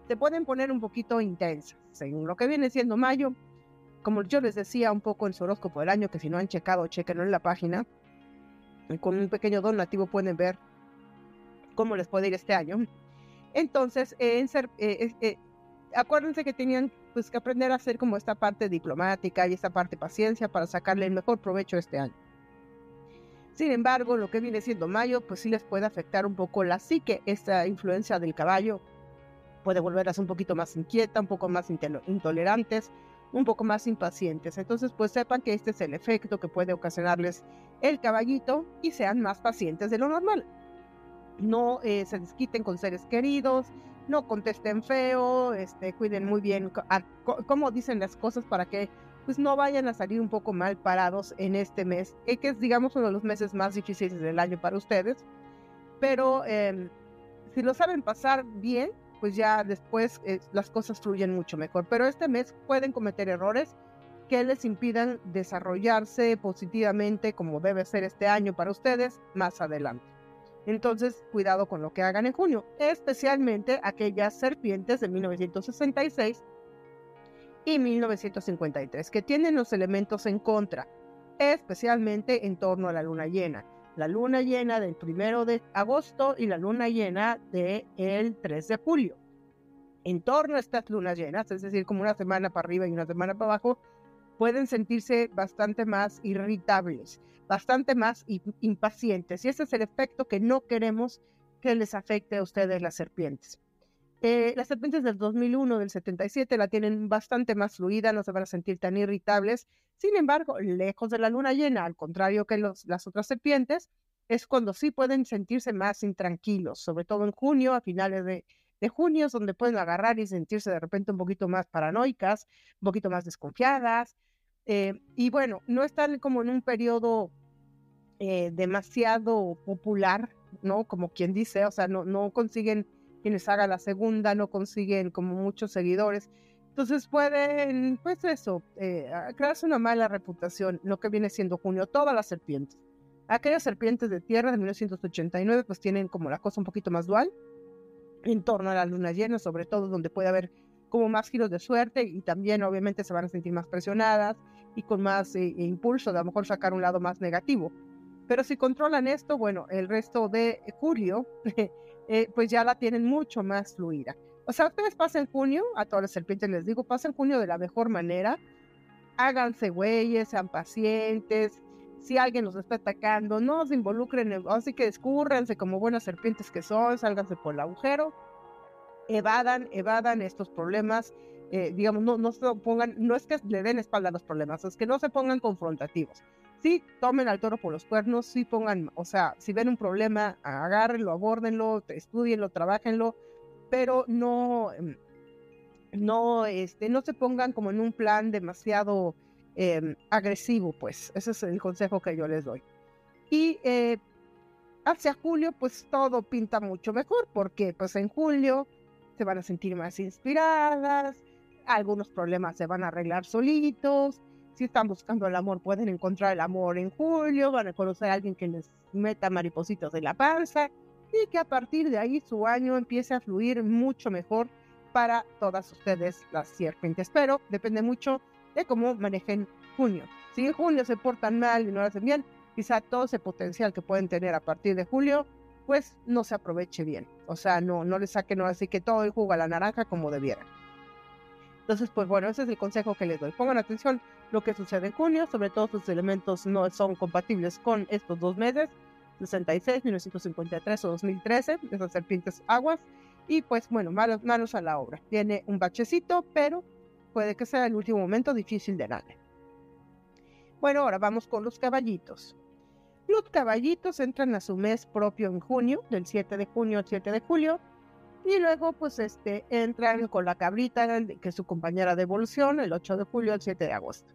se 0.07 0.17
pueden 0.17 0.47
poner 0.47 0.73
un 0.73 0.81
poquito 0.81 1.21
intensas. 1.21 1.79
Según 1.93 2.27
lo 2.27 2.37
que 2.37 2.47
viene 2.47 2.71
siendo 2.71 2.97
mayo, 2.97 3.35
como 4.03 4.23
yo 4.23 4.41
les 4.41 4.55
decía 4.55 4.91
un 4.91 5.03
poco 5.03 5.27
en 5.27 5.35
su 5.35 5.45
horóscopo 5.45 5.81
del 5.81 5.91
año, 5.91 6.09
que 6.09 6.19
si 6.19 6.31
no 6.31 6.39
han 6.39 6.49
checado, 6.49 6.87
chequenlo 6.87 7.23
en 7.23 7.31
la 7.31 7.41
página. 7.41 7.87
Con 9.01 9.19
un 9.19 9.29
pequeño 9.29 9.61
donativo 9.61 10.07
pueden 10.07 10.37
ver 10.37 10.59
cómo 11.75 11.95
les 11.95 12.09
puede 12.09 12.29
ir 12.29 12.35
este 12.35 12.55
año. 12.55 12.87
Entonces, 13.53 14.17
en 14.19 14.49
ser, 14.49 14.71
eh, 14.79 15.15
eh, 15.21 15.37
acuérdense 15.95 16.43
que 16.43 16.55
tenían 16.55 16.91
pues, 17.19 17.31
que 17.31 17.39
aprender 17.39 17.73
a 17.73 17.75
hacer 17.75 17.99
como 17.99 18.17
esta 18.17 18.37
parte 18.37 18.69
diplomática 18.69 19.47
y 19.47 19.55
esta 19.55 19.71
parte 19.71 19.97
paciencia 19.97 20.49
para 20.49 20.67
sacarle 20.67 21.07
el 21.07 21.13
mejor 21.13 21.39
provecho 21.39 21.77
este 21.77 21.99
año. 21.99 22.15
Sin 23.55 23.73
embargo, 23.73 24.17
lo 24.17 24.31
que 24.31 24.41
viene 24.41 24.61
siendo 24.61 24.87
mayo, 24.87 25.21
pues 25.21 25.41
sí 25.41 25.49
les 25.49 25.65
puede 25.65 25.85
afectar 25.85 26.27
un 26.27 26.37
poco 26.37 26.63
la 26.63 26.79
psique, 26.79 27.23
esta 27.27 27.67
influencia 27.67 28.21
del 28.21 28.35
caballo 28.35 28.81
puede 29.65 29.81
volverlas 29.81 30.19
un 30.19 30.27
poquito 30.29 30.55
más 30.55 30.77
inquieta, 30.77 31.21
un 31.21 31.27
poco 31.27 31.49
más 31.49 31.69
intolerantes, 31.71 32.91
un 33.33 33.45
poco 33.45 33.65
más 33.65 33.87
impacientes. 33.87 34.57
Entonces, 34.57 34.93
pues 34.93 35.11
sepan 35.11 35.43
que 35.43 35.53
este 35.53 35.73
es 35.73 35.81
el 35.81 35.95
efecto 35.95 36.39
que 36.39 36.49
puede 36.49 36.73
ocasionarles 36.73 37.45
el 37.83 38.01
caballito 38.01 38.65
y 38.81 38.93
sean 38.93 39.21
más 39.21 39.41
pacientes 39.41 39.91
de 39.91 39.99
lo 39.99 40.09
normal. 40.09 40.47
No 41.39 41.81
eh, 41.83 42.07
se 42.07 42.19
desquiten 42.19 42.63
con 42.63 42.79
seres 42.79 43.05
queridos, 43.07 43.67
no 44.09 44.27
contesten 44.27 44.83
feo, 44.83 45.55
este, 45.55 45.93
cuiden 45.93 46.27
muy 46.27 46.41
bien 46.41 46.73
cómo 47.47 47.71
dicen 47.71 48.01
las 48.01 48.17
cosas 48.17 48.45
para 48.45 48.67
que 48.67 48.89
pues 49.25 49.39
no 49.39 49.57
vayan 49.57 49.89
a 49.89 49.93
salir 49.93 50.21
un 50.21 50.31
poco 50.31 50.55
mal 50.55 50.79
parados 50.79 51.35
en 51.37 51.55
este 51.55 51.85
mes, 51.85 52.17
eh, 52.27 52.39
que 52.39 52.49
es 52.49 52.61
digamos 52.61 52.97
uno 52.97 53.07
de 53.07 53.13
los 53.13 53.25
meses 53.25 53.53
más 53.53 53.75
difíciles 53.75 54.19
del 54.19 54.39
año 54.39 54.59
para 54.59 54.77
ustedes. 54.77 55.25
Pero 56.01 56.45
em, 56.47 56.89
si 57.55 57.63
lo 57.63 57.75
saben 57.75 58.03
pasar 58.03 58.45
bien, 58.45 58.91
pues 59.21 59.37
ya 59.37 59.65
después 59.65 60.21
eh, 60.25 60.41
las 60.53 60.71
cosas 60.71 61.01
fluyen 61.01 61.35
mucho 61.35 61.57
mejor. 61.57 61.87
Pero 61.91 62.07
este 62.07 62.29
mes 62.29 62.55
pueden 62.67 62.93
cometer 62.93 63.29
errores 63.29 63.77
que 64.29 64.43
les 64.45 64.65
impidan 64.65 65.21
desarrollarse 65.25 66.37
positivamente 66.37 67.33
como 67.33 67.61
debe 67.61 67.85
ser 67.85 68.05
este 68.05 68.29
año 68.29 68.55
para 68.55 68.71
ustedes 68.71 69.21
más 69.35 69.61
adelante. 69.61 70.18
Entonces, 70.69 71.25
cuidado 71.33 71.65
con 71.65 71.81
lo 71.81 71.95
que 71.95 72.03
hagan 72.03 72.27
en 72.27 72.35
junio, 72.35 72.67
especialmente 72.79 73.81
aquellas 73.83 74.39
serpientes 74.39 75.01
de 75.01 75.09
1966 75.09 76.45
y 77.65 77.79
1953, 77.79 79.11
que 79.11 79.23
tienen 79.23 79.55
los 79.55 79.73
elementos 79.73 80.27
en 80.27 80.39
contra, 80.39 80.87
especialmente 81.39 82.47
en 82.47 82.59
torno 82.59 82.87
a 82.87 82.93
la 82.93 83.03
luna 83.03 83.27
llena. 83.29 83.65
La 83.97 84.09
luna 84.09 84.43
llena 84.43 84.79
del 84.79 84.95
primero 84.95 85.47
de 85.47 85.63
agosto 85.73 86.35
y 86.37 86.47
la 86.47 86.59
luna 86.59 86.91
llena 86.91 87.39
del 87.51 87.87
el 87.97 88.37
3 88.37 88.69
de 88.69 88.77
julio. 88.77 89.17
En 90.05 90.21
torno 90.21 90.57
a 90.57 90.61
estas 90.61 90.91
lunas 90.91 91.17
llenas, 91.17 91.51
es 91.51 91.63
decir, 91.63 91.87
como 91.87 92.03
una 92.03 92.13
semana 92.13 92.51
para 92.51 92.67
arriba 92.67 92.87
y 92.87 92.93
una 92.93 93.07
semana 93.07 93.33
para 93.33 93.53
abajo, 93.53 93.79
pueden 94.39 94.67
sentirse 94.67 95.29
bastante 95.35 95.85
más 95.85 96.21
irritables, 96.23 97.21
bastante 97.49 97.95
más 97.95 98.25
impacientes. 98.61 99.45
Y 99.45 99.49
ese 99.49 99.65
es 99.65 99.73
el 99.73 99.83
efecto 99.83 100.27
que 100.27 100.41
no 100.41 100.63
queremos 100.63 101.21
que 101.61 101.75
les 101.75 101.95
afecte 101.95 102.37
a 102.37 102.43
ustedes 102.43 102.81
las 102.81 102.95
serpientes. 102.95 103.59
Eh, 104.21 104.55
las 104.57 104.69
serpientes 104.69 105.03
del 105.03 105.19
2001, 105.19 105.79
del 105.79 105.91
77, 105.91 106.57
la 106.57 106.69
tienen 106.69 107.09
bastante 107.09 107.55
más 107.55 107.77
fluida, 107.77 108.13
no 108.13 108.23
se 108.23 108.33
van 108.33 108.45
a 108.45 108.47
sentir 108.47 108.79
tan 108.79 108.97
irritables. 108.97 109.67
Sin 109.97 110.17
embargo, 110.17 110.59
lejos 110.61 111.11
de 111.11 111.19
la 111.19 111.31
luna 111.31 111.53
llena, 111.53 111.85
al 111.85 111.97
contrario 111.97 112.45
que 112.45 112.59
las 112.59 113.07
otras 113.07 113.27
serpientes, 113.27 113.91
es 114.29 114.47
cuando 114.47 114.73
sí 114.75 114.91
pueden 114.91 115.25
sentirse 115.25 115.73
más 115.73 116.03
intranquilos, 116.03 116.81
sobre 116.81 117.05
todo 117.05 117.25
en 117.25 117.33
junio, 117.33 117.75
a 117.75 117.81
finales 117.81 118.25
de, 118.25 118.45
junio, 118.87 119.27
es 119.27 119.33
donde 119.33 119.55
pueden 119.55 119.77
agarrar 119.77 120.21
y 120.21 120.29
sentirse 120.29 120.71
de 120.71 120.79
repente 120.79 121.11
un 121.11 121.19
poquito 121.19 121.49
más 121.49 121.67
paranoicas, 121.67 122.47
un 122.81 122.87
poquito 122.87 123.11
más 123.11 123.25
desconfiadas. 123.25 124.17
Eh, 124.67 125.01
y 125.17 125.31
bueno, 125.31 125.63
no 125.67 125.83
están 125.83 126.21
como 126.21 126.43
en 126.43 126.51
un 126.51 126.63
periodo 126.63 127.33
eh, 128.21 128.53
demasiado 128.53 129.59
popular, 129.67 130.29
¿no? 130.63 130.85
Como 130.85 131.09
quien 131.09 131.33
dice, 131.33 131.67
o 131.67 131.73
sea, 131.73 131.89
no, 131.89 132.05
no 132.05 132.31
consiguen 132.31 132.87
quienes 133.23 133.49
hagan 133.49 133.71
la 133.71 133.79
segunda 133.79 134.35
no 134.35 134.49
consiguen 134.49 135.11
como 135.11 135.35
muchos 135.35 135.73
seguidores. 135.73 136.31
Entonces 136.71 137.09
pueden, 137.09 137.99
pues 138.03 138.23
eso, 138.25 138.63
eh, 138.77 139.11
crearse 139.37 139.67
una 139.67 139.79
mala 139.79 140.07
reputación, 140.07 140.81
lo 140.85 141.01
que 141.01 141.09
viene 141.09 141.29
siendo 141.29 141.59
junio, 141.59 141.87
todas 141.87 142.15
las 142.15 142.27
serpientes. 142.27 142.79
Aquellas 143.27 143.63
serpientes 143.63 144.11
de 144.11 144.21
tierra 144.21 144.53
de 144.53 144.59
1989 144.59 145.65
pues 145.65 145.81
tienen 145.81 146.09
como 146.09 146.31
la 146.31 146.39
cosa 146.39 146.61
un 146.61 146.65
poquito 146.65 146.91
más 146.91 147.07
dual, 147.07 147.31
en 148.25 148.43
torno 148.43 148.71
a 148.71 148.75
la 148.75 148.87
luna 148.87 149.13
llena, 149.13 149.39
sobre 149.39 149.65
todo 149.65 149.89
donde 149.89 150.11
puede 150.11 150.29
haber 150.29 150.51
como 150.89 151.09
más 151.09 151.29
giros 151.29 151.51
de 151.51 151.59
suerte 151.59 152.03
y 152.03 152.23
también 152.23 152.63
obviamente 152.63 153.05
se 153.05 153.13
van 153.13 153.27
a 153.27 153.29
sentir 153.29 153.53
más 153.53 153.67
presionadas 153.67 154.37
y 154.75 154.83
con 154.83 155.03
más 155.03 155.35
eh, 155.37 155.55
impulso 155.59 156.13
de 156.13 156.19
a 156.19 156.23
lo 156.23 156.27
mejor 156.27 156.47
sacar 156.47 156.73
un 156.73 156.83
lado 156.83 157.01
más 157.01 157.21
negativo. 157.21 157.73
Pero 158.27 158.45
si 158.45 158.57
controlan 158.57 159.07
esto, 159.07 159.39
bueno, 159.39 159.67
el 159.71 159.89
resto 159.89 160.29
de 160.29 160.61
julio 160.81 161.27
Eh, 162.09 162.31
pues 162.35 162.51
ya 162.51 162.65
la 162.65 162.75
tienen 162.75 163.05
mucho 163.05 163.43
más 163.43 163.77
fluida. 163.77 164.17
O 164.47 164.53
sea, 164.53 164.69
ustedes 164.69 164.97
pasen 164.97 165.27
junio, 165.27 165.63
a 165.77 165.85
todas 165.85 166.03
las 166.03 166.11
serpientes 166.11 166.49
les 166.49 166.65
digo, 166.65 166.83
pasen 166.83 167.13
junio 167.13 167.39
de 167.39 167.47
la 167.47 167.59
mejor 167.59 167.91
manera, 167.91 168.39
háganse 169.19 169.69
güeyes, 169.69 170.31
sean 170.31 170.49
pacientes, 170.49 171.61
si 172.01 172.19
alguien 172.19 172.45
los 172.45 172.57
está 172.57 172.77
atacando, 172.77 173.41
no 173.41 173.67
se 173.67 173.75
involucren, 173.75 174.45
así 174.49 174.73
que 174.73 174.87
escúrranse 174.87 175.57
como 175.57 175.79
buenas 175.79 176.05
serpientes 176.05 176.51
que 176.51 176.63
son, 176.63 176.99
sálganse 176.99 177.37
por 177.37 177.55
el 177.55 177.61
agujero, 177.61 178.13
evadan, 179.09 179.69
evadan 179.73 180.23
estos 180.23 180.49
problemas, 180.49 181.15
eh, 181.51 181.73
digamos, 181.75 182.03
no, 182.03 182.19
no 182.19 182.33
se 182.33 182.41
pongan, 182.57 182.95
no 182.99 183.17
es 183.17 183.27
que 183.27 183.39
le 183.49 183.63
den 183.63 183.79
espalda 183.79 184.11
a 184.11 184.13
los 184.13 184.23
problemas, 184.23 184.65
es 184.65 184.77
que 184.77 184.87
no 184.87 184.99
se 184.99 185.09
pongan 185.09 185.41
confrontativos. 185.41 186.23
Sí 186.61 186.83
tomen 187.01 187.29
al 187.29 187.41
toro 187.41 187.57
por 187.57 187.73
los 187.73 187.85
cuernos, 187.85 188.27
sí 188.27 188.45
pongan, 188.45 188.91
o 188.95 189.05
sea, 189.05 189.35
si 189.39 189.53
ven 189.53 189.69
un 189.69 189.77
problema, 189.77 190.39
agárrenlo, 190.43 191.13
abórdenlo, 191.13 191.85
estudienlo, 191.89 192.51
trabajenlo, 192.51 193.17
pero 193.71 194.05
no, 194.09 194.73
em, 194.73 194.97
no, 195.93 196.47
este, 196.47 196.89
no 196.89 197.03
se 197.03 197.15
pongan 197.15 197.53
como 197.53 197.71
en 197.71 197.81
un 197.81 197.93
plan 197.93 198.31
demasiado 198.31 199.15
em, 199.59 199.97
agresivo, 200.09 200.73
pues. 200.73 201.11
Ese 201.17 201.33
es 201.33 201.43
el 201.43 201.61
consejo 201.61 202.01
que 202.01 202.17
yo 202.17 202.29
les 202.29 202.45
doy. 202.45 202.63
Y 203.29 203.59
eh, 203.65 203.99
hacia 204.85 205.15
julio, 205.15 205.53
pues 205.53 205.87
todo 205.91 206.23
pinta 206.23 206.61
mucho 206.61 206.93
mejor, 206.93 207.29
porque 207.33 207.75
pues 207.75 207.97
en 207.97 208.09
julio 208.09 208.69
se 209.17 209.25
van 209.25 209.39
a 209.39 209.43
sentir 209.43 209.75
más 209.75 209.99
inspiradas, 209.99 211.17
algunos 211.67 212.09
problemas 212.09 212.57
se 212.57 212.67
van 212.67 212.85
a 212.85 212.89
arreglar 212.89 213.25
solitos, 213.25 214.21
si 214.55 214.65
están 214.65 214.87
buscando 214.87 215.27
el 215.27 215.35
amor, 215.35 215.61
pueden 215.61 215.89
encontrar 215.89 216.33
el 216.33 216.41
amor 216.41 216.79
en 216.79 216.91
julio, 216.91 217.51
van 217.51 217.67
a 217.67 217.73
conocer 217.73 218.11
a 218.11 218.15
alguien 218.15 218.37
que 218.37 218.47
les 218.47 218.71
meta 218.93 219.29
maripositos 219.29 219.93
en 219.95 220.05
la 220.05 220.15
panza 220.15 220.71
y 221.13 221.27
que 221.27 221.39
a 221.39 221.45
partir 221.45 221.91
de 221.91 221.99
ahí 221.99 222.23
su 222.25 222.47
año 222.47 222.77
empiece 222.77 223.15
a 223.15 223.21
fluir 223.21 223.63
mucho 223.65 224.09
mejor 224.11 224.49
para 224.93 225.25
todas 225.41 225.73
ustedes 225.73 226.25
las 226.33 226.49
serpientes. 226.49 227.11
Pero 227.11 227.41
depende 227.51 227.83
mucho 227.83 228.21
de 228.55 228.65
cómo 228.65 228.95
manejen 228.95 229.49
junio. 229.77 230.05
Si 230.35 230.47
en 230.47 230.53
junio 230.53 230.85
se 230.85 230.97
portan 230.97 231.39
mal 231.39 231.63
y 231.69 231.73
no 231.73 231.81
lo 231.81 231.87
hacen 231.87 232.05
bien, 232.05 232.25
quizá 232.55 232.81
todo 232.81 233.05
ese 233.05 233.19
potencial 233.19 233.73
que 233.73 233.83
pueden 233.83 234.09
tener 234.09 234.35
a 234.35 234.41
partir 234.41 234.75
de 234.75 234.85
julio, 234.85 235.27
pues 235.67 235.97
no 236.07 236.25
se 236.25 236.35
aproveche 236.35 236.85
bien. 236.85 237.07
O 237.27 237.37
sea, 237.37 237.61
no, 237.61 237.85
no 237.85 237.99
les 237.99 238.13
saquen 238.13 238.41
así 238.41 238.69
que 238.69 238.81
todo 238.81 239.05
el 239.05 239.11
jugo 239.11 239.33
a 239.33 239.37
la 239.37 239.49
naranja 239.49 239.85
como 239.85 240.11
debieran. 240.11 240.47
Entonces, 241.61 241.91
pues 241.91 242.09
bueno, 242.09 242.29
ese 242.29 242.45
es 242.45 242.49
el 242.49 242.57
consejo 242.57 242.95
que 242.95 243.05
les 243.05 243.21
doy. 243.21 243.31
Pongan 243.33 243.59
atención 243.59 244.01
lo 244.33 244.43
que 244.43 244.55
sucede 244.55 244.87
en 244.87 244.93
junio, 244.93 245.27
sobre 245.27 245.51
todo 245.51 245.69
sus 245.69 245.89
elementos 245.91 246.47
no 246.47 246.71
son 246.71 246.95
compatibles 246.95 247.59
con 247.59 247.87
estos 247.91 248.19
dos 248.19 248.39
meses, 248.39 248.71
66, 249.19 249.85
1953 249.85 250.85
o 250.87 250.89
2013, 250.89 251.59
esas 251.71 251.93
serpientes 251.93 252.43
aguas. 252.47 252.81
Y 253.27 253.43
pues 253.43 253.69
bueno, 253.69 253.93
manos, 253.93 254.25
manos 254.25 254.55
a 254.55 254.63
la 254.63 254.79
obra. 254.79 255.01
Tiene 255.11 255.45
un 255.47 255.59
bachecito, 255.59 256.25
pero 256.33 256.65
puede 257.19 257.35
que 257.35 257.47
sea 257.47 257.67
el 257.67 257.75
último 257.75 257.99
momento 257.99 258.33
difícil 258.33 258.77
de 258.77 258.87
nadie. 258.87 259.19
Bueno, 260.61 260.83
ahora 260.83 260.99
vamos 260.99 261.27
con 261.27 261.43
los 261.43 261.59
caballitos. 261.59 262.37
Los 263.09 263.29
caballitos 263.29 263.99
entran 263.99 264.37
a 264.37 264.41
su 264.41 264.57
mes 264.57 264.87
propio 264.87 265.27
en 265.27 265.41
junio, 265.41 265.83
del 265.91 266.07
7 266.07 266.37
de 266.37 266.47
junio 266.47 266.79
al 266.79 266.87
7 266.87 267.11
de 267.11 267.19
julio, 267.19 267.59
Y 268.25 268.39
luego, 268.39 268.73
pues, 268.73 269.01
este, 269.01 269.45
entran 269.51 270.07
con 270.07 270.27
la 270.27 270.37
cabrita, 270.37 270.87
que 271.21 271.29
es 271.31 271.35
su 271.35 271.43
compañera 271.43 271.97
de 271.97 272.03
evolución, 272.03 272.61
el 272.61 272.73
8 272.73 272.99
de 272.99 273.03
julio 273.03 273.33
al 273.33 273.41
7 273.41 273.65
de 273.67 273.73
agosto. 273.73 274.13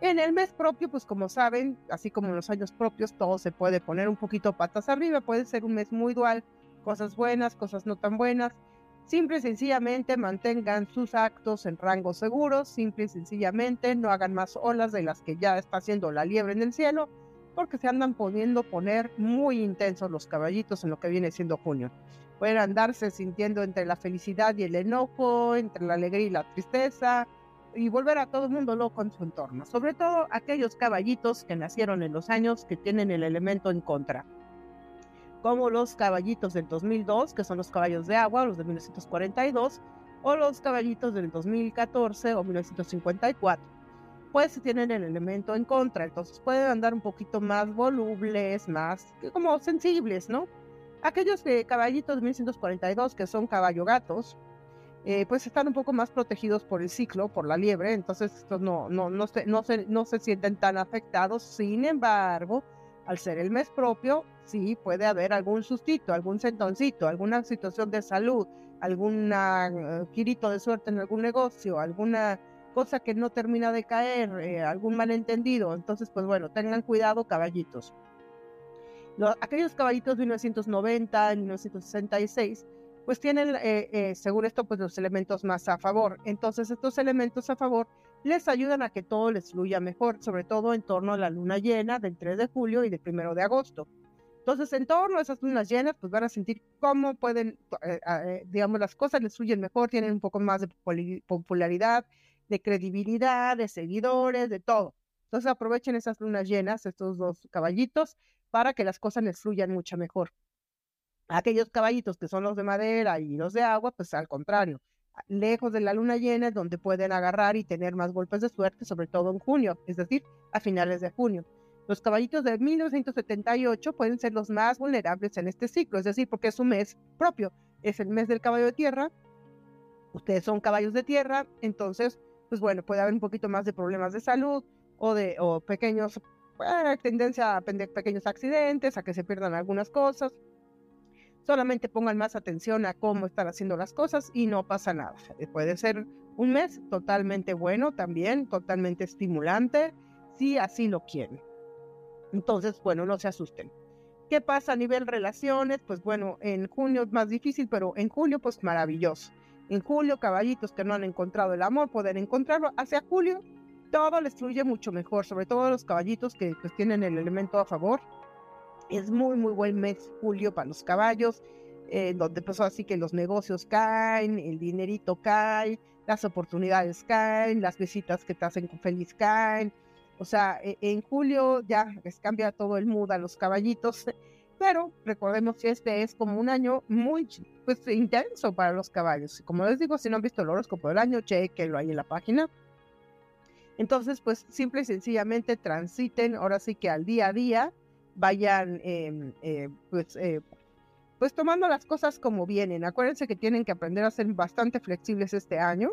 En 0.00 0.18
el 0.18 0.32
mes 0.32 0.52
propio, 0.52 0.90
pues 0.90 1.06
como 1.06 1.28
saben, 1.28 1.78
así 1.90 2.10
como 2.10 2.26
en 2.30 2.34
los 2.34 2.50
años 2.50 2.72
propios, 2.72 3.12
todo 3.12 3.38
se 3.38 3.52
puede 3.52 3.80
poner 3.80 4.08
un 4.08 4.16
poquito 4.16 4.56
patas 4.56 4.88
arriba, 4.88 5.20
puede 5.20 5.44
ser 5.44 5.64
un 5.64 5.74
mes 5.74 5.92
muy 5.92 6.12
dual, 6.12 6.42
cosas 6.82 7.14
buenas, 7.14 7.54
cosas 7.54 7.86
no 7.86 7.94
tan 7.94 8.16
buenas. 8.16 8.52
Simple 9.06 9.38
y 9.38 9.40
sencillamente 9.42 10.16
mantengan 10.16 10.88
sus 10.88 11.14
actos 11.14 11.66
en 11.66 11.76
rangos 11.76 12.16
seguros, 12.16 12.68
simple 12.68 13.04
y 13.04 13.08
sencillamente 13.08 13.94
no 13.94 14.10
hagan 14.10 14.32
más 14.32 14.56
olas 14.56 14.92
de 14.92 15.02
las 15.02 15.20
que 15.20 15.36
ya 15.36 15.58
está 15.58 15.78
haciendo 15.78 16.12
la 16.12 16.24
liebre 16.24 16.52
en 16.52 16.62
el 16.62 16.72
cielo, 16.72 17.08
porque 17.54 17.76
se 17.76 17.88
andan 17.88 18.14
poniendo 18.14 18.62
poner 18.62 19.10
muy 19.18 19.62
intensos 19.62 20.10
los 20.10 20.26
caballitos 20.26 20.84
en 20.84 20.90
lo 20.90 20.98
que 20.98 21.08
viene 21.08 21.30
siendo 21.30 21.58
junio. 21.58 21.90
Pueden 22.38 22.56
andarse 22.58 23.10
sintiendo 23.10 23.62
entre 23.62 23.84
la 23.84 23.96
felicidad 23.96 24.56
y 24.56 24.62
el 24.64 24.74
enojo, 24.74 25.56
entre 25.56 25.84
la 25.84 25.94
alegría 25.94 26.26
y 26.26 26.30
la 26.30 26.50
tristeza, 26.54 27.28
y 27.74 27.88
volver 27.88 28.18
a 28.18 28.26
todo 28.26 28.46
el 28.46 28.50
mundo 28.50 28.76
loco 28.76 29.02
en 29.02 29.12
su 29.12 29.22
entorno, 29.24 29.66
sobre 29.66 29.94
todo 29.94 30.26
aquellos 30.30 30.76
caballitos 30.76 31.44
que 31.44 31.56
nacieron 31.56 32.02
en 32.02 32.12
los 32.12 32.30
años 32.30 32.64
que 32.64 32.76
tienen 32.76 33.10
el 33.10 33.22
elemento 33.22 33.70
en 33.70 33.80
contra, 33.80 34.24
como 35.42 35.70
los 35.70 35.96
caballitos 35.96 36.52
del 36.52 36.68
2002, 36.68 37.34
que 37.34 37.44
son 37.44 37.58
los 37.58 37.70
caballos 37.70 38.06
de 38.06 38.16
agua, 38.16 38.44
los 38.44 38.56
de 38.56 38.64
1942, 38.64 39.80
o 40.22 40.36
los 40.36 40.60
caballitos 40.60 41.12
del 41.14 41.30
2014 41.30 42.34
o 42.34 42.44
1954, 42.44 43.64
pues 44.30 44.60
tienen 44.62 44.90
el 44.90 45.02
elemento 45.02 45.54
en 45.54 45.64
contra, 45.64 46.04
entonces 46.04 46.40
pueden 46.40 46.70
andar 46.70 46.94
un 46.94 47.00
poquito 47.00 47.40
más 47.40 47.74
volubles, 47.74 48.68
más 48.68 49.12
como 49.32 49.58
sensibles, 49.58 50.28
¿no? 50.28 50.46
Aquellos 51.02 51.44
caballitos 51.66 52.16
de 52.16 52.22
1942 52.22 53.14
que 53.16 53.26
son 53.26 53.48
caballo 53.48 53.84
gatos, 53.84 54.38
eh, 55.04 55.26
pues 55.26 55.44
están 55.48 55.66
un 55.66 55.74
poco 55.74 55.92
más 55.92 56.12
protegidos 56.12 56.62
por 56.62 56.80
el 56.80 56.88
ciclo, 56.88 57.28
por 57.28 57.44
la 57.44 57.56
liebre, 57.56 57.92
entonces 57.92 58.32
estos 58.32 58.60
no, 58.60 58.88
no, 58.88 59.10
no, 59.10 59.26
se, 59.26 59.44
no, 59.46 59.64
se, 59.64 59.84
no 59.86 60.04
se 60.04 60.20
sienten 60.20 60.54
tan 60.54 60.78
afectados. 60.78 61.42
Sin 61.42 61.84
embargo, 61.84 62.62
al 63.06 63.18
ser 63.18 63.38
el 63.38 63.50
mes 63.50 63.68
propio, 63.70 64.24
sí 64.44 64.76
puede 64.76 65.06
haber 65.06 65.32
algún 65.32 65.62
sustito, 65.62 66.12
algún 66.12 66.40
sentoncito, 66.40 67.08
alguna 67.08 67.42
situación 67.44 67.90
de 67.90 68.02
salud, 68.02 68.46
algún 68.80 69.32
uh, 69.32 70.06
girito 70.12 70.50
de 70.50 70.58
suerte 70.58 70.90
en 70.90 70.98
algún 70.98 71.22
negocio, 71.22 71.78
alguna 71.78 72.40
cosa 72.72 73.00
que 73.00 73.14
no 73.14 73.30
termina 73.30 73.72
de 73.72 73.84
caer, 73.84 74.30
eh, 74.40 74.62
algún 74.62 74.96
malentendido. 74.96 75.74
Entonces, 75.74 76.10
pues 76.10 76.26
bueno, 76.26 76.50
tengan 76.50 76.82
cuidado, 76.82 77.24
caballitos. 77.24 77.94
aquellos 79.40 79.74
caballitos 79.74 80.16
de 80.16 80.24
1990, 80.24 81.36
1966, 81.36 82.66
pues 83.04 83.20
tienen, 83.20 83.56
eh, 83.56 83.88
eh, 83.92 84.14
según 84.14 84.46
esto, 84.46 84.64
pues 84.64 84.80
los 84.80 84.96
elementos 84.98 85.44
más 85.44 85.68
a 85.68 85.78
favor. 85.78 86.18
Entonces, 86.24 86.70
estos 86.70 86.98
elementos 86.98 87.50
a 87.50 87.56
favor 87.56 87.88
les 88.24 88.48
ayudan 88.48 88.82
a 88.82 88.90
que 88.90 89.02
todo 89.02 89.32
les 89.32 89.50
fluya 89.50 89.80
mejor, 89.80 90.22
sobre 90.22 90.44
todo 90.44 90.74
en 90.74 90.82
torno 90.82 91.12
a 91.12 91.18
la 91.18 91.30
luna 91.30 91.58
llena 91.58 91.98
del 91.98 92.16
3 92.16 92.38
de 92.38 92.46
julio 92.46 92.84
y 92.84 92.90
del 92.90 93.00
1 93.04 93.34
de 93.34 93.42
agosto. 93.42 93.88
Entonces, 94.42 94.72
en 94.72 94.86
torno 94.86 95.18
a 95.18 95.22
esas 95.22 95.40
lunas 95.40 95.68
llenas, 95.68 95.94
pues 96.00 96.10
van 96.10 96.24
a 96.24 96.28
sentir 96.28 96.62
cómo 96.80 97.14
pueden, 97.14 97.56
eh, 97.82 98.42
digamos, 98.46 98.80
las 98.80 98.96
cosas 98.96 99.22
les 99.22 99.36
fluyen 99.36 99.60
mejor, 99.60 99.88
tienen 99.88 100.10
un 100.10 100.20
poco 100.20 100.40
más 100.40 100.62
de 100.62 101.22
popularidad, 101.26 102.04
de 102.48 102.60
credibilidad, 102.60 103.56
de 103.56 103.68
seguidores, 103.68 104.50
de 104.50 104.58
todo. 104.58 104.96
Entonces, 105.26 105.48
aprovechen 105.48 105.94
esas 105.94 106.20
lunas 106.20 106.48
llenas, 106.48 106.86
estos 106.86 107.18
dos 107.18 107.46
caballitos, 107.52 108.16
para 108.50 108.72
que 108.74 108.82
las 108.82 108.98
cosas 108.98 109.22
les 109.22 109.38
fluyan 109.38 109.70
mucho 109.70 109.96
mejor. 109.96 110.32
Aquellos 111.28 111.70
caballitos 111.70 112.16
que 112.18 112.26
son 112.26 112.42
los 112.42 112.56
de 112.56 112.64
madera 112.64 113.20
y 113.20 113.36
los 113.36 113.52
de 113.52 113.62
agua, 113.62 113.92
pues 113.92 114.12
al 114.12 114.26
contrario, 114.26 114.80
lejos 115.28 115.72
de 115.72 115.80
la 115.80 115.94
luna 115.94 116.16
llena 116.16 116.48
es 116.48 116.54
donde 116.54 116.78
pueden 116.78 117.12
agarrar 117.12 117.54
y 117.54 117.62
tener 117.62 117.94
más 117.94 118.12
golpes 118.12 118.40
de 118.40 118.48
suerte, 118.48 118.84
sobre 118.84 119.06
todo 119.06 119.30
en 119.30 119.38
junio, 119.38 119.78
es 119.86 119.96
decir, 119.96 120.24
a 120.52 120.58
finales 120.58 121.00
de 121.00 121.10
junio. 121.10 121.44
Los 121.88 122.00
caballitos 122.00 122.44
de 122.44 122.58
1978 122.58 123.92
pueden 123.94 124.18
ser 124.18 124.32
los 124.32 124.50
más 124.50 124.78
vulnerables 124.78 125.36
en 125.36 125.48
este 125.48 125.66
ciclo, 125.66 125.98
es 125.98 126.04
decir, 126.04 126.28
porque 126.28 126.48
es 126.48 126.60
un 126.60 126.68
mes 126.68 126.96
propio, 127.18 127.52
es 127.82 127.98
el 127.98 128.08
mes 128.08 128.28
del 128.28 128.40
caballo 128.40 128.66
de 128.66 128.72
tierra, 128.72 129.10
ustedes 130.12 130.44
son 130.44 130.60
caballos 130.60 130.92
de 130.92 131.02
tierra, 131.02 131.46
entonces, 131.60 132.20
pues 132.48 132.60
bueno, 132.60 132.84
puede 132.84 133.00
haber 133.00 133.14
un 133.14 133.20
poquito 133.20 133.48
más 133.48 133.64
de 133.64 133.72
problemas 133.72 134.12
de 134.12 134.20
salud 134.20 134.64
o 134.98 135.14
de 135.14 135.36
pequeños, 135.66 136.20
tendencia 137.02 137.56
a 137.56 137.60
pequeños 137.60 138.26
accidentes, 138.26 138.96
a 138.96 139.02
que 139.02 139.12
se 139.12 139.24
pierdan 139.24 139.54
algunas 139.54 139.90
cosas, 139.90 140.32
solamente 141.44 141.88
pongan 141.88 142.16
más 142.16 142.36
atención 142.36 142.86
a 142.86 142.94
cómo 142.94 143.26
están 143.26 143.48
haciendo 143.48 143.76
las 143.76 143.92
cosas 143.92 144.30
y 144.32 144.46
no 144.46 144.68
pasa 144.68 144.94
nada. 144.94 145.16
Puede 145.52 145.76
ser 145.76 146.06
un 146.36 146.52
mes 146.52 146.80
totalmente 146.90 147.54
bueno 147.54 147.92
también, 147.92 148.48
totalmente 148.48 149.02
estimulante, 149.02 149.92
si 150.38 150.56
así 150.58 150.86
lo 150.86 151.00
quieren. 151.00 151.40
Entonces, 152.32 152.80
bueno, 152.82 153.06
no 153.06 153.18
se 153.18 153.28
asusten. 153.28 153.70
¿Qué 154.30 154.40
pasa 154.40 154.72
a 154.72 154.76
nivel 154.76 155.06
relaciones? 155.06 155.80
Pues 155.86 156.02
bueno, 156.02 156.38
en 156.40 156.66
junio 156.68 157.02
es 157.02 157.12
más 157.12 157.28
difícil, 157.28 157.68
pero 157.68 157.92
en 157.96 158.08
julio 158.08 158.38
pues 158.38 158.62
maravilloso. 158.62 159.32
En 159.68 159.80
julio, 159.80 160.18
caballitos 160.18 160.72
que 160.72 160.84
no 160.84 160.94
han 160.94 161.04
encontrado 161.04 161.54
el 161.54 161.62
amor 161.62 161.90
pueden 161.90 162.16
encontrarlo. 162.16 162.72
Hacia 162.76 163.02
julio, 163.08 163.40
todo 163.90 164.20
les 164.20 164.34
fluye 164.34 164.64
mucho 164.64 164.90
mejor, 164.92 165.26
sobre 165.26 165.46
todo 165.46 165.70
los 165.70 165.84
caballitos 165.84 166.34
que 166.34 166.54
pues, 166.60 166.74
tienen 166.76 167.02
el 167.02 167.18
elemento 167.18 167.58
a 167.58 167.64
favor 167.64 168.00
es 168.98 169.10
muy, 169.10 169.36
muy 169.36 169.52
buen 169.52 169.80
mes 169.80 170.10
julio 170.20 170.54
para 170.54 170.68
los 170.68 170.84
caballos, 170.84 171.42
eh, 171.88 172.14
donde 172.14 172.42
pues 172.42 172.60
así 172.60 172.84
que 172.84 172.96
los 172.96 173.12
negocios 173.12 173.66
caen, 173.66 174.38
el 174.38 174.58
dinerito 174.58 175.16
cae, 175.16 175.78
las 176.06 176.24
oportunidades 176.24 177.04
caen, 177.04 177.60
las 177.60 177.78
visitas 177.78 178.24
que 178.24 178.34
te 178.34 178.44
hacen 178.44 178.68
feliz 178.82 179.14
caen. 179.14 179.72
O 180.18 180.24
sea, 180.24 180.60
e, 180.62 180.78
en 180.80 181.02
julio 181.02 181.60
ya 181.60 181.94
les 182.04 182.20
cambia 182.20 182.52
todo 182.52 182.76
el 182.76 182.86
mood 182.86 183.10
a 183.10 183.18
los 183.18 183.36
caballitos, 183.36 184.06
pero 184.58 184.92
recordemos 185.04 185.56
que 185.56 185.70
este 185.70 186.02
es 186.02 186.14
como 186.14 186.38
un 186.38 186.48
año 186.48 186.82
muy 186.88 187.28
pues, 187.64 187.86
intenso 187.88 188.52
para 188.52 188.72
los 188.72 188.90
caballos. 188.90 189.42
Como 189.44 189.64
les 189.64 189.78
digo, 189.78 189.98
si 189.98 190.08
no 190.08 190.16
han 190.16 190.22
visto 190.22 190.42
el 190.42 190.50
horóscopo 190.50 190.88
del 190.88 190.98
año, 190.98 191.20
chequenlo 191.20 191.78
ahí 191.78 191.90
en 191.90 191.96
la 191.96 192.04
página. 192.04 192.48
Entonces, 193.78 194.20
pues 194.20 194.46
simple 194.48 194.82
y 194.82 194.84
sencillamente 194.84 195.56
transiten 195.56 196.36
ahora 196.36 196.58
sí 196.58 196.74
que 196.74 196.90
al 196.90 197.04
día 197.04 197.28
a 197.28 197.32
día 197.32 197.72
vayan 198.14 198.80
em, 198.84 199.32
eh, 199.42 199.68
pues, 199.90 200.14
eh, 200.16 200.40
pues 201.18 201.34
tomando 201.34 201.66
las 201.68 201.84
cosas 201.84 202.18
como 202.18 202.46
vienen. 202.46 202.84
Acuérdense 202.84 203.26
que 203.26 203.36
tienen 203.36 203.64
que 203.64 203.72
aprender 203.72 204.04
a 204.04 204.10
ser 204.10 204.26
bastante 204.26 204.78
flexibles 204.78 205.34
este 205.34 205.58
año 205.58 205.90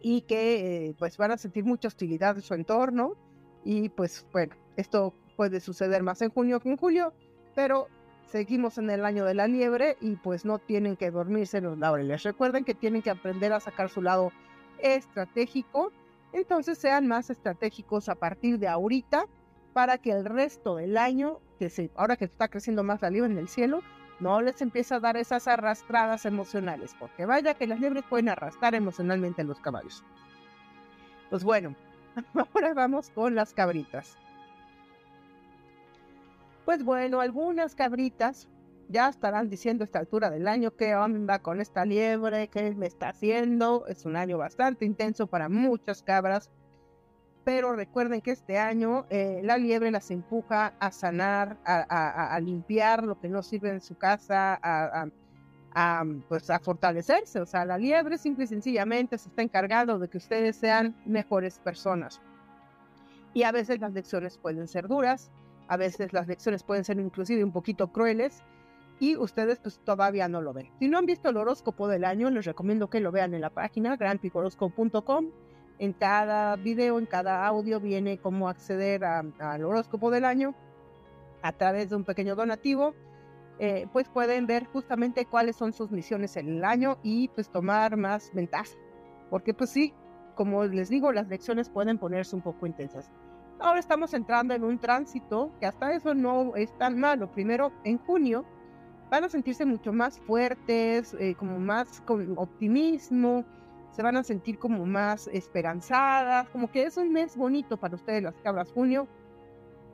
y 0.00 0.22
que 0.22 0.88
eh, 0.88 0.94
pues 0.98 1.16
van 1.16 1.32
a 1.32 1.36
sentir 1.36 1.64
mucha 1.64 1.88
hostilidad 1.88 2.36
en 2.36 2.42
su 2.42 2.54
entorno 2.54 3.16
y 3.64 3.88
pues 3.90 4.26
bueno, 4.32 4.54
esto 4.76 5.14
puede 5.36 5.60
suceder 5.60 6.02
más 6.02 6.22
en 6.22 6.30
junio 6.30 6.60
que 6.60 6.70
en 6.70 6.76
julio, 6.76 7.12
pero 7.54 7.88
seguimos 8.26 8.78
en 8.78 8.90
el 8.90 9.04
año 9.04 9.24
de 9.24 9.34
la 9.34 9.46
liebre 9.46 9.96
y 10.00 10.16
pues 10.16 10.44
no 10.44 10.58
tienen 10.58 10.96
que 10.96 11.10
dormirse 11.10 11.58
en 11.58 11.64
los 11.64 11.78
laureles. 11.78 12.22
Recuerden 12.22 12.64
que 12.64 12.74
tienen 12.74 13.02
que 13.02 13.10
aprender 13.10 13.52
a 13.52 13.60
sacar 13.60 13.90
su 13.90 14.02
lado 14.02 14.32
estratégico, 14.78 15.92
entonces 16.32 16.78
sean 16.78 17.06
más 17.06 17.28
estratégicos 17.28 18.08
a 18.08 18.14
partir 18.14 18.58
de 18.58 18.68
ahorita 18.68 19.26
para 19.72 19.98
que 19.98 20.12
el 20.12 20.24
resto 20.24 20.76
del 20.76 20.96
año, 20.96 21.40
que 21.58 21.70
se, 21.70 21.90
ahora 21.96 22.16
que 22.16 22.24
está 22.24 22.48
creciendo 22.48 22.82
más 22.82 23.02
la 23.02 23.10
liebre 23.10 23.32
en 23.32 23.38
el 23.38 23.48
cielo, 23.48 23.82
no 24.20 24.40
les 24.40 24.60
empiece 24.62 24.94
a 24.94 25.00
dar 25.00 25.16
esas 25.16 25.48
arrastradas 25.48 26.26
emocionales, 26.26 26.94
porque 26.98 27.26
vaya 27.26 27.54
que 27.54 27.66
las 27.66 27.80
liebres 27.80 28.04
pueden 28.08 28.28
arrastrar 28.28 28.74
emocionalmente 28.74 29.42
a 29.42 29.44
los 29.44 29.60
caballos. 29.60 30.04
Pues 31.30 31.44
bueno, 31.44 31.74
ahora 32.54 32.74
vamos 32.74 33.10
con 33.10 33.34
las 33.34 33.54
cabritas. 33.54 34.16
Pues 36.64 36.84
bueno, 36.84 37.20
algunas 37.20 37.74
cabritas 37.74 38.48
ya 38.88 39.08
estarán 39.08 39.48
diciendo 39.48 39.84
a 39.84 39.86
esta 39.86 40.00
altura 40.00 40.30
del 40.30 40.48
año 40.48 40.72
qué 40.72 40.94
onda 40.94 41.40
con 41.40 41.60
esta 41.60 41.84
liebre, 41.84 42.48
qué 42.48 42.74
me 42.74 42.86
está 42.86 43.10
haciendo. 43.10 43.86
Es 43.86 44.04
un 44.04 44.16
año 44.16 44.36
bastante 44.36 44.84
intenso 44.84 45.26
para 45.26 45.48
muchas 45.48 46.02
cabras 46.02 46.50
pero 47.44 47.74
recuerden 47.74 48.20
que 48.20 48.32
este 48.32 48.58
año 48.58 49.06
eh, 49.10 49.40
la 49.42 49.56
liebre 49.56 49.90
las 49.90 50.10
empuja 50.10 50.74
a 50.78 50.90
sanar, 50.90 51.56
a, 51.64 52.38
limpiar 52.42 53.04
lo 53.04 53.18
que 53.18 53.28
no 53.28 53.42
sirve 53.42 53.70
en 53.70 53.80
su 53.80 53.96
casa, 53.96 54.58
a, 54.62 56.04
pues 56.28 56.50
a 56.50 56.58
fortalecerse. 56.58 57.40
O 57.40 57.46
sea, 57.46 57.64
la 57.64 57.78
liebre 57.78 58.18
simple 58.18 58.44
y 58.44 58.48
sencillamente 58.48 59.16
se 59.16 59.28
está 59.28 59.42
encargando 59.42 59.98
de 59.98 60.08
que 60.08 60.18
ustedes 60.18 60.56
sean 60.56 60.94
mejores 61.06 61.58
personas. 61.58 62.20
Y 63.32 63.44
a 63.44 63.52
veces 63.52 63.80
las 63.80 63.92
lecciones 63.92 64.36
pueden 64.36 64.66
ser 64.68 64.88
duras, 64.88 65.30
a 65.68 65.76
veces 65.76 66.12
las 66.12 66.26
lecciones 66.26 66.62
pueden 66.62 66.84
ser 66.84 66.98
inclusive 66.98 67.44
un 67.44 67.52
poquito 67.52 67.92
crueles 67.92 68.42
y 68.98 69.16
ustedes 69.16 69.60
pues 69.60 69.78
todavía 69.84 70.28
no 70.28 70.42
lo 70.42 70.52
ven. 70.52 70.68
Si 70.78 70.88
no 70.88 70.98
han 70.98 71.06
visto 71.06 71.30
el 71.30 71.36
horóscopo 71.36 71.88
del 71.88 72.04
año, 72.04 72.28
les 72.28 72.44
recomiendo 72.44 72.90
que 72.90 73.00
lo 73.00 73.12
vean 73.12 73.32
en 73.34 73.40
la 73.40 73.50
página 73.50 73.96
granpicoroscopo.com 73.96 75.30
en 75.80 75.94
cada 75.94 76.54
video, 76.56 76.98
en 76.98 77.06
cada 77.06 77.46
audio 77.46 77.80
viene 77.80 78.18
cómo 78.18 78.48
acceder 78.48 79.02
al 79.04 79.64
horóscopo 79.64 80.10
del 80.10 80.26
año 80.26 80.54
a 81.42 81.52
través 81.52 81.88
de 81.88 81.96
un 81.96 82.04
pequeño 82.04 82.36
donativo. 82.36 82.94
eh, 83.58 83.86
pues 83.92 84.08
pueden 84.08 84.46
ver 84.46 84.64
justamente 84.66 85.26
cuáles 85.26 85.56
son 85.56 85.72
sus 85.74 85.90
misiones 85.90 86.36
en 86.36 86.48
el 86.48 86.64
año 86.64 86.98
y 87.02 87.28
pues 87.28 87.50
tomar 87.50 87.96
más 87.96 88.30
ventaja. 88.32 88.70
Porque 89.28 89.52
pues 89.52 89.70
sí, 89.70 89.92
como 90.34 90.64
les 90.64 90.88
digo, 90.88 91.12
las 91.12 91.28
lecciones 91.28 91.68
pueden 91.68 91.98
ponerse 91.98 92.34
un 92.36 92.42
poco 92.42 92.66
intensas. 92.66 93.10
Ahora 93.58 93.78
estamos 93.80 94.14
entrando 94.14 94.54
en 94.54 94.64
un 94.64 94.78
tránsito 94.78 95.52
que 95.60 95.66
hasta 95.66 95.92
eso 95.92 96.14
no 96.14 96.56
es 96.56 96.72
tan 96.78 96.98
malo. 96.98 97.30
Primero, 97.30 97.72
en 97.84 97.98
junio, 97.98 98.46
van 99.10 99.24
a 99.24 99.28
sentirse 99.28 99.66
mucho 99.66 99.92
más 99.92 100.18
fuertes, 100.20 101.14
eh, 101.20 101.34
como 101.34 101.58
más 101.58 102.00
con 102.02 102.38
optimismo, 102.38 103.44
se 103.92 104.02
van 104.02 104.16
a 104.16 104.22
sentir 104.22 104.58
como 104.58 104.86
más 104.86 105.28
esperanzadas, 105.28 106.48
como 106.50 106.70
que 106.70 106.84
es 106.84 106.96
un 106.96 107.12
mes 107.12 107.36
bonito 107.36 107.76
para 107.76 107.96
ustedes 107.96 108.22
las 108.22 108.34
cabras 108.42 108.70
junio. 108.72 109.08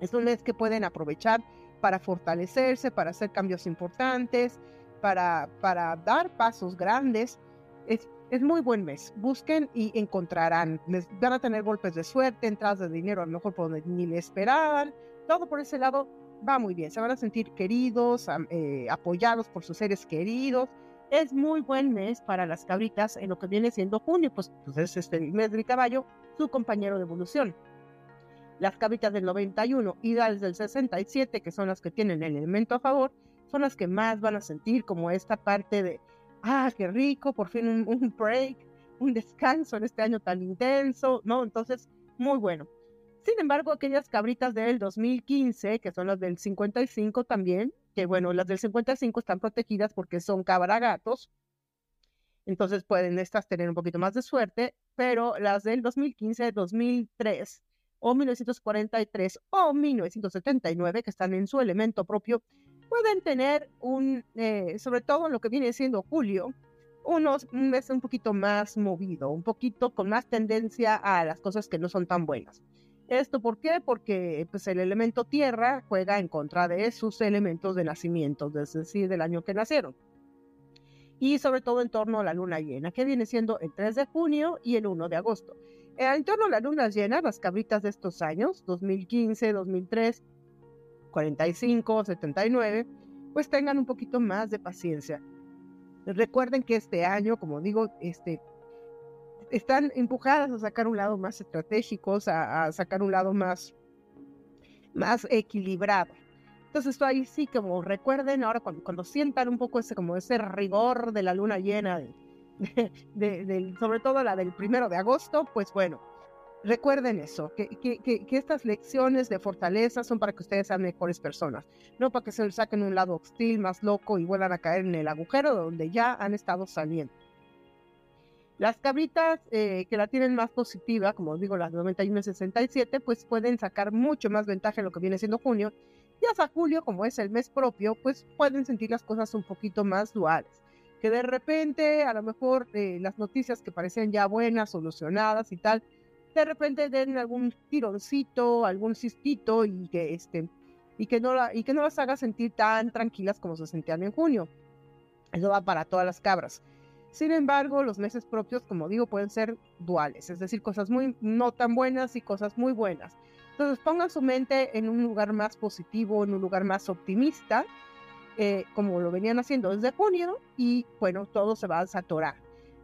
Es 0.01 0.12
un 0.12 0.24
mes 0.24 0.42
que 0.42 0.53
pueden 0.53 0.84
aprovechar 0.84 1.42
para 1.80 1.99
fortalecerse, 1.99 2.90
para 2.90 3.11
hacer 3.11 3.30
cambios 3.30 3.66
importantes, 3.66 4.61
para, 5.01 5.49
para 5.61 5.97
dar 5.97 6.36
pasos 6.36 6.76
grandes. 6.76 7.38
Es, 7.86 8.09
es 8.30 8.42
muy 8.42 8.61
buen 8.61 8.84
mes. 8.84 9.14
Busquen 9.16 9.70
y 9.72 9.99
encontrarán. 9.99 10.80
Les 10.86 11.09
van 11.20 11.32
a 11.32 11.38
tener 11.38 11.62
golpes 11.62 11.94
de 11.94 12.05
suerte, 12.05 12.47
entradas 12.47 12.80
de 12.80 12.88
dinero 12.90 13.22
a 13.22 13.26
lo 13.26 13.32
mejor 13.32 13.55
por 13.55 13.70
donde 13.70 13.86
ni 13.86 14.07
le 14.07 14.18
esperaban. 14.18 14.94
Todo 15.26 15.49
por 15.49 15.61
ese 15.61 15.78
lado 15.78 16.09
va 16.47 16.59
muy 16.59 16.74
bien. 16.74 16.90
Se 16.90 17.01
van 17.01 17.11
a 17.11 17.16
sentir 17.16 17.53
queridos, 17.53 18.28
eh, 18.51 18.86
apoyados 18.90 19.49
por 19.49 19.64
sus 19.64 19.78
seres 19.78 20.05
queridos. 20.05 20.68
Es 21.11 21.32
muy 21.32 21.61
buen 21.61 21.92
mes 21.92 22.20
para 22.20 22.46
las 22.46 22.64
cabritas 22.64 23.16
en 23.16 23.28
lo 23.28 23.38
que 23.38 23.46
viene 23.46 23.70
siendo 23.70 24.00
junio, 24.00 24.32
pues, 24.34 24.52
pues 24.64 24.76
es 24.76 24.96
este 24.96 25.20
mes 25.20 25.52
del 25.52 25.64
caballo, 25.64 26.04
su 26.36 26.48
compañero 26.48 26.96
de 26.96 27.02
evolución. 27.02 27.54
Las 28.59 28.76
cabritas 28.76 29.12
del 29.12 29.24
91 29.24 29.96
y 30.02 30.14
las 30.14 30.40
del 30.40 30.54
67, 30.54 31.42
que 31.42 31.52
son 31.52 31.68
las 31.68 31.80
que 31.80 31.90
tienen 31.90 32.22
el 32.22 32.36
elemento 32.36 32.74
a 32.74 32.80
favor, 32.80 33.12
son 33.46 33.61
las 33.62 33.76
que 33.76 33.86
más 33.86 34.20
van 34.20 34.36
a 34.36 34.40
sentir 34.40 34.84
como 34.84 35.11
esta 35.11 35.36
parte 35.36 35.82
de 35.82 36.00
ah, 36.42 36.70
qué 36.76 36.88
rico, 36.88 37.32
por 37.32 37.48
fin 37.48 37.68
un, 37.86 38.14
break, 38.16 38.57
un 38.98 39.12
descanso 39.12 39.76
en 39.76 39.84
este 39.84 40.02
año 40.02 40.20
tan 40.20 40.42
intenso, 40.42 41.20
¿no? 41.24 41.42
Entonces, 41.42 41.88
muy 42.18 42.38
bueno. 42.38 42.66
Sin 43.22 43.38
embargo, 43.40 43.72
aquellas 43.72 44.09
cabritas 44.09 44.54
del 44.54 44.78
2015, 44.78 45.80
que 45.80 45.92
son 45.92 46.07
las 46.07 46.20
del 46.20 46.38
55 46.38 47.24
también, 47.24 47.72
que 47.97 48.05
bueno, 48.05 48.34
las 48.34 48.47
del 48.47 48.59
55 48.59 49.20
están 49.20 49.40
protegidas 49.40 49.94
porque 49.94 50.20
son 50.20 50.44
cabra 50.44 50.78
gatos, 50.78 51.30
entonces 52.44 52.84
pueden 52.84 53.18
estas 53.18 53.49
tener 53.49 53.70
un 53.70 53.74
poquito 53.74 53.99
más 53.99 54.12
de 54.12 54.20
suerte, 54.20 54.74
pero 54.97 55.38
las 55.38 55.62
del 55.62 55.80
2015, 55.80 56.53
2003 56.53 57.62
o 58.01 58.14
1943 58.14 59.40
o 59.49 59.72
1979, 59.72 61.03
que 61.03 61.11
están 61.11 61.32
en 61.32 61.47
su 61.47 61.59
elemento 61.59 62.05
propio, 62.05 62.42
pueden 62.90 63.22
tener 63.22 63.70
un, 63.80 64.26
eh, 64.34 64.78
sobre 64.78 65.01
todo 65.01 65.26
en 65.26 65.32
lo 65.32 65.40
que 65.40 65.49
viene 65.49 65.72
siendo 65.72 66.03
julio, 66.03 66.53
unos, 67.03 67.49
un 67.51 67.70
mes 67.70 67.88
un 67.88 68.03
poquito 68.03 68.34
más 68.34 68.76
movido, 68.76 69.30
un 69.30 69.42
poquito 69.42 69.94
con 69.94 70.11
más 70.11 70.26
tendencia 70.26 70.97
a 70.97 71.24
las 71.24 71.40
cosas 71.40 71.66
que 71.66 71.78
no 71.78 71.88
son 71.88 72.07
tan 72.07 72.26
buenas. 72.26 72.62
¿Esto 73.09 73.40
por 73.40 73.59
qué? 73.59 73.80
Porque 73.84 74.48
pues, 74.50 74.66
el 74.66 74.80
elemento 74.80 75.24
tierra 75.24 75.84
juega 75.88 76.18
en 76.18 76.28
contra 76.28 76.66
de 76.66 76.90
sus 76.90 77.20
elementos 77.20 77.76
de 77.76 77.84
nacimiento, 77.84 78.52
es 78.59 78.72
decir, 78.72 79.09
del 79.09 79.20
año 79.20 79.42
que 79.42 79.54
nacieron. 79.54 79.94
Y 81.20 81.38
sobre 81.38 81.61
todo 81.61 81.80
en 81.80 81.88
torno 81.88 82.20
a 82.20 82.24
la 82.24 82.34
luna 82.34 82.61
llena, 82.61 82.90
que 82.90 83.04
viene 83.04 83.24
siendo 83.24 83.61
el 83.61 83.72
3 83.72 83.94
de 83.94 84.07
junio 84.07 84.59
y 84.62 84.76
el 84.76 84.86
1 84.86 85.09
de 85.09 85.16
agosto. 85.16 85.57
En 85.96 86.24
torno 86.24 86.46
a 86.46 86.50
la 86.50 86.61
luna 86.61 86.88
llena, 86.88 87.22
las 87.22 87.38
cabritas 87.38 87.82
de 87.82 87.88
estos 87.88 88.20
años, 88.22 88.64
2015, 88.66 89.52
2003, 89.52 90.22
45, 91.12 92.04
79, 92.04 92.86
pues 93.32 93.48
tengan 93.48 93.78
un 93.78 93.86
poquito 93.86 94.20
más 94.20 94.50
de 94.50 94.59
paciencia. 94.59 95.22
Recuerden 96.04 96.62
que 96.62 96.76
este 96.76 97.07
año, 97.07 97.38
como 97.38 97.61
digo, 97.61 97.88
este, 98.00 98.40
están 99.51 99.92
empujadas 99.94 100.51
a 100.51 100.59
sacar 100.59 100.86
un 100.86 100.97
lado 100.97 101.16
más 101.16 101.40
estratégico, 101.40 102.18
a, 102.26 102.70
sacar 102.72 103.03
un 103.03 103.12
lado 103.12 103.32
más, 103.32 103.74
más 104.94 105.26
equilibrado. 105.30 106.12
Entonces, 106.66 107.01
ahí 107.01 107.24
sí, 107.24 107.47
como 107.47 107.80
recuerden, 107.82 108.44
ahora 108.44 108.61
cuando, 108.61 109.05
sientan 109.05 109.49
un 109.49 109.59
poco 109.59 109.78
ese, 109.78 109.94
como 109.94 110.16
ese 110.16 110.38
rigor 110.38 111.12
de 111.12 111.22
la 111.22 111.34
luna 111.34 111.59
llena, 111.59 112.01
de, 113.14 113.74
sobre 113.78 114.01
todo 114.01 114.22
la 114.22 114.36
del 114.36 114.53
primero 114.53 114.88
de 114.88 114.97
agosto, 114.97 115.49
pues 115.55 115.72
bueno, 115.72 116.01
Recuerden 116.66 117.20
eso, 117.20 117.53
que, 117.57 117.68
que, 117.68 118.26
estas 118.30 118.64
lecciones 118.64 119.28
de 119.28 119.38
fortaleza 119.38 120.03
son 120.03 120.18
para 120.18 120.32
que 120.32 120.42
ustedes 120.42 120.66
sean 120.66 120.82
mejores 120.82 121.20
personas, 121.20 121.64
no 122.01 122.11
para 122.11 122.24
que 122.24 122.32
se 122.32 122.44
les 122.44 122.57
saquen 122.57 122.82
un 122.82 122.92
lado 122.92 123.14
hostil, 123.14 123.61
más 123.61 123.84
loco 123.84 124.18
y 124.18 124.24
vuelvan 124.24 124.51
a 124.51 124.59
caer 124.59 124.84
en 124.84 124.97
el 124.97 125.07
agujero 125.07 125.55
donde 125.55 125.90
ya 125.90 126.14
han 126.14 126.34
estado 126.34 126.66
saliendo. 126.66 127.12
Las 128.59 128.78
cabritas 128.78 129.40
eh, 129.50 129.86
que 129.90 129.98
la 129.98 130.07
tienen 130.07 130.34
más 130.34 130.50
positiva, 130.50 131.12
como 131.12 131.36
digo, 131.36 131.57
las 131.59 131.72
91 131.72 132.20
y 132.20 132.22
67, 132.22 133.00
pues 133.00 133.26
pueden 133.26 133.59
sacar 133.59 133.92
mucho 133.92 134.30
más 134.30 134.46
ventaja 134.46 134.80
en 134.80 134.86
lo 134.86 134.92
que 134.92 135.00
viene 135.00 135.18
siendo 135.18 135.38
junio. 135.38 135.74
Y 136.22 136.26
hasta 136.26 136.48
julio, 136.48 136.82
como 136.82 137.04
es 137.04 137.18
el 137.18 137.28
mes 137.28 137.50
propio, 137.50 137.94
pues 138.02 138.26
pueden 138.38 138.64
sentir 138.64 138.90
las 138.90 139.02
cosas 139.02 139.34
un 139.34 139.42
poquito 139.42 139.84
más 139.84 140.14
duales. 140.14 140.62
Que 141.02 141.11
de 141.11 141.22
repente, 141.22 142.04
a 142.04 142.14
lo 142.14 142.22
mejor, 142.22 142.66
eh, 142.72 142.98
las 142.98 143.18
noticias 143.18 143.61
que 143.61 143.72
parecían 143.72 144.11
ya 144.11 144.26
buenas, 144.26 144.70
solucionadas 144.70 145.52
y 145.52 145.59
tal, 145.59 145.82
de 146.34 146.44
repente 146.44 146.88
den 146.88 147.18
algún 147.18 147.54
tironcito, 147.70 148.64
algún 148.64 148.94
cistito 148.94 149.64
y 149.64 149.88
que 149.88 150.14
este 150.14 150.48
y 150.98 151.07
que 151.07 151.20
no 151.20 151.32
y 151.52 151.64
que 151.64 151.74
no 151.74 151.82
las 151.82 151.98
haga 151.98 152.16
sentir 152.16 152.52
tan 152.52 152.90
tranquilas 152.90 153.40
como 153.40 153.57
se 153.57 153.66
sentían 153.66 154.02
en 154.02 154.12
junio. 154.12 154.48
Eso 155.32 155.48
va 155.48 155.62
para 155.62 155.84
todas 155.84 156.07
las 156.07 156.20
cabras. 156.20 156.62
Sin 157.17 157.33
embargo, 157.33 157.83
los 157.83 157.99
meses 157.99 158.27
propios, 158.27 158.62
como 158.64 158.91
digo, 158.91 159.07
pueden 159.07 159.31
ser 159.31 159.57
duales, 159.79 160.29
es 160.29 160.39
decir, 160.39 160.61
cosas 160.61 160.91
muy 160.91 161.17
no 161.23 161.51
tan 161.51 161.75
buenas 161.75 162.14
y 162.14 162.21
cosas 162.21 162.59
muy 162.59 162.75
buenas. 162.75 163.17
Entonces 163.53 163.83
pongan 163.83 164.11
su 164.11 164.21
mente 164.21 164.77
en 164.77 164.87
un 164.87 165.03
lugar 165.03 165.33
más 165.33 165.57
positivo, 165.57 166.25
en 166.25 166.35
un 166.35 166.43
lugar 166.43 166.64
más 166.64 166.91
optimista, 166.91 167.64
eh, 168.37 168.67
como 168.75 169.01
lo 169.01 169.11
venían 169.11 169.39
haciendo 169.39 169.75
desde 169.75 169.97
junio, 169.97 170.41
y 170.59 170.85
bueno, 171.01 171.25
todo 171.25 171.57
se 171.57 171.67
va 171.67 171.79
a 171.79 171.87
saturar. 171.87 172.35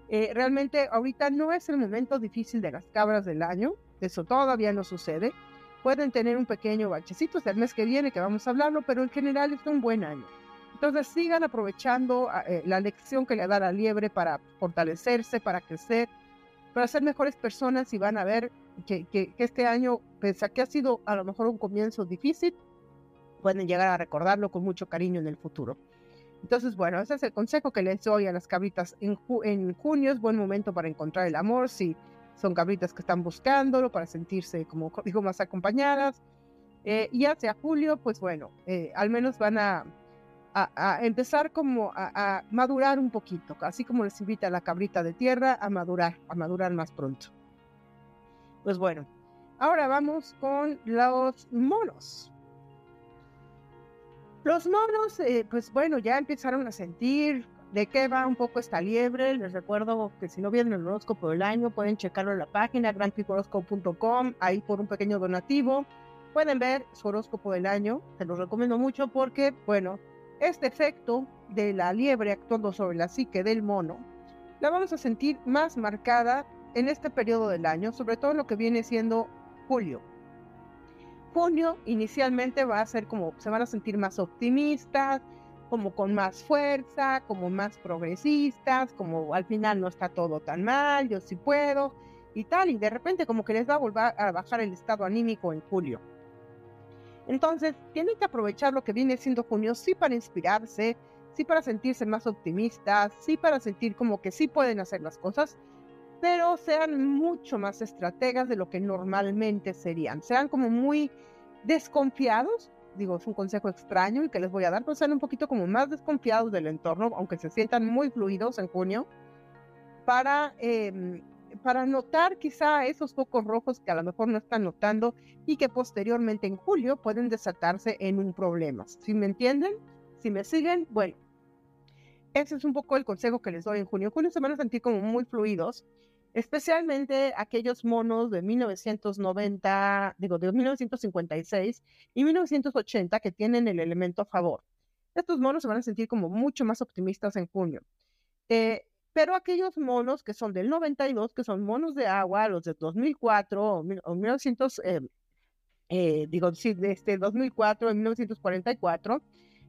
Eh, 0.08 0.30
realmente 0.32 0.88
ahorita 0.90 1.28
no 1.28 1.52
es 1.52 1.68
el 1.68 1.76
momento 1.76 2.18
difícil 2.18 2.62
de 2.62 2.72
las 2.72 2.86
cabras 2.86 3.26
del 3.26 3.42
año, 3.42 3.74
eso 4.00 4.24
todavía 4.24 4.72
no 4.72 4.82
sucede. 4.82 5.34
Pueden 5.82 6.10
tener 6.10 6.38
un 6.38 6.46
pequeño 6.46 6.88
bachecito 6.88 7.38
el 7.44 7.56
mes 7.56 7.74
que 7.74 7.84
viene, 7.84 8.10
que 8.10 8.20
vamos 8.20 8.46
a 8.46 8.50
hablarlo, 8.52 8.80
pero 8.80 9.02
en 9.02 9.10
general 9.10 9.52
es 9.52 9.66
un 9.66 9.82
buen 9.82 10.04
año. 10.04 10.24
Entonces 10.82 11.06
sigan 11.06 11.44
aprovechando 11.44 12.28
ah, 12.28 12.42
eh, 12.44 12.60
la 12.66 12.80
lección 12.80 13.24
que 13.24 13.36
le 13.36 13.46
da 13.46 13.60
la 13.60 13.70
liebre 13.70 14.10
para 14.10 14.40
fortalecerse, 14.58 15.38
para 15.38 15.60
crecer, 15.60 16.08
para 16.74 16.88
ser 16.88 17.04
mejores 17.04 17.36
personas 17.36 17.94
y 17.94 17.98
van 17.98 18.18
a 18.18 18.24
ver 18.24 18.50
que, 18.84 19.04
que, 19.04 19.32
que 19.32 19.44
este 19.44 19.64
año, 19.64 20.00
pese 20.18 20.44
a 20.44 20.48
que 20.48 20.60
ha 20.60 20.66
sido 20.66 21.00
a 21.06 21.14
lo 21.14 21.22
mejor 21.22 21.46
un 21.46 21.56
comienzo 21.56 22.04
difícil, 22.04 22.56
pueden 23.42 23.68
llegar 23.68 23.86
a 23.86 23.96
recordarlo 23.96 24.50
con 24.50 24.64
mucho 24.64 24.88
cariño 24.88 25.20
en 25.20 25.28
el 25.28 25.36
futuro. 25.36 25.76
Entonces, 26.42 26.74
bueno, 26.74 27.00
ese 27.00 27.14
es 27.14 27.22
el 27.22 27.32
consejo 27.32 27.70
que 27.70 27.82
les 27.82 28.02
doy 28.02 28.26
a 28.26 28.32
las 28.32 28.48
cabritas. 28.48 28.96
En, 28.98 29.14
junio 29.14 30.10
es 30.10 30.20
buen 30.20 30.34
momento 30.34 30.72
para 30.72 30.88
encontrar 30.88 31.28
el 31.28 31.36
amor, 31.36 31.68
si 31.68 31.94
son 32.34 32.54
cabritas 32.54 32.92
que 32.92 33.02
están 33.02 33.22
buscándolo, 33.22 33.92
para 33.92 34.06
sentirse, 34.06 34.64
como 34.64 34.90
digo, 35.04 35.22
más 35.22 35.40
acompañadas. 35.40 36.20
Eh, 36.84 37.08
y 37.12 37.26
hacia 37.26 37.54
julio, 37.54 37.98
pues 37.98 38.18
bueno, 38.18 38.50
eh, 38.66 38.90
al 38.96 39.10
menos 39.10 39.38
van 39.38 39.56
a, 39.58 39.84
empezar 41.00 41.52
como 41.52 41.92
a, 41.94 42.38
a, 42.38 42.44
madurar 42.50 42.98
un 42.98 43.10
poquito, 43.10 43.56
así 43.60 43.84
como 43.84 44.04
les 44.04 44.20
invita 44.20 44.48
a 44.48 44.50
la 44.50 44.60
cabrita 44.60 45.02
de 45.02 45.12
tierra 45.12 45.58
a 45.60 45.70
madurar, 45.70 46.18
a 46.28 46.34
madurar 46.34 46.72
más 46.72 46.92
pronto. 46.92 47.28
Pues 48.64 48.78
bueno, 48.78 49.06
ahora 49.58 49.88
vamos 49.88 50.34
con 50.40 50.78
los 50.84 51.48
monos. 51.52 52.32
Los 54.44 54.66
monos, 54.66 55.20
eh, 55.20 55.46
pues 55.48 55.72
bueno, 55.72 55.98
ya 55.98 56.18
empezaron 56.18 56.66
a 56.66 56.72
sentir 56.72 57.46
de 57.72 57.86
qué 57.86 58.08
va 58.08 58.26
un 58.26 58.36
poco 58.36 58.58
esta 58.58 58.80
liebre. 58.80 59.36
Les 59.36 59.52
recuerdo 59.52 60.12
que 60.18 60.28
si 60.28 60.40
no 60.40 60.50
vienen 60.50 60.74
el 60.74 60.86
horóscopo 60.86 61.30
del 61.30 61.42
año, 61.42 61.70
pueden 61.70 61.96
checarlo 61.96 62.32
en 62.32 62.38
la 62.38 62.46
página 62.46 62.92
grandpicoroscope.com, 62.92 64.34
ahí 64.40 64.60
por 64.60 64.80
un 64.80 64.88
pequeño 64.88 65.18
donativo. 65.18 65.86
Pueden 66.32 66.58
ver 66.58 66.84
su 66.92 67.08
horóscopo 67.08 67.52
del 67.52 67.66
año, 67.66 68.00
se 68.18 68.24
los 68.24 68.38
recomiendo 68.38 68.78
mucho 68.78 69.08
porque, 69.08 69.54
bueno, 69.66 69.98
este 70.42 70.66
efecto 70.66 71.26
de 71.48 71.72
la 71.72 71.92
liebre 71.92 72.32
actuando 72.32 72.72
sobre 72.72 72.96
la 72.96 73.08
psique 73.08 73.42
del 73.42 73.62
mono, 73.62 73.98
la 74.60 74.70
vamos 74.70 74.92
a 74.92 74.98
sentir 74.98 75.38
más 75.44 75.76
marcada 75.76 76.46
en 76.74 76.88
este 76.88 77.10
periodo 77.10 77.48
del 77.48 77.66
año, 77.66 77.92
sobre 77.92 78.16
todo 78.16 78.34
lo 78.34 78.46
que 78.46 78.56
viene 78.56 78.82
siendo 78.82 79.28
julio 79.68 80.00
junio 81.32 81.78
inicialmente 81.86 82.64
va 82.64 82.80
a 82.80 82.86
ser 82.86 83.06
como 83.06 83.32
se 83.38 83.50
van 83.50 83.62
a 83.62 83.66
sentir 83.66 83.98
más 83.98 84.18
optimistas, 84.18 85.22
como 85.70 85.94
con 85.94 86.14
más 86.14 86.44
fuerza, 86.44 87.22
como 87.26 87.48
más 87.48 87.78
progresistas, 87.78 88.92
como 88.92 89.34
al 89.34 89.44
final 89.44 89.80
no 89.80 89.88
está 89.88 90.10
todo 90.10 90.40
tan 90.40 90.62
mal, 90.62 91.08
yo 91.08 91.20
sí 91.20 91.36
puedo 91.36 91.94
y 92.34 92.44
tal, 92.44 92.70
y 92.70 92.78
de 92.78 92.90
repente 92.90 93.26
como 93.26 93.44
que 93.44 93.54
les 93.54 93.68
va 93.68 93.74
a 93.74 93.78
volver 93.78 94.14
a 94.18 94.32
bajar 94.32 94.60
el 94.60 94.72
estado 94.72 95.04
anímico 95.04 95.52
en 95.52 95.60
julio. 95.60 96.00
Entonces, 97.26 97.74
tienen 97.92 98.16
que 98.18 98.24
aprovechar 98.24 98.72
lo 98.72 98.82
que 98.82 98.92
viene 98.92 99.16
siendo 99.16 99.44
junio, 99.44 99.74
sí 99.74 99.94
para 99.94 100.14
inspirarse, 100.14 100.96
sí 101.34 101.44
para 101.44 101.62
sentirse 101.62 102.04
más 102.06 102.26
optimistas, 102.26 103.12
sí 103.20 103.36
para 103.36 103.60
sentir 103.60 103.94
como 103.94 104.20
que 104.20 104.30
sí 104.30 104.48
pueden 104.48 104.80
hacer 104.80 105.00
las 105.00 105.18
cosas, 105.18 105.56
pero 106.20 106.56
sean 106.56 107.06
mucho 107.06 107.58
más 107.58 107.82
estrategas 107.82 108.48
de 108.48 108.56
lo 108.56 108.70
que 108.70 108.80
normalmente 108.80 109.74
serían. 109.74 110.22
Sean 110.22 110.48
como 110.48 110.70
muy 110.70 111.10
desconfiados, 111.64 112.70
digo, 112.96 113.16
es 113.16 113.26
un 113.26 113.34
consejo 113.34 113.68
extraño 113.68 114.24
y 114.24 114.28
que 114.28 114.40
les 114.40 114.50
voy 114.50 114.64
a 114.64 114.70
dar, 114.70 114.84
pero 114.84 114.94
sean 114.94 115.12
un 115.12 115.18
poquito 115.18 115.48
como 115.48 115.66
más 115.66 115.90
desconfiados 115.90 116.52
del 116.52 116.66
entorno, 116.66 117.10
aunque 117.16 117.38
se 117.38 117.50
sientan 117.50 117.86
muy 117.86 118.10
fluidos 118.10 118.58
en 118.58 118.68
junio, 118.68 119.06
para, 120.04 120.54
em, 120.58 121.22
para 121.62 121.86
notar 121.86 122.38
quizá 122.38 122.86
esos 122.86 123.14
focos 123.14 123.44
rojos 123.44 123.80
que 123.80 123.90
a 123.90 123.94
lo 123.94 124.02
mejor 124.02 124.28
no 124.28 124.38
están 124.38 124.64
notando 124.64 125.14
y 125.46 125.56
que 125.56 125.68
posteriormente 125.68 126.46
en 126.46 126.56
julio 126.56 126.96
pueden 126.96 127.28
desatarse 127.28 127.96
en 128.00 128.18
un 128.18 128.32
problema. 128.32 128.86
¿Sí 128.86 129.14
me 129.14 129.26
entienden? 129.26 129.74
Si 130.18 130.30
me 130.30 130.44
siguen, 130.44 130.86
bueno, 130.90 131.16
ese 132.34 132.56
es 132.56 132.64
un 132.64 132.72
poco 132.72 132.96
el 132.96 133.04
consejo 133.04 133.40
que 133.40 133.50
les 133.50 133.64
doy 133.64 133.78
en 133.78 133.86
junio. 133.86 134.08
En 134.08 134.12
junio 134.12 134.30
se 134.30 134.40
van 134.40 134.52
a 134.52 134.56
sentir 134.56 134.80
como 134.80 135.00
muy 135.00 135.24
fluidos, 135.24 135.84
especialmente 136.32 137.34
aquellos 137.36 137.84
monos 137.84 138.30
de 138.30 138.42
1990, 138.42 140.14
digo, 140.18 140.38
de 140.38 140.52
1956 140.52 141.82
y 142.14 142.24
1980 142.24 143.20
que 143.20 143.32
tienen 143.32 143.68
el 143.68 143.80
elemento 143.80 144.22
a 144.22 144.24
favor. 144.24 144.62
Estos 145.14 145.38
monos 145.40 145.62
se 145.62 145.68
van 145.68 145.78
a 145.78 145.82
sentir 145.82 146.08
como 146.08 146.30
mucho 146.30 146.64
más 146.64 146.80
optimistas 146.80 147.36
en 147.36 147.46
junio. 147.48 147.82
Eh, 148.48 148.86
pero 149.12 149.34
aquellos 149.34 149.76
monos 149.76 150.22
que 150.22 150.34
son 150.34 150.52
del 150.52 150.68
92, 150.68 151.34
que 151.34 151.44
son 151.44 151.62
monos 151.62 151.94
de 151.94 152.06
agua, 152.06 152.48
los 152.48 152.64
de 152.64 152.74
2004 152.74 153.62
o, 153.62 153.82
1900, 153.82 154.80
eh, 154.84 155.00
eh, 155.88 156.26
digo, 156.28 156.54
sí, 156.54 156.74
este 156.82 157.18
2004 157.18 157.90
o 157.90 157.94
1944, 157.94 159.22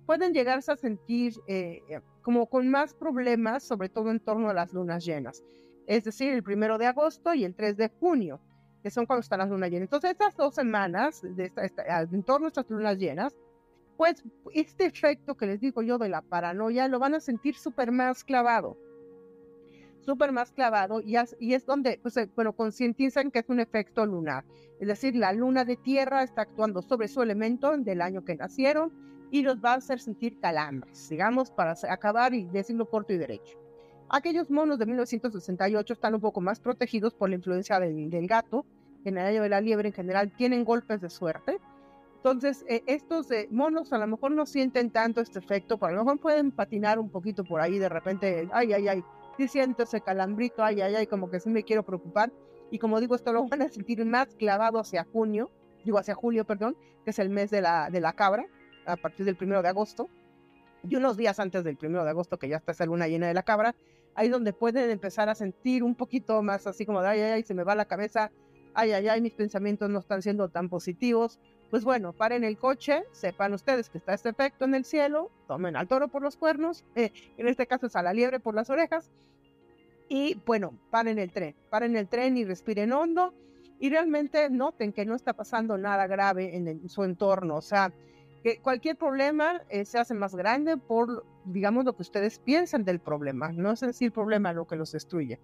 pueden 0.06 0.34
llegarse 0.34 0.72
a 0.72 0.78
sentir 0.78 1.34
eh, 1.48 1.82
como 2.22 2.48
con 2.48 2.70
más 2.70 2.94
problemas, 2.94 3.64
sobre 3.64 3.90
todo 3.90 4.12
en 4.12 4.20
torno 4.20 4.50
a 4.50 4.54
las 4.54 4.74
lunas 4.74 5.04
llenas. 5.06 5.44
Es 5.88 6.06
decir, 6.06 6.32
el 6.32 6.44
primero 6.44 6.78
de 6.78 6.86
agosto 6.86 7.34
y 7.34 7.44
el 7.44 7.56
3 7.56 7.76
de 7.76 7.90
junio, 7.90 8.40
que 8.82 8.92
son 8.92 9.06
cuando 9.06 9.22
están 9.22 9.40
las 9.40 9.50
lunas 9.50 9.70
llenas. 9.70 9.88
Entonces, 9.88 10.12
estas 10.12 10.36
dos 10.38 10.56
semanas, 10.56 11.22
de 11.22 11.52
esta, 11.56 12.02
en 12.02 12.24
torno 12.24 12.48
a 12.48 12.50
estas 12.50 12.70
lunas 12.70 12.98
llenas, 12.98 13.36
pues 13.98 14.24
este 14.54 14.86
efecto 14.86 15.36
que 15.36 15.46
les 15.46 15.60
digo 15.60 15.82
yo 15.82 15.98
de 15.98 16.10
la 16.10 16.22
paranoia 16.22 16.88
lo 16.88 17.00
van 17.00 17.14
a 17.14 17.20
sentir 17.20 17.56
súper 17.56 17.92
más 17.92 18.24
clavado 18.24 18.78
súper 20.04 20.32
más 20.32 20.52
clavado 20.52 21.02
y, 21.02 21.16
y, 21.40 21.54
es 21.54 21.66
donde, 21.66 22.00
pues, 22.02 22.18
eh, 22.18 22.30
bueno, 22.36 22.54
concientizan 22.54 23.32
que 23.32 23.40
es 23.40 23.50
un 23.50 23.60
efecto 23.60 24.06
lunar. 24.06 24.46
Es 24.80 24.88
decir, 24.88 25.16
la 25.16 25.34
luna 25.34 25.66
de 25.66 25.78
tierra 25.78 26.24
está 26.24 26.44
actuando 26.44 26.82
sobre 26.82 27.08
su 27.08 27.22
elemento 27.22 27.76
del 27.78 28.02
año 28.02 28.24
que 28.24 28.36
nacieron 28.36 28.92
y 29.32 29.42
los 29.42 29.64
va 29.64 29.72
a 29.72 29.78
hacer 29.78 30.00
sentir 30.00 30.40
calambres, 30.40 31.10
digamos, 31.10 31.50
para 31.50 31.74
acabar 31.90 32.36
y 32.36 32.46
decirlo 32.46 32.88
corto 32.88 33.14
y 33.14 33.18
derecho. 33.18 33.58
Aquellos 34.10 34.52
monos 34.52 34.78
de 34.78 34.86
1968 34.86 35.94
están 35.94 36.14
un 36.14 36.22
poco 36.22 36.40
más 36.40 36.60
protegidos 36.60 37.16
por 37.16 37.30
la 37.30 37.36
influencia 37.36 37.80
del, 37.80 38.28
gato, 38.28 38.64
que 39.02 39.10
en 39.10 39.18
el 39.18 39.26
año 39.26 39.42
de 39.42 39.50
la 39.50 39.60
liebre 39.60 39.88
en 39.88 39.94
general 39.96 40.32
tienen 40.38 40.64
golpes 40.64 41.02
de 41.02 41.10
suerte. 41.10 41.60
Entonces, 42.18 42.64
eh, 42.70 42.84
estos 42.86 43.32
eh, 43.32 43.48
monos 43.50 43.92
a 43.92 43.98
lo 43.98 44.06
mejor 44.06 44.34
no 44.34 44.46
sienten 44.46 44.92
tanto 44.92 45.20
este 45.20 45.40
efecto, 45.40 45.80
pero 45.80 45.94
a 45.94 45.96
lo 45.96 46.04
mejor 46.04 46.20
pueden 46.20 46.52
patinar 46.52 47.00
un 47.00 47.10
poquito 47.10 47.44
por 47.44 47.60
ahí 47.60 47.80
de 47.80 47.90
repente, 47.90 48.48
ay, 48.54 48.74
ay, 48.74 48.88
ay, 48.88 49.04
sí 49.38 49.48
siento 49.48 49.84
ese 49.84 50.02
calambrito, 50.02 50.64
ay, 50.64 50.82
ay, 50.82 50.96
ay, 50.96 51.08
como 51.08 51.30
que 51.30 51.40
sí 51.40 51.50
me 51.50 51.64
quiero 51.64 51.84
preocupar. 51.84 52.32
Y 52.72 52.80
como 52.80 53.00
digo, 53.00 53.16
esto 53.16 53.34
lo 53.34 53.48
van 53.48 53.62
a 53.62 53.70
sentir 53.70 54.04
más 54.06 54.36
clavado 54.36 54.80
hacia 54.80 55.04
junio, 55.04 55.52
digo 55.84 55.98
hacia 55.98 56.16
julio, 56.16 56.46
perdón, 56.46 56.76
que 57.04 57.12
es 57.12 57.20
el 57.20 57.30
mes 57.30 57.52
de 57.52 57.62
la, 57.62 57.90
de 57.90 58.00
la 58.02 58.14
cabra, 58.14 58.46
a 58.86 58.96
partir 58.96 59.26
del 59.26 59.36
primero 59.36 59.62
de 59.62 59.70
agosto. 59.70 60.10
Y 60.88 60.96
unos 60.96 61.16
días 61.16 61.40
antes 61.40 61.64
del 61.64 61.78
primero 61.78 62.04
de 62.04 62.10
agosto, 62.10 62.38
que 62.38 62.50
ya 62.50 62.58
está 62.58 62.72
esa 62.72 62.86
luna 62.86 63.08
llena 63.08 63.28
de 63.28 63.34
la 63.34 63.44
cabra, 63.44 63.76
ahí 64.16 64.30
donde 64.30 64.54
pueden 64.54 64.90
empezar 64.90 65.30
a 65.30 65.36
sentir 65.36 65.84
un 65.84 65.96
poquito 65.96 66.42
más 66.42 66.68
así 66.68 66.86
como 66.86 67.02
de, 67.02 67.08
ay, 67.10 67.20
ay, 67.22 67.32
ay, 67.32 67.44
se 67.44 67.54
me 67.54 67.64
va 67.64 67.76
la 67.76 67.86
cabeza, 67.86 68.32
ay, 68.74 68.92
ay, 68.92 69.08
ay, 69.08 69.22
mis 69.22 69.34
pensamientos 69.34 69.90
no 69.90 70.00
están 70.00 70.22
siendo 70.22 70.50
tan 70.50 70.70
positivos. 70.70 71.40
Pues 71.74 71.86
bueno, 71.86 72.14
paren 72.14 72.44
el 72.44 72.60
coche, 72.60 73.04
sepan 73.14 73.52
ustedes 73.52 73.90
que 73.90 73.98
está 73.98 74.14
este 74.14 74.30
efecto 74.30 74.66
en 74.66 74.76
el 74.76 74.86
cielo, 74.86 75.32
tomen 75.48 75.76
al 75.76 75.88
toro 75.88 76.08
por 76.08 76.22
los 76.22 76.38
cuernos, 76.38 76.86
eh, 76.94 77.12
en 77.36 77.48
este 77.48 77.66
caso 77.66 77.88
es 77.88 77.96
a 77.96 78.04
la 78.04 78.14
liebre 78.14 78.40
por 78.40 78.54
las 78.54 78.70
orejas, 78.70 79.10
y 80.08 80.40
bueno, 80.46 80.78
paren 80.92 81.18
el 81.18 81.32
tren, 81.32 81.56
paren 81.72 81.96
el 81.96 82.08
tren 82.08 82.38
y 82.38 82.46
respiren 82.46 82.92
hondo 82.92 83.34
y 83.80 83.90
realmente 83.90 84.52
noten 84.52 84.94
que 84.94 85.04
no 85.04 85.16
está 85.16 85.34
pasando 85.34 85.76
nada 85.80 86.06
grave 86.06 86.56
en, 86.56 86.88
su 86.90 87.06
entorno, 87.06 87.56
o 87.56 87.62
sea, 87.64 87.92
que 88.44 88.60
cualquier 88.60 88.96
problema 88.96 89.64
eh, 89.70 89.84
se 89.86 89.98
hace 89.98 90.14
más 90.14 90.36
grande 90.36 90.78
por, 90.78 91.26
digamos, 91.44 91.86
lo 91.86 91.96
que 91.96 92.04
ustedes 92.04 92.38
piensan 92.38 92.86
del 92.86 93.00
problema, 93.00 93.52
no 93.52 93.72
es 93.72 93.80
decir 93.80 94.12
problema 94.12 94.54
lo 94.54 94.68
que 94.68 94.76
los 94.76 94.92
destruye. 94.92 95.40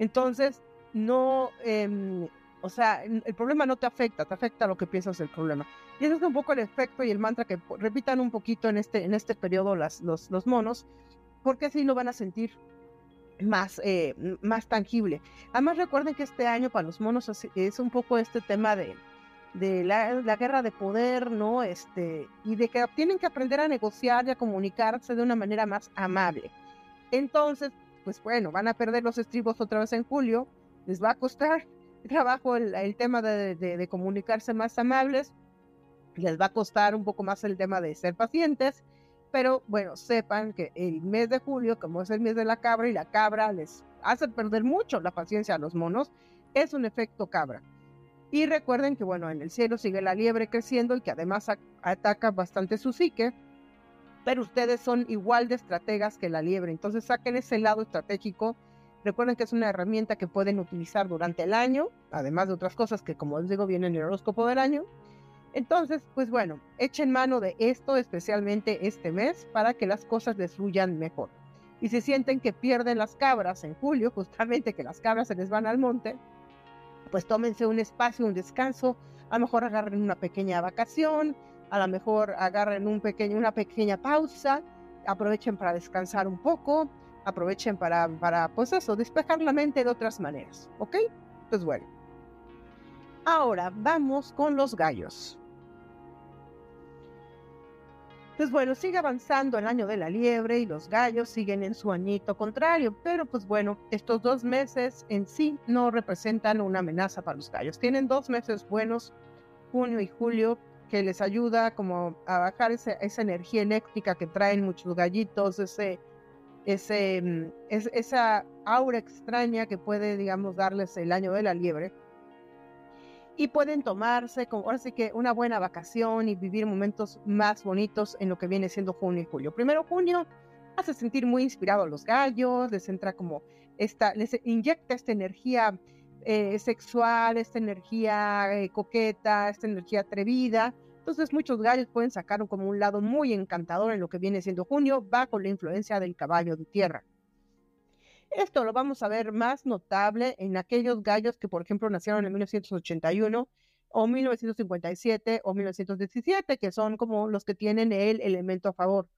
Entonces, 0.00 0.60
no, 0.92 1.50
em, 1.62 2.26
o 2.60 2.68
sea, 2.68 3.04
el 3.04 3.34
problema 3.34 3.66
no 3.66 3.76
te 3.76 3.86
afecta, 3.86 4.24
te 4.24 4.34
afecta 4.34 4.66
lo 4.66 4.76
que 4.76 4.86
piensas 4.86 5.18
del 5.18 5.28
problema. 5.28 5.66
Y 6.00 6.04
ese 6.04 6.16
es 6.16 6.22
un 6.22 6.32
poco 6.32 6.52
el 6.52 6.60
efecto 6.60 7.04
y 7.04 7.10
el 7.10 7.18
mantra 7.18 7.44
que 7.44 7.58
repitan 7.78 8.20
un 8.20 8.30
poquito 8.30 8.68
en 8.68 8.78
este, 8.78 9.04
en 9.04 9.14
este 9.14 9.34
periodo 9.34 9.76
las, 9.76 10.00
los, 10.00 10.30
los 10.30 10.46
monos, 10.46 10.86
porque 11.42 11.66
así 11.66 11.84
lo 11.84 11.94
van 11.94 12.08
a 12.08 12.12
sentir 12.12 12.52
más, 13.40 13.80
eh, 13.84 14.14
más 14.42 14.66
tangible. 14.66 15.20
Además 15.52 15.76
recuerden 15.76 16.14
que 16.14 16.22
este 16.22 16.46
año 16.46 16.70
para 16.70 16.86
los 16.86 17.00
monos 17.00 17.30
es 17.54 17.78
un 17.78 17.90
poco 17.90 18.18
este 18.18 18.40
tema 18.40 18.76
de, 18.76 18.94
de 19.54 19.84
la, 19.84 20.14
la, 20.14 20.36
guerra 20.36 20.62
de 20.62 20.72
poder, 20.72 21.30
¿no? 21.30 21.62
Este, 21.62 22.28
y 22.44 22.56
de 22.56 22.68
que 22.68 22.84
tienen 22.94 23.18
que 23.18 23.26
aprender 23.26 23.60
a 23.60 23.68
negociar 23.68 24.26
y 24.26 24.30
a 24.30 24.36
comunicarse 24.36 25.14
de 25.14 25.22
una 25.22 25.36
manera 25.36 25.66
más 25.66 25.90
amable. 25.94 26.50
Entonces, 27.10 27.72
pues 28.04 28.22
bueno, 28.22 28.52
van 28.52 28.68
a 28.68 28.74
perder 28.74 29.02
los 29.02 29.18
estribos 29.18 29.60
otra 29.60 29.80
vez 29.80 29.92
en 29.92 30.04
julio, 30.04 30.48
les 30.86 31.02
va 31.02 31.10
a 31.10 31.14
costar 31.14 31.66
trabajo 32.08 32.56
el, 32.56 32.96
tema 32.96 33.22
de, 33.22 33.88
comunicarse 33.88 34.54
más 34.54 34.78
amables, 34.78 35.32
les 36.16 36.40
va 36.40 36.46
a 36.46 36.52
costar 36.52 36.94
un 36.94 37.04
poco 37.04 37.22
más 37.22 37.44
el 37.44 37.56
tema 37.56 37.80
de 37.80 37.94
ser 37.94 38.14
pacientes, 38.14 38.84
pero 39.30 39.62
bueno, 39.68 39.96
sepan 39.96 40.52
que 40.52 40.72
el 40.74 41.02
mes 41.02 41.28
de 41.28 41.38
julio, 41.38 41.78
como 41.78 42.02
es 42.02 42.10
el 42.10 42.20
mes 42.20 42.34
de 42.34 42.44
la 42.44 42.56
cabra 42.56 42.88
y 42.88 42.92
la 42.92 43.04
cabra 43.04 43.52
les 43.52 43.84
hace 44.02 44.28
perder 44.28 44.64
mucho 44.64 45.00
la 45.00 45.12
paciencia 45.12 45.54
a 45.54 45.58
los 45.58 45.74
monos, 45.74 46.10
es 46.54 46.74
un 46.74 46.84
efecto 46.84 47.28
cabra. 47.28 47.62
Y 48.30 48.46
recuerden 48.46 48.96
que 48.96 49.04
bueno, 49.04 49.30
en 49.30 49.40
el 49.40 49.50
cielo 49.50 49.78
sigue 49.78 50.02
la 50.02 50.14
liebre 50.14 50.48
creciendo 50.48 50.96
y 50.96 51.00
que 51.00 51.10
además 51.10 51.48
ataca 51.82 52.30
bastante 52.30 52.78
su 52.78 52.92
psique, 52.92 53.32
pero 54.24 54.42
ustedes 54.42 54.80
son 54.80 55.06
igual 55.08 55.48
de 55.48 55.54
estrategas 55.54 56.18
que 56.18 56.28
la 56.28 56.42
liebre, 56.42 56.72
entonces 56.72 57.04
saquen 57.04 57.36
ese 57.36 57.58
lado 57.58 57.82
estratégico 57.82 58.56
Recuerden 59.04 59.36
que 59.36 59.44
es 59.44 59.52
una 59.52 59.68
herramienta 59.68 60.16
que 60.16 60.26
pueden 60.26 60.58
utilizar 60.58 61.08
durante 61.08 61.44
el 61.44 61.54
año, 61.54 61.88
además 62.10 62.48
de 62.48 62.54
otras 62.54 62.74
cosas 62.74 63.02
que 63.02 63.16
como 63.16 63.38
les 63.38 63.48
digo 63.48 63.66
vienen 63.66 63.94
en 63.94 64.00
el 64.00 64.06
horóscopo 64.06 64.46
del 64.46 64.58
año. 64.58 64.84
Entonces, 65.52 66.02
pues 66.14 66.30
bueno, 66.30 66.60
echen 66.78 67.10
mano 67.10 67.40
de 67.40 67.56
esto 67.58 67.96
especialmente 67.96 68.86
este 68.86 69.12
mes 69.12 69.46
para 69.52 69.74
que 69.74 69.86
las 69.86 70.04
cosas 70.04 70.36
les 70.36 70.56
fluyan 70.56 70.98
mejor. 70.98 71.30
Y 71.80 71.88
si 71.88 72.00
sienten 72.00 72.40
que 72.40 72.52
pierden 72.52 72.98
las 72.98 73.14
cabras 73.14 73.64
en 73.64 73.74
julio, 73.74 74.10
justamente 74.14 74.74
que 74.74 74.82
las 74.82 75.00
cabras 75.00 75.28
se 75.28 75.36
les 75.36 75.48
van 75.48 75.66
al 75.66 75.78
monte, 75.78 76.16
pues 77.10 77.26
tómense 77.26 77.66
un 77.66 77.78
espacio, 77.78 78.26
un 78.26 78.34
descanso, 78.34 78.96
a 79.30 79.38
lo 79.38 79.46
mejor 79.46 79.64
agarren 79.64 80.02
una 80.02 80.16
pequeña 80.16 80.60
vacación, 80.60 81.36
a 81.70 81.78
lo 81.78 81.88
mejor 81.88 82.34
agarren 82.38 82.86
un 82.86 83.00
pequeño, 83.00 83.36
una 83.36 83.52
pequeña 83.52 83.96
pausa, 83.96 84.62
aprovechen 85.06 85.56
para 85.56 85.72
descansar 85.72 86.26
un 86.26 86.38
poco, 86.38 86.88
aprovechen 87.28 87.76
para, 87.76 88.08
para, 88.08 88.48
pues 88.48 88.72
eso, 88.72 88.96
despejar 88.96 89.40
la 89.40 89.52
mente 89.52 89.84
de 89.84 89.90
otras 89.90 90.20
maneras, 90.20 90.68
¿ok? 90.78 90.96
Pues 91.50 91.64
bueno. 91.64 91.86
Ahora 93.24 93.70
vamos 93.74 94.32
con 94.32 94.56
los 94.56 94.74
gallos. 94.74 95.38
Pues 98.38 98.52
bueno, 98.52 98.76
sigue 98.76 98.96
avanzando 98.96 99.58
el 99.58 99.66
año 99.66 99.88
de 99.88 99.96
la 99.96 100.08
liebre 100.08 100.60
y 100.60 100.66
los 100.66 100.88
gallos 100.88 101.28
siguen 101.28 101.64
en 101.64 101.74
su 101.74 101.90
añito 101.90 102.36
contrario, 102.36 102.96
pero 103.02 103.26
pues 103.26 103.44
bueno, 103.44 103.76
estos 103.90 104.22
dos 104.22 104.44
meses 104.44 105.04
en 105.08 105.26
sí 105.26 105.58
no 105.66 105.90
representan 105.90 106.60
una 106.60 106.78
amenaza 106.78 107.20
para 107.20 107.36
los 107.36 107.50
gallos. 107.50 107.80
Tienen 107.80 108.06
dos 108.06 108.30
meses 108.30 108.64
buenos, 108.68 109.12
junio 109.72 109.98
y 109.98 110.06
julio, 110.06 110.56
que 110.88 111.02
les 111.02 111.20
ayuda 111.20 111.74
como 111.74 112.16
a 112.26 112.38
bajar 112.38 112.70
esa 112.70 113.22
energía 113.22 113.62
eléctrica 113.62 114.14
que 114.14 114.28
traen 114.28 114.64
muchos 114.64 114.94
gallitos, 114.94 115.58
ese 115.58 115.98
ese, 116.68 117.22
mm, 117.22 117.50
es, 117.70 117.88
esa 117.94 118.44
aura 118.66 118.98
extraña 118.98 119.64
que 119.64 119.78
puede, 119.78 120.18
digamos, 120.18 120.54
darles 120.56 120.98
el 120.98 121.12
año 121.12 121.32
de 121.32 121.42
la 121.42 121.54
liebre. 121.54 121.94
Y 123.38 123.48
pueden 123.48 123.82
tomarse, 123.82 124.46
como 124.46 124.64
ahora 124.64 124.76
sí 124.76 124.92
que 124.92 125.10
una 125.14 125.32
buena 125.32 125.58
vacación 125.58 126.28
y 126.28 126.34
vivir 126.34 126.66
momentos 126.66 127.20
más 127.24 127.64
bonitos 127.64 128.18
en 128.20 128.28
lo 128.28 128.36
que 128.36 128.48
viene 128.48 128.68
siendo 128.68 128.92
junio 128.92 129.22
y 129.22 129.24
julio. 129.24 129.54
Primero 129.54 129.82
junio 129.84 130.26
hace 130.76 130.92
sentir 130.92 131.24
muy 131.24 131.42
inspirado 131.42 131.84
a 131.84 131.86
los 131.86 132.04
gallos, 132.04 132.70
les 132.70 132.86
entra 132.90 133.14
como 133.14 133.42
esta, 133.78 134.12
les 134.14 134.38
inyecta 134.44 134.94
esta 134.94 135.12
energía 135.12 135.78
eh, 136.26 136.58
sexual, 136.58 137.38
esta 137.38 137.58
energía 137.58 138.52
eh, 138.52 138.68
coqueta, 138.68 139.48
esta 139.48 139.66
energía 139.66 140.00
atrevida. 140.00 140.74
Entonces 141.08 141.32
muchos 141.32 141.62
gallos 141.62 141.86
pueden 141.86 142.10
sacar 142.10 142.46
como 142.46 142.68
un 142.68 142.78
lado 142.78 143.00
muy 143.00 143.32
encantador 143.32 143.94
en 143.94 144.00
lo 144.00 144.10
que 144.10 144.18
viene 144.18 144.42
siendo 144.42 144.66
junio 144.66 145.00
bajo 145.00 145.38
la 145.38 145.48
influencia 145.48 146.00
del 146.00 146.14
caballo 146.14 146.54
de 146.54 146.66
tierra. 146.66 147.02
Esto 148.28 148.62
lo 148.62 148.74
vamos 148.74 149.02
a 149.02 149.08
ver 149.08 149.32
más 149.32 149.64
notable 149.64 150.34
en 150.36 150.58
aquellos 150.58 151.02
gallos 151.02 151.38
que, 151.38 151.48
por 151.48 151.62
ejemplo, 151.62 151.88
nacieron 151.88 152.26
en 152.26 152.32
1981 152.34 153.48
o 153.88 154.06
1957 154.06 155.40
o 155.44 155.54
1917, 155.54 156.58
que 156.58 156.72
son 156.72 156.98
como 156.98 157.26
los 157.26 157.46
que 157.46 157.54
tienen 157.54 157.90
el 157.90 158.20
elemento 158.20 158.68
a 158.68 158.74
favor. 158.74 159.08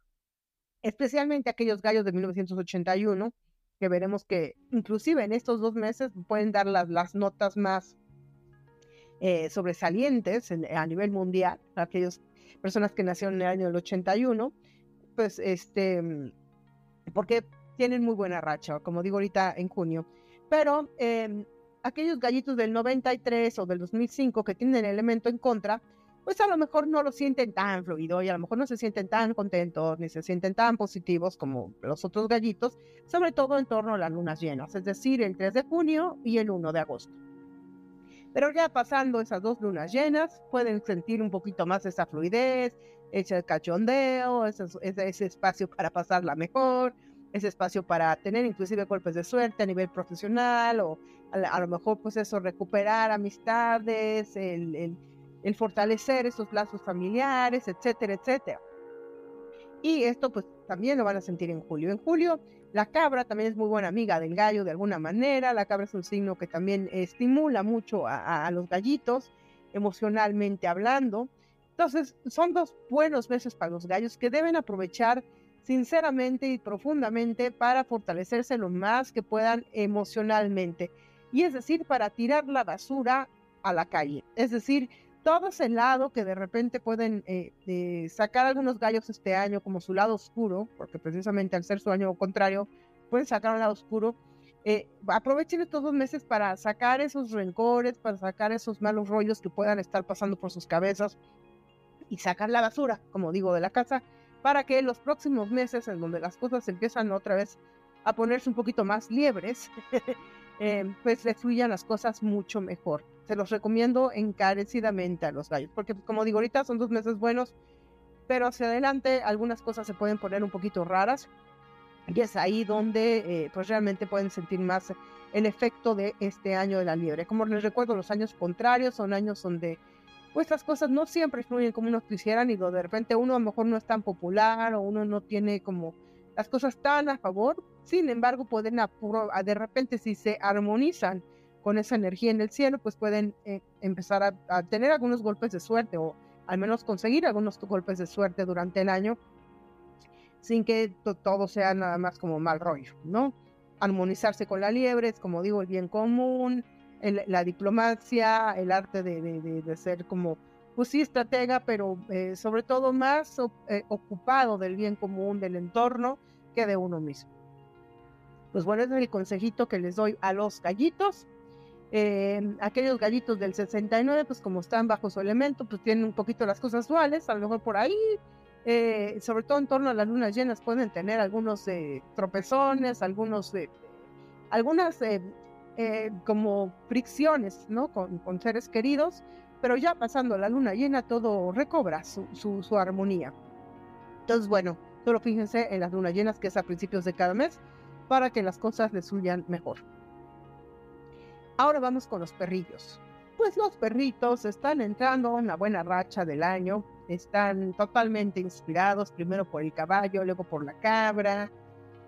Especialmente 0.83 1.51
aquellos 1.51 1.83
gallos 1.83 2.05
de 2.05 2.13
1981, 2.13 3.35
que 3.81 3.89
veremos 3.89 4.25
que 4.25 4.55
inclusive 4.71 5.25
en 5.25 5.33
estos 5.33 5.61
dos 5.61 5.75
meses 5.75 6.13
pueden 6.29 6.53
dar 6.53 6.69
las, 6.69 6.89
las 6.89 7.17
notas 7.17 7.57
más 7.57 7.97
eh, 9.21 9.51
sobresalientes 9.51 10.51
a 10.51 10.87
nivel 10.87 11.11
mundial, 11.11 11.61
aquellas 11.77 12.21
personas 12.61 12.93
que 12.93 13.03
nacieron 13.03 13.35
en 13.37 13.43
el 13.43 13.49
año 13.49 13.67
del 13.67 13.77
81, 13.77 14.53
pues 15.15 15.39
este, 15.39 16.33
porque 17.13 17.45
tienen 17.77 18.03
muy 18.03 18.15
buena 18.15 18.41
racha, 18.41 18.81
como 18.81 19.03
digo 19.03 19.17
ahorita 19.17 19.55
en 19.57 19.69
junio. 19.69 20.07
Pero 20.49 20.91
em, 20.99 21.45
aquellos 21.83 22.19
gallitos 22.19 22.57
del 22.57 22.73
93 22.73 23.59
o 23.59 23.67
del 23.67 23.79
2005 23.79 24.45
que 24.45 24.55
tienen 24.55 24.85
el 24.85 24.91
elemento 24.93 25.29
en 25.29 25.39
contra, 25.39 25.83
pues 26.25 26.41
a 26.41 26.47
lo 26.47 26.57
mejor 26.57 26.87
no 26.87 27.03
lo 27.03 27.13
sienten 27.13 27.53
tan 27.53 27.85
fluido 27.85 28.23
y 28.23 28.29
a 28.29 28.35
lo 28.35 28.41
mejor 28.41 28.59
no 28.59 28.67
se 28.67 28.77
sienten 28.77 29.09
tan 29.09 29.35
contentos 29.35 29.99
ni 29.99 30.09
se 30.09 30.23
sienten 30.23 30.55
tan 30.55 30.77
positivos 30.77 31.37
como 31.37 31.73
los 31.83 32.05
otros 32.05 32.29
gallitos, 32.29 32.79
sobre 33.07 33.33
todo 33.33 33.59
en 33.59 33.67
torno 33.67 33.95
a 33.95 33.99
las 33.99 34.13
lunas 34.13 34.41
llenas, 34.41 34.75
es 34.75 34.85
decir, 34.85 35.23
el 35.23 35.37
3 35.37 35.55
de 35.55 35.63
junio 35.63 36.19
y 36.25 36.39
el 36.39 36.51
1 36.51 36.73
de 36.73 36.81
agosto. 36.81 37.13
Pero 38.33 38.53
ya 38.53 38.69
pasando 38.69 39.21
esas 39.21 39.43
dos 39.43 39.61
lunas 39.61 39.93
llenas, 39.93 40.41
pueden 40.51 40.83
sentir 40.85 41.21
un 41.21 41.31
poquito 41.31 41.67
más 41.67 41.85
esa 41.87 42.07
fluidez, 42.07 42.77
ese 43.13 43.43
cachondeo, 43.43 44.47
ese, 44.47 44.65
ese, 44.83 45.27
espacio 45.27 45.69
para 45.69 45.91
pasarla 45.91 46.37
mejor, 46.37 46.95
ese 47.33 47.49
espacio 47.49 47.83
para 47.83 48.15
tener 48.17 48.45
inclusive 48.45 48.85
golpes 48.85 49.15
de 49.15 49.25
suerte 49.25 49.63
a 49.63 49.67
nivel 49.67 49.89
profesional 49.89 50.81
o 50.81 50.99
a, 51.33 51.61
lo 51.61 51.69
mejor 51.69 51.99
pues 52.01 52.17
eso, 52.17 52.39
recuperar 52.41 53.11
amistades, 53.11 54.37
el, 54.37 54.75
el, 54.75 54.97
el, 55.43 55.55
fortalecer 55.55 56.27
esos 56.27 56.53
lazos 56.53 56.83
familiares, 56.83 57.67
etcétera, 57.69 58.15
etcétera. 58.15 58.61
Y 59.83 60.05
esto 60.05 60.31
pues 60.31 60.45
también 60.69 60.99
lo 60.99 61.05
van 61.05 61.17
a 61.17 61.21
sentir 61.21 61.51
en 61.51 61.61
julio. 61.63 61.91
En 61.91 61.99
julio 61.99 62.41
la 62.73 62.87
cabra 62.87 63.25
también 63.25 63.51
es 63.51 63.57
muy 63.57 63.69
buena 63.69 63.89
amiga 63.89 64.21
del 64.21 64.35
gallo 64.35 64.65
de 64.65 64.71
alguna 64.71 64.99
manera. 64.99 65.53
La 65.53 65.67
cabra 65.67 65.85
es 65.85 65.95
un 65.95 66.05
signo 66.05 66.37
que 66.37 66.47
también 66.47 66.89
estimula 66.93 67.63
mucho 67.63 68.07
a, 68.07 68.49
los 68.53 68.69
gallitos, 68.69 69.33
emocionalmente 69.73 70.69
hablando. 70.69 71.29
Entonces, 71.73 72.15
son 72.27 72.53
dos 72.53 72.75
buenos 72.89 73.29
meses 73.29 73.55
para 73.55 73.73
los 73.73 73.87
gallos 73.87 74.17
que 74.17 74.31
deben 74.31 74.55
aprovechar 74.55 75.25
sinceramente 75.63 76.49
y 76.49 76.59
profundamente 76.59 77.51
para 77.51 77.85
fortalecerse 77.85 78.57
lo 78.57 78.71
más 78.71 79.13
que 79.13 79.23
puedan 79.23 79.65
emocionalmente. 79.73 80.91
Y 81.33 81.43
es 81.43 81.53
decir, 81.53 81.85
para 81.85 82.11
tirar 82.11 82.47
la 82.47 82.65
basura 82.65 83.29
a 83.63 83.73
la 83.73 83.87
calle. 83.87 84.25
Es 84.37 84.51
decir, 84.51 84.89
todo 85.23 85.49
ese 85.49 85.69
lado 85.69 86.11
que 86.11 86.25
de 86.25 86.35
repente 86.35 86.81
pueden 86.81 87.23
eh, 87.27 87.53
eh, 87.67 88.09
sacar 88.09 88.47
algunos 88.47 88.79
gallos 88.79 89.09
este 89.11 89.35
año 89.35 89.61
como 89.61 89.81
su 89.81 89.95
lado 89.95 90.15
oscuro, 90.15 90.69
porque 90.77 90.99
precisamente 90.99 91.57
al 91.57 91.65
ser 91.65 91.81
su 91.81 91.91
año 91.91 92.15
contrario, 92.15 92.69
pueden 93.11 93.27
sacar 93.27 93.53
un 93.53 93.61
lado 93.61 93.73
oscuro. 93.73 94.15
Eh, 94.65 94.87
aprovechen 95.07 95.61
estos 95.61 95.83
dos 95.83 95.93
meses 95.93 96.25
para 96.25 96.57
sacar 96.57 97.01
esos 97.01 97.31
rencores, 97.31 97.99
para 97.99 98.17
sacar 98.19 98.53
esos 98.53 98.83
malos 98.83 99.09
rollos 99.09 99.41
que 99.41 99.51
puedan 99.51 99.79
estar 99.79 100.05
pasando 100.05 100.37
por 100.37 100.51
sus 100.51 100.67
cabezas 100.67 101.17
y 102.09 102.19
sacar 102.19 102.51
la 102.51 102.61
basura, 102.61 103.01
como 103.11 103.33
digo, 103.33 103.55
de 103.55 103.61
la 103.61 103.71
casa, 103.71 104.03
para 104.43 104.65
que 104.65 104.83
los 104.83 104.99
próximos 104.99 105.51
meses, 105.51 105.89
en 105.89 106.01
donde 106.01 106.21
las 106.21 106.37
cosas 106.37 106.67
empiezan 106.69 107.13
otra 107.13 107.35
vez 107.35 107.59
a 108.05 108.15
ponerse 108.15 108.49
un 108.49 108.55
poquito 108.55 108.85
más 108.85 109.11
liebres, 109.11 109.71
pues 111.03 111.25
les 111.25 111.37
fluyan 111.37 111.71
las 111.71 111.85
cosas 111.85 112.23
mucho 112.23 112.61
mejor 112.61 113.05
se 113.31 113.37
los 113.37 113.49
recomiendo 113.49 114.11
encarecidamente 114.13 115.25
a 115.25 115.31
los 115.31 115.49
gallos, 115.49 115.71
porque 115.73 115.95
pues, 115.95 116.05
como 116.05 116.25
digo, 116.25 116.39
ahorita 116.39 116.65
son 116.65 116.79
dos 116.79 116.91
meses 116.91 117.17
buenos, 117.17 117.55
pero 118.27 118.49
hacia 118.49 118.67
adelante 118.67 119.23
algunas 119.23 119.63
cosas 119.63 119.87
se 119.87 119.95
pueden 119.95 120.19
poner 120.19 120.43
un 120.43 120.51
poquito 120.51 120.85
raras 120.85 121.29
y 122.09 122.21
es 122.21 122.35
ahí 122.35 122.65
donde 122.65 123.19
eh, 123.19 123.51
pues 123.55 123.69
realmente 123.69 124.09
pueden 124.09 124.33
sentir 124.33 124.59
más 124.59 124.93
el 125.33 125.47
efecto 125.47 125.95
de 125.95 126.17
este 126.19 126.57
año 126.57 126.81
de 126.81 126.85
la 126.87 126.97
liebre. 126.97 127.25
Como 127.25 127.47
les 127.47 127.63
recuerdo, 127.63 127.95
los 127.95 128.11
años 128.11 128.35
contrarios 128.35 128.97
son 128.97 129.13
años 129.13 129.41
donde 129.45 129.79
pues 130.35 130.51
las 130.51 130.65
cosas 130.65 130.91
no 130.91 131.07
siempre 131.07 131.45
fluyen 131.45 131.71
como 131.71 131.87
uno 131.87 132.05
quisieran 132.05 132.51
y 132.51 132.57
de 132.57 132.83
repente 132.83 133.15
uno 133.15 133.37
a 133.37 133.39
lo 133.39 133.45
mejor 133.45 133.67
no 133.67 133.77
es 133.77 133.85
tan 133.85 134.03
popular 134.03 134.75
o 134.75 134.81
uno 134.81 135.05
no 135.05 135.21
tiene 135.21 135.63
como 135.63 135.95
las 136.37 136.49
cosas 136.49 136.77
tan 136.83 137.09
a 137.09 137.17
favor, 137.17 137.63
sin 137.85 138.09
embargo 138.09 138.45
pueden 138.45 138.77
de 138.77 139.55
repente 139.55 139.99
si 139.99 140.15
se 140.15 140.39
armonizan 140.41 141.23
con 141.63 141.79
esa 141.79 141.95
energía 141.95 142.31
en 142.31 142.41
el 142.41 142.51
cielo, 142.51 142.79
pues 142.79 142.97
pueden 142.97 143.35
eh, 143.45 143.61
empezar 143.81 144.35
a, 144.49 144.63
tener 144.63 144.91
algunos 144.91 145.23
golpes 145.23 145.53
de 145.53 145.61
suerte 145.61 145.97
o 145.97 146.15
al 146.47 146.59
menos 146.59 146.85
conseguir 146.85 147.27
algunos 147.27 147.59
golpes 147.59 147.99
de 147.99 148.07
suerte 148.07 148.45
durante 148.45 148.81
el 148.81 148.89
año 148.89 149.19
sin 150.41 150.65
que 150.65 150.95
todo 151.23 151.47
sea 151.47 151.75
nada 151.75 151.99
más 151.99 152.19
como 152.19 152.41
mal 152.41 152.61
rollo, 152.61 152.95
¿no? 153.05 153.35
Armonizarse 153.79 154.47
con 154.47 154.61
la 154.61 154.71
liebre 154.71 155.09
es, 155.09 155.21
como 155.21 155.43
digo, 155.43 155.61
el 155.61 155.67
bien 155.67 155.89
común, 155.89 156.65
la 157.03 157.45
diplomacia, 157.45 158.53
el 158.53 158.73
arte 158.73 159.03
de, 159.03 159.77
ser 159.77 160.07
como, 160.07 160.39
pues 160.77 160.89
sí, 160.89 161.01
estratega, 161.03 161.61
pero 161.61 161.99
eh, 162.09 162.37
sobre 162.37 162.63
todo 162.63 162.93
más 162.93 163.39
eh, 163.69 163.85
ocupado 163.89 164.59
del 164.59 164.77
bien 164.77 164.97
común, 164.97 165.41
del 165.41 165.57
entorno, 165.57 166.19
que 166.55 166.67
de 166.67 166.77
uno 166.77 167.01
mismo. 167.01 167.40
Pues 168.53 168.65
bueno, 168.65 168.83
es 168.83 168.91
el 168.91 169.09
consejito 169.09 169.69
que 169.69 169.79
les 169.79 169.97
doy 169.97 170.17
a 170.21 170.33
los 170.33 170.61
gallitos 170.61 171.27
eh, 171.93 172.57
aquellos 172.61 172.99
gallitos 172.99 173.39
del 173.39 173.53
69, 173.53 174.25
pues 174.25 174.41
como 174.41 174.61
están 174.61 174.87
bajo 174.87 175.11
su 175.11 175.21
elemento, 175.21 175.65
pues 175.65 175.83
tienen 175.83 176.05
un 176.05 176.13
poquito 176.13 176.47
las 176.47 176.61
cosas 176.61 176.87
duales, 176.87 177.29
a 177.29 177.35
lo 177.35 177.41
mejor 177.41 177.61
por 177.61 177.77
ahí, 177.77 177.97
eh, 178.65 179.19
sobre 179.21 179.43
todo 179.43 179.59
en 179.59 179.67
torno 179.67 179.91
a 179.91 179.95
las 179.95 180.07
lunas 180.07 180.35
llenas, 180.35 180.61
pueden 180.61 180.91
tener 180.91 181.19
algunos 181.19 181.67
eh, 181.67 182.03
tropezones, 182.15 183.03
algunos, 183.03 183.53
algunas 184.51 185.01
como 186.25 186.73
fricciones, 186.89 187.67
¿no? 187.69 187.89
Con, 187.89 188.19
con, 188.19 188.41
seres 188.41 188.69
queridos, 188.69 189.25
pero 189.63 189.77
ya 189.77 189.95
pasando 189.95 190.37
la 190.37 190.49
luna 190.49 190.75
llena 190.75 191.03
todo 191.03 191.53
recobra 191.53 192.05
su, 192.05 192.27
su, 192.35 192.63
su 192.63 192.77
armonía. 192.77 193.33
Entonces, 194.21 194.47
bueno, 194.47 194.77
solo 195.05 195.21
fíjense 195.21 195.75
en 195.75 195.81
las 195.81 195.93
lunas 195.93 196.13
llenas 196.13 196.39
que 196.39 196.49
es 196.49 196.57
a 196.57 196.63
principios 196.63 197.05
de 197.05 197.15
cada 197.15 197.35
mes 197.35 197.59
para 198.11 198.31
que 198.31 198.43
las 198.43 198.59
cosas 198.59 198.93
les 198.93 199.09
fluyan 199.09 199.45
mejor. 199.47 199.79
Ahora 201.57 201.79
vamos 201.79 202.09
con 202.09 202.19
los 202.19 202.33
perrillos. 202.33 203.01
Pues 203.37 203.57
los 203.57 203.77
perritos 203.77 204.45
están 204.45 204.81
entrando 204.81 205.29
en 205.39 205.45
una 205.45 205.55
buena 205.55 205.85
racha 205.85 206.25
del 206.25 206.43
año, 206.43 206.85
están 207.09 207.73
totalmente 207.75 208.41
inspirados, 208.41 209.13
primero 209.13 209.49
por 209.49 209.63
el 209.63 209.73
caballo, 209.73 210.25
luego 210.25 210.43
por 210.43 210.65
la 210.65 210.73
cabra, 210.81 211.53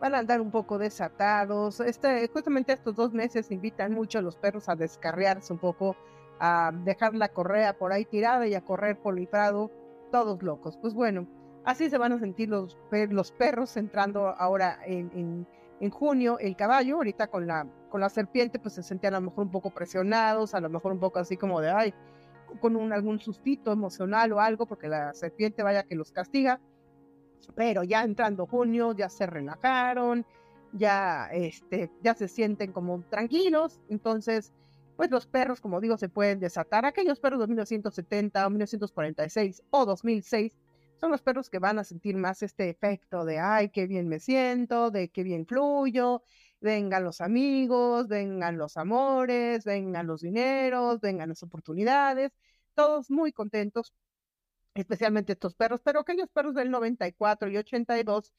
van 0.00 0.16
a 0.16 0.18
andar 0.18 0.40
un 0.40 0.50
poco 0.50 0.76
desatados. 0.76 1.78
Este, 1.78 2.26
justamente 2.26 2.72
estos 2.72 2.96
dos 2.96 3.12
meses 3.12 3.52
invitan 3.52 3.92
mucho 3.92 4.18
a 4.18 4.22
los 4.22 4.36
perros 4.36 4.68
a 4.68 4.74
descarriarse 4.74 5.52
un 5.52 5.60
poco, 5.60 5.94
a 6.40 6.72
dejar 6.84 7.14
la 7.14 7.28
correa 7.28 7.78
por 7.78 7.92
ahí 7.92 8.06
tirada 8.06 8.44
y 8.48 8.56
a 8.56 8.64
correr 8.64 8.98
por 8.98 9.16
el 9.16 9.28
prado, 9.28 9.70
todos 10.10 10.42
locos. 10.42 10.76
Pues 10.78 10.94
bueno, 10.94 11.28
así 11.64 11.88
se 11.88 11.96
van 11.96 12.10
a 12.10 12.18
sentir 12.18 12.48
los, 12.48 12.76
los 12.90 13.30
perros 13.30 13.76
entrando 13.76 14.34
ahora 14.36 14.80
en 14.84 15.46
junio. 15.90 16.38
El 16.38 16.56
caballo, 16.56 16.96
ahorita 16.96 17.28
con 17.28 17.46
la 17.46 17.66
con 17.92 18.00
la 18.00 18.08
serpiente 18.08 18.58
pues 18.58 18.74
se 18.74 18.82
sentían 18.82 19.14
a 19.14 19.20
lo 19.20 19.26
mejor 19.26 19.44
un 19.44 19.50
poco 19.50 19.68
presionados, 19.70 20.54
a 20.54 20.60
lo 20.60 20.70
mejor 20.70 20.92
un 20.92 20.98
poco 20.98 21.18
así 21.18 21.36
como 21.36 21.60
de, 21.60 21.70
ay, 21.70 21.94
con 22.58 22.74
un, 22.74 22.90
algún 22.90 23.20
sustito 23.20 23.70
emocional 23.70 24.32
o 24.32 24.40
algo, 24.40 24.66
porque 24.66 24.88
la 24.88 25.12
serpiente 25.12 25.62
vaya 25.62 25.82
que 25.82 25.94
los 25.94 26.10
castiga. 26.10 26.58
Pero 27.54 27.82
ya 27.82 28.02
entrando 28.02 28.46
junio, 28.46 28.92
ya 28.96 29.10
se 29.10 29.26
relajaron, 29.26 30.24
ya, 30.72 31.28
este, 31.32 31.90
ya 32.02 32.14
se 32.14 32.28
sienten 32.28 32.72
como 32.72 33.02
tranquilos. 33.10 33.78
Entonces, 33.90 34.54
pues 34.96 35.10
los 35.10 35.26
perros, 35.26 35.60
como 35.60 35.80
digo, 35.80 35.98
se 35.98 36.08
pueden 36.08 36.40
desatar. 36.40 36.86
Aquellos 36.86 37.20
perros 37.20 37.40
de 37.40 37.48
1970 37.48 38.46
o 38.46 38.50
1946 38.50 39.62
o 39.70 39.84
2006 39.84 40.56
son 41.02 41.10
los 41.10 41.20
perros 41.20 41.50
que 41.50 41.58
van 41.58 41.80
a 41.80 41.84
sentir 41.84 42.16
más 42.16 42.44
este 42.44 42.70
efecto 42.70 43.24
de, 43.24 43.40
ay, 43.40 43.70
qué 43.70 43.88
bien 43.88 44.06
me 44.06 44.20
siento, 44.20 44.92
de 44.92 45.08
qué 45.08 45.24
bien 45.24 45.46
fluyo, 45.46 46.22
vengan 46.60 47.02
los 47.02 47.20
amigos, 47.20 48.06
vengan 48.06 48.56
los 48.56 48.76
amores, 48.76 49.64
vengan 49.64 50.06
los 50.06 50.20
dineros, 50.20 51.00
vengan 51.00 51.30
las 51.30 51.42
oportunidades, 51.42 52.30
todos 52.74 53.10
muy 53.10 53.32
contentos, 53.32 53.92
especialmente 54.74 55.32
estos 55.32 55.56
perros, 55.56 55.80
pero 55.82 55.98
aquellos 55.98 56.28
perros 56.30 56.54
del 56.54 56.70
94 56.70 57.48
y 57.48 57.56
82 57.56 58.32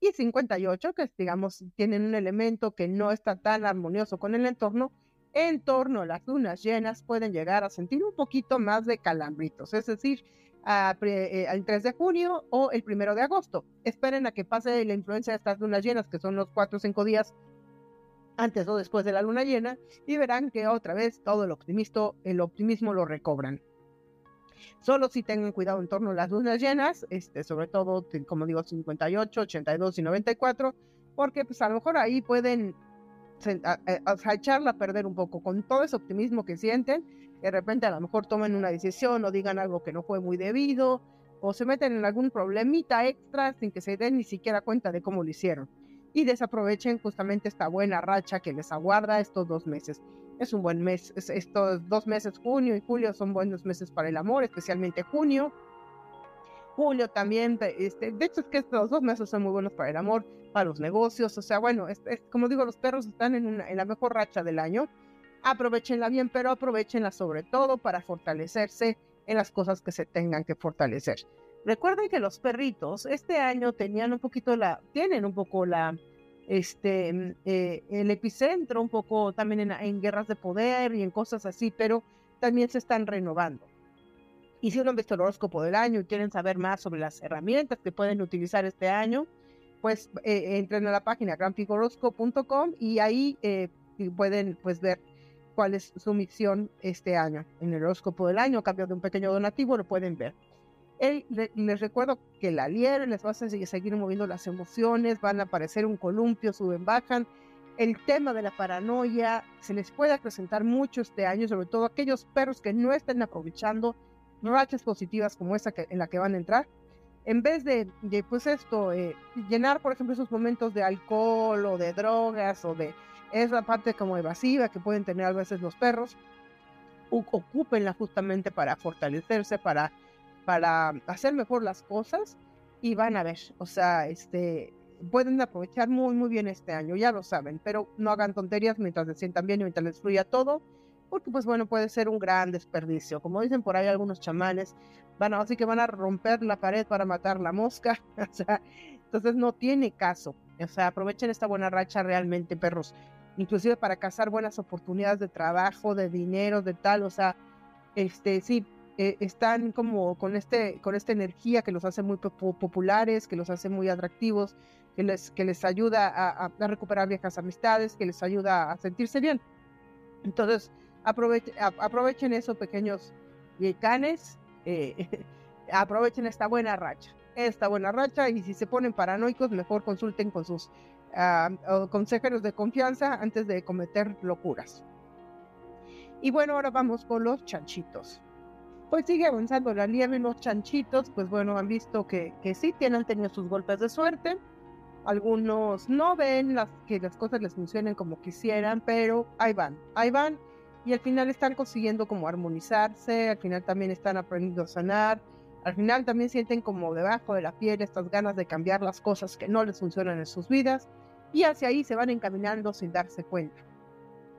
y 0.00 0.12
58, 0.12 0.92
que 0.92 1.10
digamos 1.16 1.64
tienen 1.74 2.04
un 2.04 2.14
elemento 2.14 2.74
que 2.74 2.86
no 2.86 3.12
está 3.12 3.36
tan 3.36 3.64
armonioso 3.64 4.18
con 4.18 4.34
el 4.34 4.44
entorno, 4.44 4.92
en 5.32 5.62
torno 5.62 6.02
a 6.02 6.06
las 6.06 6.26
lunas 6.26 6.62
llenas 6.62 7.02
pueden 7.02 7.32
llegar 7.32 7.64
a 7.64 7.70
sentir 7.70 8.04
un 8.04 8.14
poquito 8.14 8.58
más 8.58 8.84
de 8.84 8.98
calambritos, 8.98 9.72
es 9.72 9.86
decir, 9.86 10.22
al 10.64 10.98
3 10.98 11.82
de 11.82 11.92
junio 11.92 12.44
o 12.50 12.70
el 12.70 12.84
1 12.86 13.14
de 13.14 13.22
agosto. 13.22 13.64
Esperen 13.84 14.26
a 14.26 14.32
que 14.32 14.44
pase 14.44 14.84
la 14.84 14.94
influencia 14.94 15.32
de 15.32 15.38
estas 15.38 15.58
lunas 15.60 15.82
llenas, 15.82 16.08
que 16.08 16.18
son 16.18 16.36
los 16.36 16.50
4 16.50 16.76
o 16.76 16.80
5 16.80 17.04
días 17.04 17.34
antes 18.36 18.66
o 18.68 18.76
después 18.76 19.04
de 19.04 19.12
la 19.12 19.22
luna 19.22 19.44
llena, 19.44 19.76
y 20.06 20.16
verán 20.16 20.50
que 20.50 20.66
otra 20.66 20.94
vez 20.94 21.22
todo 21.22 21.44
el 21.44 21.50
optimismo, 21.50 22.14
el 22.24 22.40
optimismo 22.40 22.94
lo 22.94 23.04
recobran. 23.04 23.60
Solo 24.80 25.08
si 25.08 25.22
tengan 25.22 25.52
cuidado 25.52 25.80
en 25.80 25.88
torno 25.88 26.10
a 26.10 26.14
las 26.14 26.30
lunas 26.30 26.60
llenas, 26.60 27.06
este, 27.10 27.44
sobre 27.44 27.66
todo, 27.66 28.06
como 28.26 28.46
digo, 28.46 28.62
58, 28.62 29.40
82 29.42 29.98
y 29.98 30.02
94, 30.02 30.74
porque 31.14 31.44
pues 31.44 31.60
a 31.60 31.68
lo 31.68 31.76
mejor 31.76 31.96
ahí 31.98 32.22
pueden 32.22 32.74
echarla 34.32 34.70
a 34.70 34.76
perder 34.76 35.06
un 35.06 35.14
poco 35.14 35.42
con 35.42 35.62
todo 35.62 35.82
ese 35.82 35.96
optimismo 35.96 36.44
que 36.44 36.56
sienten, 36.56 37.04
de 37.42 37.50
repente 37.50 37.86
a 37.86 37.90
lo 37.90 38.00
mejor 38.00 38.26
tomen 38.26 38.54
una 38.54 38.70
decisión 38.70 39.24
o 39.24 39.30
digan 39.30 39.58
algo 39.58 39.82
que 39.82 39.92
no 39.92 40.02
fue 40.02 40.20
muy 40.20 40.36
debido, 40.36 41.02
o 41.40 41.52
se 41.52 41.64
meten 41.64 41.96
en 41.96 42.04
algún 42.04 42.30
problemita 42.30 43.06
extra 43.06 43.54
sin 43.54 43.70
que 43.70 43.80
se 43.80 43.96
den 43.96 44.18
ni 44.18 44.24
siquiera 44.24 44.60
cuenta 44.60 44.92
de 44.92 45.00
cómo 45.00 45.24
lo 45.24 45.30
hicieron. 45.30 45.68
Y 46.12 46.24
desaprovechen 46.24 46.98
justamente 46.98 47.48
esta 47.48 47.68
buena 47.68 48.00
racha 48.00 48.40
que 48.40 48.52
les 48.52 48.72
aguarda 48.72 49.20
estos 49.20 49.48
dos 49.48 49.66
meses 49.66 50.02
es 50.40 50.54
un 50.54 50.62
buen 50.62 50.82
mes. 50.82 51.12
estos 51.16 51.86
dos 51.88 52.06
meses, 52.06 52.38
junio 52.38 52.74
y 52.74 52.80
julio, 52.80 53.12
son 53.12 53.34
buenos 53.34 53.66
meses 53.66 53.90
para 53.90 54.08
el 54.08 54.16
amor, 54.16 54.42
especialmente 54.42 55.02
junio. 55.02 55.52
Julio 56.76 57.08
también, 57.08 57.58
este, 57.78 58.10
de 58.10 58.24
hecho 58.24 58.40
es 58.40 58.46
que 58.46 58.58
estos 58.58 58.88
dos 58.88 59.02
meses 59.02 59.28
son 59.28 59.42
muy 59.42 59.52
buenos 59.52 59.74
para 59.74 59.90
el 59.90 59.96
amor, 59.98 60.24
para 60.52 60.64
los 60.64 60.80
negocios, 60.80 61.36
o 61.36 61.42
sea, 61.42 61.58
bueno, 61.58 61.88
es, 61.88 62.00
como 62.32 62.48
digo, 62.48 62.64
los 62.64 62.78
perros 62.78 63.06
están 63.06 63.34
en, 63.34 63.60
en 63.60 63.76
la 63.76 63.84
mejor 63.84 64.14
racha 64.14 64.42
del 64.42 64.58
año. 64.58 64.88
Aprovechenla 65.42 66.08
bien, 66.08 66.28
pero 66.28 66.50
aprovechenla 66.50 67.10
sobre 67.10 67.42
todo 67.42 67.78
para 67.78 68.02
fortalecerse 68.02 68.98
en 69.26 69.36
las 69.36 69.50
cosas 69.50 69.80
que 69.80 69.92
se 69.92 70.06
tengan 70.06 70.44
que 70.44 70.54
fortalecer. 70.54 71.20
Recuerden 71.64 72.08
que 72.08 72.20
los 72.20 72.38
perritos 72.38 73.06
este 73.06 73.38
año 73.38 73.72
tenían 73.72 74.12
un 74.12 74.18
poquito 74.18 74.56
la, 74.56 74.80
tienen 74.92 75.24
un 75.24 75.34
poco 75.34 75.66
la, 75.66 75.96
este, 76.48 77.36
eh, 77.44 77.84
el 77.90 78.10
epicentro 78.10 78.80
un 78.80 78.88
poco 78.88 79.32
también 79.32 79.70
en, 79.70 80.00
guerras 80.00 80.26
de 80.26 80.36
poder 80.36 80.94
y 80.94 81.02
en 81.02 81.10
cosas 81.10 81.46
así, 81.46 81.70
pero 81.70 82.02
también 82.40 82.68
se 82.68 82.78
están 82.78 83.06
renovando. 83.06 83.66
Y 84.62 84.70
si 84.70 84.80
uno 84.80 84.94
visto 84.94 85.14
el 85.14 85.20
horóscopo 85.20 85.62
del 85.62 85.74
año 85.74 86.00
y 86.00 86.04
quieren 86.04 86.30
saber 86.30 86.58
más 86.58 86.80
sobre 86.80 87.00
las 87.00 87.22
herramientas 87.22 87.78
que 87.82 87.92
pueden 87.92 88.20
utilizar 88.20 88.64
este 88.64 88.88
año, 88.88 89.26
pues 89.80 90.10
eh, 90.24 90.58
entren 90.58 90.86
a 90.86 90.90
la 90.90 91.04
página 91.04 91.36
granfigorosco.com 91.36 92.72
y 92.78 92.98
ahí 92.98 93.38
eh, 93.42 93.68
pueden 94.16 94.58
pues 94.62 94.80
ver 94.80 95.00
cuál 95.60 95.74
es 95.74 95.92
su 95.94 96.14
misión 96.14 96.70
este 96.80 97.18
año. 97.18 97.44
En 97.60 97.74
el 97.74 97.84
horóscopo 97.84 98.26
del 98.26 98.38
año, 98.38 98.60
a 98.60 98.62
cambio 98.62 98.86
de 98.86 98.94
un 98.94 99.02
pequeño 99.02 99.30
donativo, 99.30 99.76
lo 99.76 99.84
pueden 99.84 100.16
ver 100.16 100.32
les 101.54 101.80
recuerdo 101.80 102.18
que 102.40 102.50
la 102.50 102.68
liebre 102.68 103.06
les 103.06 103.24
va 103.24 103.30
a 103.30 103.34
seguir 103.34 103.96
moviendo 103.96 104.26
las 104.26 104.46
emociones, 104.46 105.20
van 105.20 105.40
a 105.40 105.44
aparecer 105.44 105.86
un 105.86 105.96
columpio, 105.96 106.52
suben, 106.52 106.84
bajan. 106.84 107.26
El 107.78 107.96
tema 108.04 108.34
de 108.34 108.42
la 108.42 108.54
paranoia 108.54 109.42
se 109.60 109.72
les 109.72 109.90
puede 109.90 110.12
acrecentar 110.12 110.62
mucho 110.64 111.00
este 111.00 111.26
año, 111.26 111.48
sobre 111.48 111.66
todo 111.66 111.86
aquellos 111.86 112.26
perros 112.26 112.60
que 112.60 112.74
no 112.74 112.92
estén 112.92 113.22
aprovechando 113.22 113.96
rachas 114.42 114.82
positivas 114.82 115.36
como 115.36 115.56
esa 115.56 115.72
que, 115.72 115.86
en 115.88 115.98
la 115.98 116.06
que 116.06 116.18
van 116.18 116.34
a 116.34 116.36
entrar. 116.36 116.68
En 117.24 117.42
vez 117.42 117.64
de, 117.64 117.86
pues 118.28 118.46
esto, 118.46 118.92
eh, 118.92 119.16
llenar, 119.48 119.80
por 119.80 119.92
ejemplo, 119.92 120.12
esos 120.12 120.30
momentos 120.30 120.74
de 120.74 120.82
alcohol 120.82 121.64
o 121.64 121.78
de 121.78 121.94
drogas 121.94 122.64
o 122.66 122.74
de 122.74 122.94
esa 123.32 123.62
parte 123.62 123.94
como 123.94 124.16
evasiva 124.16 124.68
que 124.68 124.80
pueden 124.80 125.04
tener 125.04 125.26
a 125.26 125.32
veces 125.32 125.60
los 125.60 125.76
perros, 125.76 126.16
ocúpenla 127.10 127.92
justamente 127.94 128.50
para 128.50 128.76
fortalecerse, 128.76 129.58
para 129.58 129.92
para 130.44 130.90
hacer 131.06 131.34
mejor 131.34 131.62
las 131.62 131.82
cosas 131.82 132.36
y 132.82 132.94
van 132.94 133.16
a 133.16 133.22
ver, 133.22 133.38
o 133.58 133.66
sea, 133.66 134.08
este, 134.08 134.72
pueden 135.10 135.40
aprovechar 135.40 135.88
muy, 135.88 136.14
muy 136.14 136.28
bien 136.28 136.48
este 136.48 136.72
año, 136.72 136.96
ya 136.96 137.12
lo 137.12 137.22
saben, 137.22 137.60
pero 137.62 137.88
no 137.98 138.10
hagan 138.10 138.34
tonterías 138.34 138.78
mientras 138.78 139.06
se 139.06 139.14
sientan 139.14 139.46
bien 139.46 139.60
y 139.60 139.64
mientras 139.64 139.84
les 139.84 140.00
fluya 140.00 140.24
todo, 140.24 140.62
porque 141.08 141.30
pues 141.30 141.44
bueno, 141.44 141.66
puede 141.66 141.88
ser 141.88 142.08
un 142.08 142.18
gran 142.18 142.52
desperdicio. 142.52 143.20
Como 143.20 143.40
dicen 143.42 143.62
por 143.62 143.76
ahí 143.76 143.86
algunos 143.86 144.20
chamanes, 144.20 144.74
van 145.18 145.34
a, 145.34 145.40
así 145.40 145.56
que 145.56 145.64
van 145.64 145.80
a 145.80 145.86
romper 145.86 146.42
la 146.42 146.56
pared 146.56 146.86
para 146.86 147.04
matar 147.04 147.40
la 147.40 147.52
mosca, 147.52 148.00
o 148.16 148.24
entonces 149.04 149.34
no 149.34 149.52
tiene 149.52 149.90
caso, 149.92 150.34
o 150.58 150.66
sea, 150.66 150.88
aprovechen 150.88 151.30
esta 151.30 151.46
buena 151.46 151.70
racha 151.70 152.02
realmente, 152.02 152.56
perros, 152.56 152.94
inclusive 153.36 153.76
para 153.76 153.96
cazar 153.96 154.30
buenas 154.30 154.58
oportunidades 154.58 155.18
de 155.18 155.28
trabajo, 155.28 155.94
de 155.94 156.08
dinero, 156.08 156.62
de 156.62 156.74
tal, 156.74 157.02
o 157.02 157.10
sea, 157.10 157.36
este, 157.94 158.40
sí, 158.40 158.66
eh, 158.98 159.16
están 159.20 159.72
como 159.72 160.16
con, 160.16 160.36
este, 160.36 160.80
con 160.80 160.94
esta 160.94 161.12
energía 161.12 161.62
que 161.62 161.72
los 161.72 161.84
hace 161.84 162.02
muy 162.02 162.18
populares, 162.18 163.26
que 163.26 163.36
los 163.36 163.48
hace 163.48 163.68
muy 163.68 163.88
atractivos, 163.88 164.56
que 164.94 165.02
les, 165.02 165.30
que 165.30 165.44
les 165.44 165.64
ayuda 165.64 166.08
a, 166.08 166.50
recuperar 166.58 167.08
viejas 167.08 167.38
amistades, 167.38 167.96
que 167.96 168.04
les 168.04 168.22
ayuda 168.22 168.70
a 168.70 168.76
sentirse 168.76 169.20
bien. 169.20 169.40
Entonces, 170.24 170.70
aprovechen, 171.04 172.34
esos 172.34 172.58
pequeños 172.58 173.14
canes, 173.80 174.38
eh, 174.66 175.08
aprovechen 175.72 176.26
esta 176.26 176.46
buena 176.46 176.76
racha, 176.76 177.14
esta 177.36 177.68
buena 177.68 177.92
racha 177.92 178.28
y 178.28 178.42
si 178.42 178.52
se 178.52 178.66
ponen 178.66 178.92
paranoicos, 178.92 179.50
mejor 179.50 179.82
consulten 179.82 180.30
con 180.30 180.44
sus 180.44 180.70
ah, 181.14 181.50
consejeros 181.90 182.42
de 182.42 182.52
confianza 182.52 183.14
antes 183.14 183.46
de 183.46 183.64
cometer 183.64 184.16
locuras. 184.22 184.84
Y 186.22 186.30
bueno, 186.30 186.54
ahora 186.54 186.70
vamos 186.70 187.04
con 187.04 187.24
los 187.24 187.44
chanchitos 187.44 188.20
pues 188.90 189.06
sigue 189.06 189.26
avanzando 189.26 189.72
la 189.72 189.86
nieve 189.86 190.16
y 190.16 190.18
los 190.18 190.40
chanchitos, 190.40 191.10
pues 191.10 191.30
bueno, 191.30 191.56
han 191.56 191.68
visto 191.68 192.06
que, 192.06 192.34
que 192.42 192.54
sí 192.54 192.74
tienen 192.76 193.04
tenido 193.04 193.28
sus 193.28 193.48
golpes 193.48 193.78
de 193.78 193.88
suerte. 193.88 194.36
Algunos 195.04 195.88
no 195.88 196.16
ven 196.16 196.56
las, 196.56 196.68
que 196.86 196.98
las 196.98 197.16
cosas 197.16 197.40
les 197.40 197.54
funcionen 197.54 197.94
como 197.94 198.20
quisieran, 198.20 198.82
pero 198.84 199.26
ahí 199.38 199.52
van, 199.52 199.78
ahí 199.94 200.10
van. 200.10 200.38
Y 200.84 200.92
al 200.92 200.98
final 200.98 201.30
están 201.30 201.54
consiguiendo 201.54 202.06
como 202.06 202.26
armonizarse, 202.26 203.30
al 203.30 203.38
final 203.38 203.62
también 203.62 203.92
están 203.92 204.16
aprendiendo 204.16 204.64
a 204.64 204.66
sanar, 204.66 205.22
al 205.64 205.74
final 205.74 206.04
también 206.04 206.28
sienten 206.28 206.60
como 206.60 206.92
debajo 206.92 207.34
de 207.34 207.42
la 207.42 207.52
piel 207.52 207.80
estas 207.82 208.10
ganas 208.10 208.34
de 208.34 208.46
cambiar 208.46 208.82
las 208.82 209.00
cosas 209.00 209.36
que 209.36 209.46
no 209.46 209.64
les 209.64 209.78
funcionan 209.78 210.18
en 210.18 210.26
sus 210.26 210.48
vidas 210.48 210.88
y 211.32 211.44
hacia 211.44 211.68
ahí 211.68 211.84
se 211.84 211.96
van 211.96 212.10
encaminando 212.10 212.72
sin 212.72 212.92
darse 212.92 213.24
cuenta. 213.24 213.62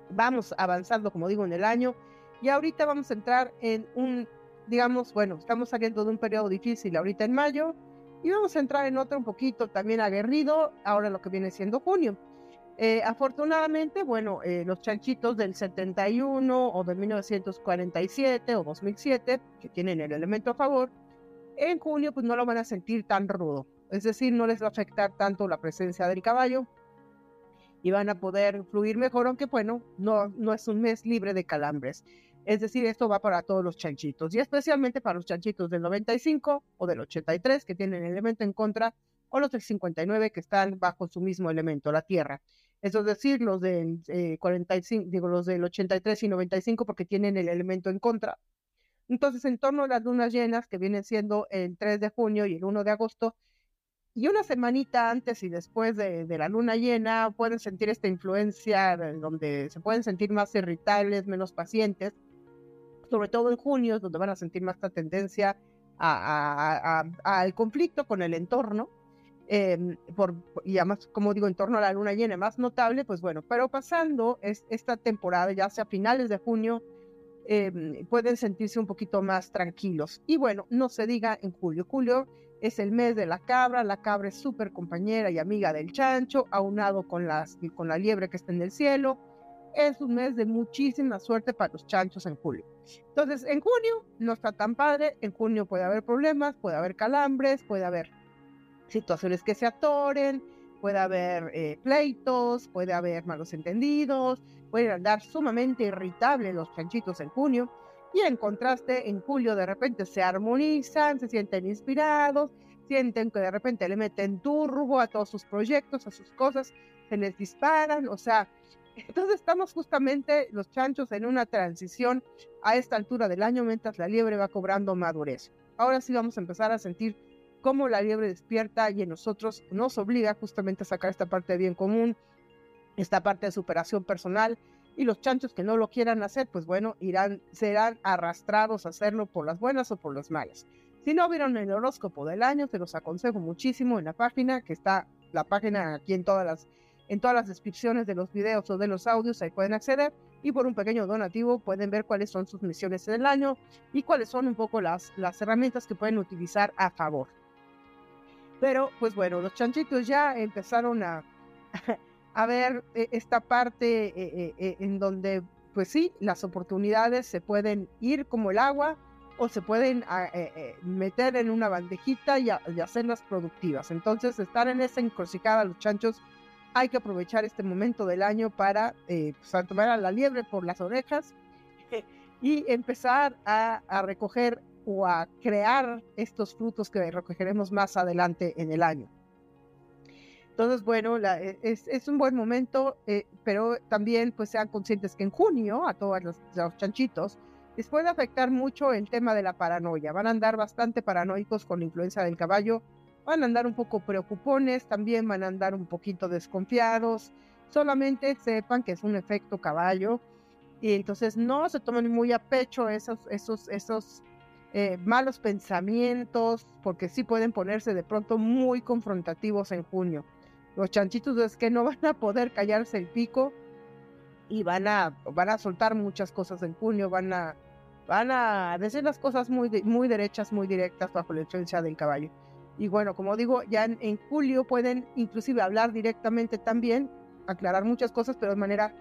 Vamos 0.10 0.54
avanzando, 0.58 1.12
como 1.12 1.28
digo, 1.28 1.46
en 1.46 1.54
el 1.54 1.64
año 1.64 1.96
y 2.42 2.50
ahorita 2.50 2.86
vamos 2.86 3.10
a 3.12 3.14
entrar 3.14 3.54
en 3.62 3.88
un 3.96 4.28
digamos, 4.68 5.14
bueno, 5.14 5.36
estamos 5.36 5.70
saliendo 5.70 6.06
de 6.06 6.12
un 6.12 6.18
periodo 6.18 6.50
difícil 6.50 6.96
ahorita 6.96 7.26
en 7.26 7.34
mayo 7.34 7.76
y 8.24 8.32
vamos 8.32 8.56
a 8.56 8.60
entrar 8.60 8.86
en 8.86 8.98
otro 8.98 9.18
un 9.18 9.24
poquito 9.24 9.68
también 9.68 10.00
aguerrido, 10.00 10.74
ahora 10.86 11.10
lo 11.10 11.22
que 11.22 11.30
viene 11.30 11.52
siendo 11.52 11.80
junio. 11.80 12.18
Eh, 12.78 13.02
afortunadamente, 13.04 14.04
bueno, 14.04 14.42
eh, 14.44 14.64
los 14.66 14.80
chanchitos 14.82 15.36
del 15.36 15.56
71 15.56 16.72
o 16.74 16.84
de 16.84 16.96
1947 16.96 18.56
o 18.56 18.64
2007, 18.64 19.42
que 19.60 19.70
tienen 19.70 20.00
el 20.00 20.14
elemento 20.14 20.52
a 20.52 20.54
favor, 20.54 20.90
en 21.58 21.78
junio 21.80 22.14
pues 22.14 22.26
no 22.26 22.36
lo 22.36 22.46
van 22.46 22.58
a 22.58 22.64
sentir 22.64 23.06
tan 23.06 23.28
rudo. 23.28 23.68
Es 23.92 24.04
decir, 24.04 24.32
no 24.32 24.48
les 24.48 24.62
va 24.62 24.68
a 24.68 24.70
afectar 24.70 25.12
tanto 25.18 25.48
la 25.48 25.60
presencia 25.60 26.08
del 26.08 26.22
caballo 26.22 26.66
y 27.84 27.92
van 27.92 28.10
a 28.10 28.20
poder 28.20 28.64
fluir 28.66 28.98
mejor, 28.98 29.28
aunque 29.28 29.46
bueno, 29.46 29.82
no, 29.98 30.28
no 30.30 30.54
es 30.54 30.68
un 30.68 30.82
mes 30.82 31.06
libre 31.06 31.34
de 31.34 31.46
calambres. 31.46 32.04
Es 32.46 32.60
decir, 32.60 32.86
esto 32.86 33.08
va 33.08 33.20
para 33.20 33.44
todos 33.44 33.64
los 33.64 33.78
chanchitos 33.78 34.34
y 34.34 34.40
especialmente 34.40 35.00
para 35.02 35.16
los 35.16 35.26
chanchitos 35.26 35.70
del 35.70 35.82
95 35.82 36.64
o 36.78 36.88
del 36.88 37.02
83 37.02 37.66
que 37.66 37.76
tienen 37.76 38.04
elemento 38.04 38.44
en 38.44 38.54
contra 38.54 38.94
o 39.30 39.40
los 39.40 39.52
del 39.52 39.62
59 39.62 40.32
que 40.32 40.40
están 40.40 40.80
bajo 40.80 41.08
su 41.08 41.22
mismo 41.22 41.50
elemento, 41.50 41.92
la 41.92 42.02
tierra. 42.02 42.42
Es 42.82 42.94
decir, 42.94 43.42
los 43.42 43.62
del 43.62 44.02
45, 44.40 45.04
eh, 45.04 45.08
digo, 45.10 45.28
los 45.28 45.46
del 45.46 45.64
83 45.64 46.24
y 46.24 46.28
95 46.28 46.86
porque 46.86 47.06
tienen 47.06 47.38
el 47.38 47.48
elemento 47.48 47.90
en 47.90 48.00
contra. 48.00 48.40
Entonces, 49.08 49.46
en 49.46 49.58
torno 49.58 49.84
a 49.84 49.88
las 49.88 50.04
lunas 50.04 50.34
llenas, 50.34 50.68
que 50.68 50.78
vienen 50.78 51.04
siendo 51.04 51.48
el 51.52 51.78
3 51.78 52.00
de 52.00 52.10
junio 52.10 52.46
y 52.46 52.56
el 52.56 52.66
1 52.66 52.84
de 52.84 52.92
agosto, 52.92 53.36
y 54.14 54.28
una 54.28 54.44
semanita 54.44 55.10
antes 55.10 55.42
y 55.44 55.50
después 55.50 55.96
de, 55.96 56.26
la 56.38 56.50
luna 56.50 56.76
llena, 56.76 57.32
pueden 57.32 57.60
sentir 57.60 57.90
esta 57.90 58.08
influencia 58.08 58.98
donde 58.98 59.70
se 59.70 59.80
pueden 59.80 60.04
sentir 60.04 60.32
más 60.32 60.54
irritables, 60.54 61.28
menos 61.28 61.54
pacientes, 61.54 62.14
sobre 63.10 63.30
todo 63.30 63.52
en 63.52 63.58
junio, 63.58 64.00
donde 64.00 64.20
van 64.20 64.30
a 64.30 64.36
sentir 64.36 64.64
más 64.64 64.76
esta 64.76 64.90
tendencia 64.90 65.58
al 65.98 67.54
conflicto 67.54 68.06
con 68.06 68.22
el 68.22 68.34
entorno. 68.34 68.90
Em, 69.48 69.98
por, 70.16 70.34
y 70.64 70.78
además, 70.78 71.10
como 71.12 71.34
digo, 71.34 71.48
en 71.48 71.56
torno 71.56 71.78
a 71.78 71.82
la 71.82 71.92
luna 71.92 72.14
llena 72.14 72.38
más 72.38 72.58
notable, 72.58 73.04
pues 73.04 73.20
bueno, 73.22 73.42
pero 73.42 73.68
pasando 73.68 74.40
es, 74.42 74.64
esta 74.70 74.96
temporada, 74.96 75.52
ya 75.52 75.70
sea 75.70 75.86
finales 75.86 76.30
de 76.30 76.38
junio, 76.38 76.82
em, 77.48 78.06
pueden 78.06 78.38
sentirse 78.38 78.80
un 78.80 78.88
poquito 78.88 79.22
más 79.22 79.52
tranquilos. 79.52 80.22
Y 80.26 80.38
bueno, 80.38 80.68
no 80.70 80.90
se 80.90 81.06
diga 81.06 81.38
en 81.42 81.52
julio. 81.52 81.86
Julio 81.86 82.28
es 82.62 82.78
el 82.78 82.92
mes 82.92 83.16
de 83.16 83.26
la 83.26 83.40
cabra, 83.40 83.84
la 83.84 84.02
cabra 84.02 84.30
es 84.30 84.36
súper 84.36 84.72
compañera 84.72 85.32
y 85.32 85.40
amiga 85.40 85.74
del 85.74 85.92
chancho, 85.92 86.46
aunado 86.52 87.08
con, 87.08 87.28
las, 87.28 87.58
con 87.76 87.88
la 87.88 87.98
liebre 87.98 88.30
que 88.30 88.38
está 88.38 88.52
en 88.52 88.62
el 88.62 88.72
cielo. 88.72 89.18
Es 89.74 90.00
un 90.00 90.16
mes 90.16 90.36
de 90.36 90.46
muchísima 90.46 91.18
suerte 91.20 91.54
para 91.54 91.74
los 91.74 91.88
chanchos 91.88 92.26
en 92.28 92.36
julio. 92.36 92.66
Entonces, 93.10 93.44
en 93.46 93.62
junio 93.62 94.06
no 94.20 94.34
está 94.34 94.52
tan 94.52 94.76
padre, 94.76 95.18
en 95.22 95.32
junio 95.32 95.66
puede 95.66 95.84
haber 95.84 96.04
problemas, 96.04 96.56
puede 96.56 96.76
haber 96.76 96.96
calambres, 96.96 97.64
puede 97.64 97.84
haber 97.84 98.12
situaciones 98.90 99.42
que 99.42 99.56
se 99.56 99.66
atoren, 99.66 100.44
puede 100.82 101.00
haber 101.00 101.52
eh, 101.54 101.80
pleitos, 101.84 102.68
puede 102.68 102.94
haber 102.94 103.26
malos 103.26 103.54
entendidos, 103.54 104.44
pueden 104.70 104.92
andar 104.92 105.22
sumamente 105.22 105.84
irritables 105.84 106.54
los 106.54 106.72
chanchitos 106.76 107.22
en 107.22 107.30
junio. 107.30 107.72
Y 108.14 108.22
en 108.22 108.38
contraste, 108.38 109.10
en 109.10 109.22
julio 109.22 109.56
de 109.56 109.66
repente 109.66 110.06
se 110.06 110.22
armonizan, 110.22 111.20
se 111.20 111.28
sienten 111.28 111.66
inspirados, 111.66 112.52
sienten 112.88 113.32
que 113.32 113.40
de 113.40 113.52
repente 113.52 113.88
le 113.88 113.96
meten 113.96 114.40
turbo 114.40 115.00
a 115.00 115.08
todos 115.08 115.30
sus 115.30 115.46
proyectos, 115.46 116.08
a 116.08 116.12
sus 116.12 116.30
cosas, 116.32 116.74
se 117.10 117.18
les 117.18 117.38
disparan, 117.38 118.08
o 118.10 118.18
sea, 118.18 118.50
entonces 118.96 119.36
estamos 119.36 119.74
justamente 119.74 120.50
los 120.52 120.70
chanchos 120.72 121.12
en 121.12 121.26
una 121.26 121.46
transición 121.46 122.24
a 122.64 122.76
esta 122.76 122.98
altura 122.98 123.30
del 123.30 123.44
año 123.44 123.64
mientras 123.64 123.98
la 123.98 124.08
liebre 124.08 124.36
va 124.36 124.50
cobrando 124.50 124.96
madurez. 124.96 125.52
Ahora 125.78 126.02
sí 126.02 126.14
vamos 126.14 126.38
a 126.38 126.42
empezar 126.42 126.72
a 126.72 126.78
sentir 126.78 127.16
cómo 127.62 127.88
la 127.88 128.02
liebre 128.02 128.28
despierta 128.28 128.92
y 128.92 129.02
en 129.02 129.10
nosotros 129.10 129.64
nos 129.72 129.98
obliga 129.98 130.34
justamente 130.34 130.84
a 130.84 130.86
sacar 130.86 131.12
esta 131.12 131.28
parte 131.28 131.54
de 131.54 131.60
bien 131.60 131.76
común, 131.76 132.18
esta 132.98 133.24
parte 133.24 133.46
de 133.46 133.52
superación 133.52 134.04
personal 134.04 134.58
y 134.96 135.04
los 135.04 135.22
chanchos 135.22 135.54
que 135.54 135.64
no 135.64 135.78
lo 135.78 135.90
quieran 135.90 136.24
hacer, 136.24 136.48
pues 136.48 136.66
bueno, 136.66 136.96
irán, 137.00 137.42
serán 137.52 138.00
arrastrados 138.04 138.86
a 138.86 138.90
hacerlo 138.90 139.26
por 139.26 139.46
las 139.46 139.60
buenas 139.60 139.92
o 139.92 139.98
por 139.98 140.16
las 140.16 140.32
malas. 140.32 140.68
Si 141.04 141.14
no 141.14 141.28
vieron 141.30 141.58
el 141.58 141.72
horóscopo 141.72 142.26
del 142.26 142.44
año, 142.44 142.68
te 142.68 142.78
los 142.78 142.94
aconsejo 142.94 143.40
muchísimo 143.40 143.98
en 144.00 144.06
la 144.06 144.14
página, 144.14 144.62
que 144.62 144.74
está 144.74 145.08
la 145.32 145.44
página 145.44 145.96
aquí 145.96 146.14
en 146.14 146.24
todas 146.24 146.46
las, 146.46 146.68
en 147.08 147.20
todas 147.20 147.36
las 147.36 147.48
descripciones 147.48 148.06
de 148.06 148.16
los 148.16 148.32
videos 148.32 148.70
o 148.70 148.78
de 148.78 148.88
los 148.88 149.08
audios, 149.08 149.42
ahí 149.42 149.50
pueden 149.50 149.74
acceder 149.74 150.14
y 150.44 150.52
por 150.52 150.68
un 150.68 150.76
pequeño 150.76 151.08
donativo 151.08 151.60
pueden 151.60 151.90
ver 151.90 152.06
cuáles 152.06 152.30
son 152.30 152.48
sus 152.48 152.62
misiones 152.62 153.06
del 153.06 153.26
año 153.26 153.58
y 153.94 154.04
cuáles 154.04 154.30
son 154.30 154.48
un 154.48 154.56
poco 154.56 154.82
las, 154.82 155.12
las 155.18 155.42
herramientas 155.42 155.88
que 155.88 155.96
pueden 155.96 156.18
utilizar 156.18 156.74
a 156.78 156.90
favor. 156.90 157.28
Pero 158.60 158.92
pues 159.00 159.16
bueno, 159.16 159.42
los 159.42 159.54
chanchitos 159.54 160.06
ya 160.06 160.38
empezaron 160.38 161.04
a, 161.04 161.24
a 162.34 162.46
ver 162.46 162.84
eh, 162.96 163.10
esta 163.12 163.40
parte 163.42 164.08
eh, 164.08 164.56
eh, 164.58 164.76
en 164.80 165.00
donde 165.00 165.44
pues 165.74 165.88
sí, 165.88 166.12
las 166.20 166.44
oportunidades 166.44 167.26
se 167.26 167.40
pueden 167.40 167.88
ir 168.02 168.26
como 168.26 168.52
el 168.52 168.58
agua 168.58 168.98
o 169.38 169.48
se 169.48 169.62
pueden 169.62 170.04
meter 170.84 171.38
en 171.38 171.50
una 171.50 171.70
bandejita 171.70 172.38
y, 172.40 172.50
hacerlas 172.50 173.22
productivas. 173.24 173.90
Entonces, 173.90 174.38
estar 174.38 174.68
en 174.68 174.82
esa 174.82 175.00
encrucijada, 175.00 175.64
los 175.64 175.80
chanchos, 175.80 176.22
hay 176.74 176.90
que 176.90 176.98
aprovechar 176.98 177.46
este 177.46 177.64
momento 177.64 178.06
del 178.06 178.22
año 178.22 178.50
para 178.50 178.94
pues, 179.08 179.68
tomar 179.68 179.88
a 179.88 179.98
la 179.98 180.12
liebre 180.12 180.44
por 180.44 180.66
las 180.66 180.82
orejas 180.82 181.34
y 182.42 182.66
empezar 182.68 183.38
a, 183.46 183.82
a 183.88 184.02
recoger 184.02 184.62
o 184.86 185.08
a 185.08 185.28
crear 185.42 186.04
estos 186.18 186.54
frutos 186.54 186.90
que 186.90 187.10
recogeremos 187.10 187.72
más 187.72 187.96
adelante 187.96 188.54
en 188.58 188.74
el 188.74 188.84
año. 188.84 189.10
Entonces, 190.62 190.86
bueno, 190.86 191.18
e, 191.18 191.58
es, 191.64 192.08
un 192.08 192.20
buen 192.20 192.36
momento, 192.36 192.96
eh, 193.08 193.26
pero 193.44 193.78
también 193.90 194.32
pues 194.32 194.52
sean 194.52 194.68
conscientes 194.68 195.16
que 195.16 195.24
en 195.24 195.32
junio 195.32 195.88
a 195.88 195.96
todos 195.96 196.22
los, 196.24 196.40
chanchitos 196.78 197.40
les 197.76 197.90
puede 197.90 198.08
afectar 198.08 198.52
mucho 198.52 198.94
el 198.94 199.10
tema 199.10 199.34
de 199.34 199.42
la 199.42 199.54
paranoia. 199.54 200.12
Van 200.12 200.28
a 200.28 200.30
andar 200.30 200.58
bastante 200.58 201.02
paranoicos 201.02 201.66
con 201.66 201.80
la 201.80 201.86
influencia 201.86 202.22
del 202.22 202.38
caballo, 202.38 202.84
van 203.26 203.42
a 203.42 203.48
andar 203.48 203.66
un 203.66 203.74
poco 203.74 204.02
preocupones, 204.02 204.86
también 204.86 205.28
van 205.28 205.42
a 205.42 205.48
andar 205.48 205.74
un 205.74 205.88
poquito 205.88 206.30
desconfiados. 206.30 207.34
Solamente 207.70 208.36
sepan 208.36 208.84
que 208.84 208.92
es 208.92 209.04
un 209.04 209.16
efecto 209.16 209.58
caballo 209.58 210.22
y 210.80 210.94
entonces 210.94 211.38
no 211.38 211.70
se 211.70 211.80
tomen 211.80 212.12
muy 212.12 212.34
a 212.34 212.38
pecho 212.38 212.88
esos, 212.88 213.18
esos, 213.32 213.68
esos 213.70 214.22
eh, 214.74 215.00
malos 215.04 215.40
pensamientos, 215.40 216.68
porque 216.84 217.10
sí 217.10 217.24
pueden 217.24 217.52
ponerse 217.52 217.96
de 217.96 218.04
pronto 218.04 218.38
muy 218.38 218.82
confrontativos 218.82 219.72
en 219.72 219.82
junio. 219.82 220.24
Los 220.76 220.90
chanchitos 220.90 221.38
es 221.38 221.58
que 221.58 221.70
no 221.70 221.84
van 221.84 222.04
a 222.06 222.14
poder 222.14 222.54
callarse 222.54 222.98
el 222.98 223.08
pico 223.08 223.52
y 224.48 224.64
van 224.64 224.88
a, 224.88 225.18
van 225.34 225.50
a 225.50 225.58
soltar 225.58 225.96
muchas 225.96 226.32
cosas 226.32 226.64
en 226.64 226.74
junio, 226.74 227.10
van 227.10 227.34
a, 227.34 227.56
van 228.08 228.32
a 228.32 228.78
decir 228.78 229.04
las 229.04 229.20
cosas 229.20 229.50
muy, 229.50 229.70
muy 229.84 230.08
derechas, 230.08 230.52
muy 230.52 230.68
directas 230.68 231.12
bajo 231.14 231.34
la 231.34 231.42
influencia 231.42 231.82
del 231.82 231.96
caballo. 231.96 232.30
Y 232.78 232.88
bueno, 232.88 233.16
como 233.16 233.36
digo, 233.36 233.64
ya 233.64 233.86
en, 233.86 234.20
julio 234.30 234.64
pueden 234.66 235.08
inclusive 235.16 235.62
hablar 235.62 235.94
directamente 235.94 236.58
también, 236.58 237.12
aclarar 237.48 237.86
muchas 237.86 238.12
cosas, 238.12 238.38
pero 238.38 238.54
de 238.54 238.58
manera 238.58 238.94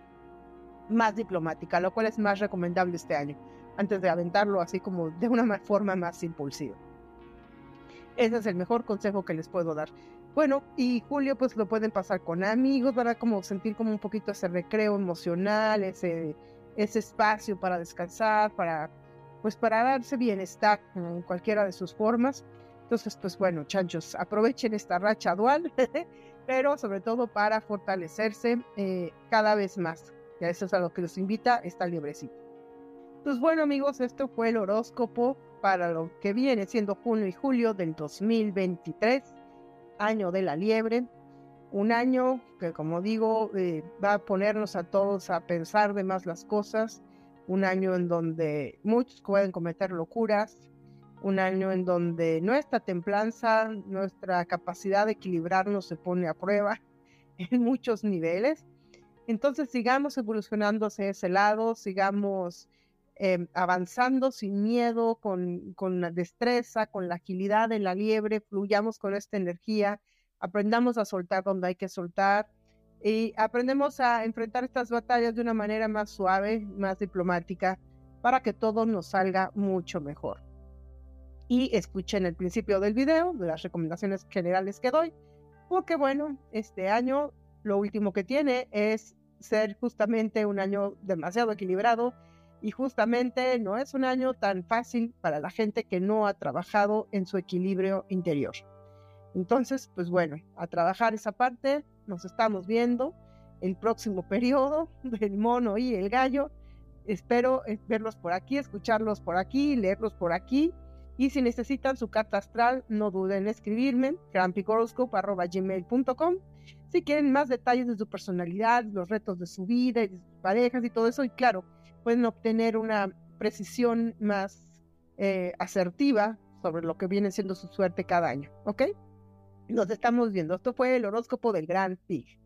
más 0.88 1.14
diplomática, 1.14 1.80
lo 1.80 1.92
cual 1.92 2.06
es 2.06 2.18
más 2.18 2.40
recomendable 2.40 2.96
este 2.96 3.14
año, 3.14 3.36
antes 3.76 4.00
de 4.00 4.08
aventarlo 4.08 4.60
así 4.60 4.80
como 4.80 5.10
de 5.10 5.28
una 5.28 5.58
forma 5.60 5.96
más 5.96 6.22
impulsiva. 6.22 6.76
Ese 8.16 8.36
es 8.36 8.46
el 8.46 8.56
mejor 8.56 8.84
consejo 8.84 9.24
que 9.24 9.34
les 9.34 9.48
puedo 9.48 9.74
dar. 9.74 9.88
Bueno, 10.34 10.62
y 10.76 11.02
julio 11.08 11.36
pues 11.36 11.56
lo 11.56 11.66
pueden 11.66 11.90
pasar 11.90 12.20
con 12.20 12.44
amigos, 12.44 12.94
para 12.94 13.16
como 13.16 13.42
sentir 13.42 13.74
como 13.74 13.90
un 13.90 13.98
poquito 13.98 14.30
ese 14.30 14.48
recreo 14.48 14.94
emocional, 14.94 15.82
ese, 15.82 16.36
ese 16.76 17.00
espacio 17.00 17.58
para 17.58 17.78
descansar, 17.78 18.54
para 18.54 18.90
pues 19.42 19.56
para 19.56 19.82
darse 19.82 20.16
bienestar 20.16 20.80
en 20.94 21.22
cualquiera 21.22 21.64
de 21.64 21.72
sus 21.72 21.94
formas. 21.94 22.44
Entonces, 22.82 23.16
pues 23.16 23.38
bueno, 23.38 23.64
chanchos, 23.64 24.14
aprovechen 24.14 24.74
esta 24.74 24.98
racha 24.98 25.34
dual, 25.34 25.72
pero 26.46 26.76
sobre 26.76 27.00
todo 27.00 27.26
para 27.26 27.60
fortalecerse 27.60 28.62
eh, 28.76 29.12
cada 29.30 29.54
vez 29.54 29.78
más. 29.78 30.12
Y 30.40 30.44
eso 30.44 30.66
es 30.66 30.74
a 30.74 30.80
lo 30.80 30.92
que 30.92 31.02
los 31.02 31.16
invita 31.18 31.56
esta 31.64 31.86
librecita. 31.86 32.34
Pues 33.24 33.38
bueno 33.38 33.62
amigos, 33.62 34.00
esto 34.00 34.28
fue 34.28 34.48
el 34.48 34.56
horóscopo 34.56 35.36
para 35.60 35.92
lo 35.92 36.10
que 36.20 36.32
viene 36.32 36.66
siendo 36.66 36.94
junio 36.94 37.26
y 37.26 37.32
julio 37.32 37.74
del 37.74 37.94
2023, 37.94 39.22
año 40.00 40.32
de 40.32 40.42
la 40.42 40.56
liebre, 40.56 41.04
un 41.72 41.92
año 41.92 42.40
que 42.58 42.72
como 42.72 43.00
digo 43.00 43.50
eh, 43.54 43.84
va 44.02 44.14
a 44.14 44.18
ponernos 44.24 44.74
a 44.74 44.84
todos 44.84 45.30
a 45.30 45.46
pensar 45.46 45.94
de 45.94 46.02
más 46.02 46.26
las 46.26 46.44
cosas, 46.44 47.02
un 47.46 47.64
año 47.64 47.94
en 47.94 48.08
donde 48.08 48.78
muchos 48.82 49.20
pueden 49.22 49.52
cometer 49.52 49.90
locuras, 49.90 50.68
un 51.22 51.38
año 51.38 51.70
en 51.70 51.84
donde 51.84 52.40
nuestra 52.40 52.80
templanza, 52.80 53.68
nuestra 53.68 54.44
capacidad 54.46 55.04
de 55.06 55.12
equilibrarnos 55.12 55.86
se 55.86 55.96
pone 55.96 56.28
a 56.28 56.34
prueba 56.34 56.80
en 57.38 57.62
muchos 57.62 58.02
niveles. 58.02 58.66
Entonces 59.26 59.70
sigamos 59.70 60.16
evolucionando 60.16 60.86
hacia 60.86 61.10
ese 61.10 61.28
lado, 61.28 61.74
sigamos 61.74 62.68
Em, 63.22 63.48
avanzando 63.52 64.30
sin 64.32 64.62
miedo, 64.62 65.16
con, 65.16 65.74
con 65.74 66.00
la 66.00 66.10
destreza, 66.10 66.86
con 66.86 67.06
la 67.06 67.16
agilidad 67.16 67.68
de 67.68 67.78
la 67.78 67.94
liebre, 67.94 68.40
fluyamos 68.40 68.98
con 68.98 69.14
esta 69.14 69.36
energía, 69.36 70.00
aprendamos 70.38 70.96
a 70.96 71.04
soltar 71.04 71.44
donde 71.44 71.68
hay 71.68 71.74
que 71.74 71.90
soltar 71.90 72.48
y 73.04 73.34
aprendemos 73.36 74.00
a 74.00 74.24
enfrentar 74.24 74.64
estas 74.64 74.88
batallas 74.88 75.34
de 75.34 75.42
una 75.42 75.52
manera 75.52 75.86
más 75.86 76.08
suave, 76.08 76.60
más 76.60 76.98
diplomática, 76.98 77.78
para 78.22 78.42
que 78.42 78.54
todo 78.54 78.86
nos 78.86 79.08
salga 79.08 79.50
mucho 79.54 80.00
mejor. 80.00 80.42
Y 81.46 81.76
escuchen 81.76 82.24
el 82.24 82.34
principio 82.34 82.80
del 82.80 82.94
video, 82.94 83.34
de 83.34 83.48
las 83.48 83.60
recomendaciones 83.60 84.26
generales 84.30 84.80
que 84.80 84.92
doy, 84.92 85.12
porque 85.68 85.94
bueno, 85.94 86.38
este 86.52 86.88
año 86.88 87.34
lo 87.64 87.76
último 87.76 88.14
que 88.14 88.24
tiene 88.24 88.66
es 88.70 89.14
ser 89.40 89.76
justamente 89.78 90.46
un 90.46 90.58
año 90.58 90.94
demasiado 91.02 91.52
equilibrado, 91.52 92.14
y 92.62 92.70
justamente 92.70 93.58
no 93.58 93.76
es 93.76 93.94
un 93.94 94.04
año 94.04 94.34
tan 94.34 94.64
fácil 94.64 95.14
para 95.20 95.40
la 95.40 95.50
gente 95.50 95.84
que 95.84 96.00
no 96.00 96.26
ha 96.26 96.34
trabajado 96.34 97.08
en 97.12 97.26
su 97.26 97.38
equilibrio 97.38 98.06
interior. 98.08 98.54
Entonces, 99.34 99.90
pues 99.94 100.10
bueno, 100.10 100.36
a 100.56 100.66
trabajar 100.66 101.14
esa 101.14 101.32
parte, 101.32 101.84
nos 102.06 102.24
estamos 102.24 102.66
viendo 102.66 103.14
el 103.60 103.76
próximo 103.76 104.22
periodo 104.28 104.88
del 105.02 105.36
mono 105.36 105.78
y 105.78 105.94
el 105.94 106.08
gallo. 106.08 106.50
Espero 107.06 107.62
eh, 107.66 107.78
verlos 107.88 108.16
por 108.16 108.32
aquí, 108.32 108.58
escucharlos 108.58 109.20
por 109.20 109.36
aquí, 109.36 109.76
leerlos 109.76 110.14
por 110.14 110.32
aquí. 110.32 110.72
Y 111.16 111.30
si 111.30 111.42
necesitan 111.42 111.96
su 111.96 112.08
carta 112.08 112.38
astral, 112.38 112.84
no 112.88 113.10
duden 113.10 113.42
en 113.42 113.48
escribirme, 113.48 114.14
gmail.com 114.32 116.36
Si 116.88 117.02
quieren 117.02 117.32
más 117.32 117.48
detalles 117.48 117.86
de 117.86 117.96
su 117.96 118.06
personalidad, 118.06 118.84
los 118.84 119.08
retos 119.08 119.38
de 119.38 119.46
su 119.46 119.66
vida 119.66 120.02
y 120.02 120.08
de 120.08 120.18
sus 120.18 120.38
parejas 120.40 120.82
y 120.82 120.88
todo 120.88 121.08
eso, 121.08 121.22
y 121.22 121.28
claro, 121.28 121.64
pueden 122.02 122.24
obtener 122.24 122.76
una 122.76 123.10
precisión 123.38 124.14
más 124.20 124.80
eh, 125.16 125.52
asertiva 125.58 126.38
sobre 126.62 126.84
lo 126.86 126.96
que 126.96 127.06
viene 127.06 127.30
siendo 127.30 127.54
su 127.54 127.68
suerte 127.68 128.04
cada 128.04 128.28
año. 128.28 128.50
¿Ok? 128.64 128.82
Nos 129.68 129.90
estamos 129.90 130.32
viendo. 130.32 130.54
Esto 130.54 130.72
fue 130.72 130.96
el 130.96 131.04
horóscopo 131.04 131.52
del 131.52 131.66
Gran 131.66 131.96
Pig. 132.06 132.38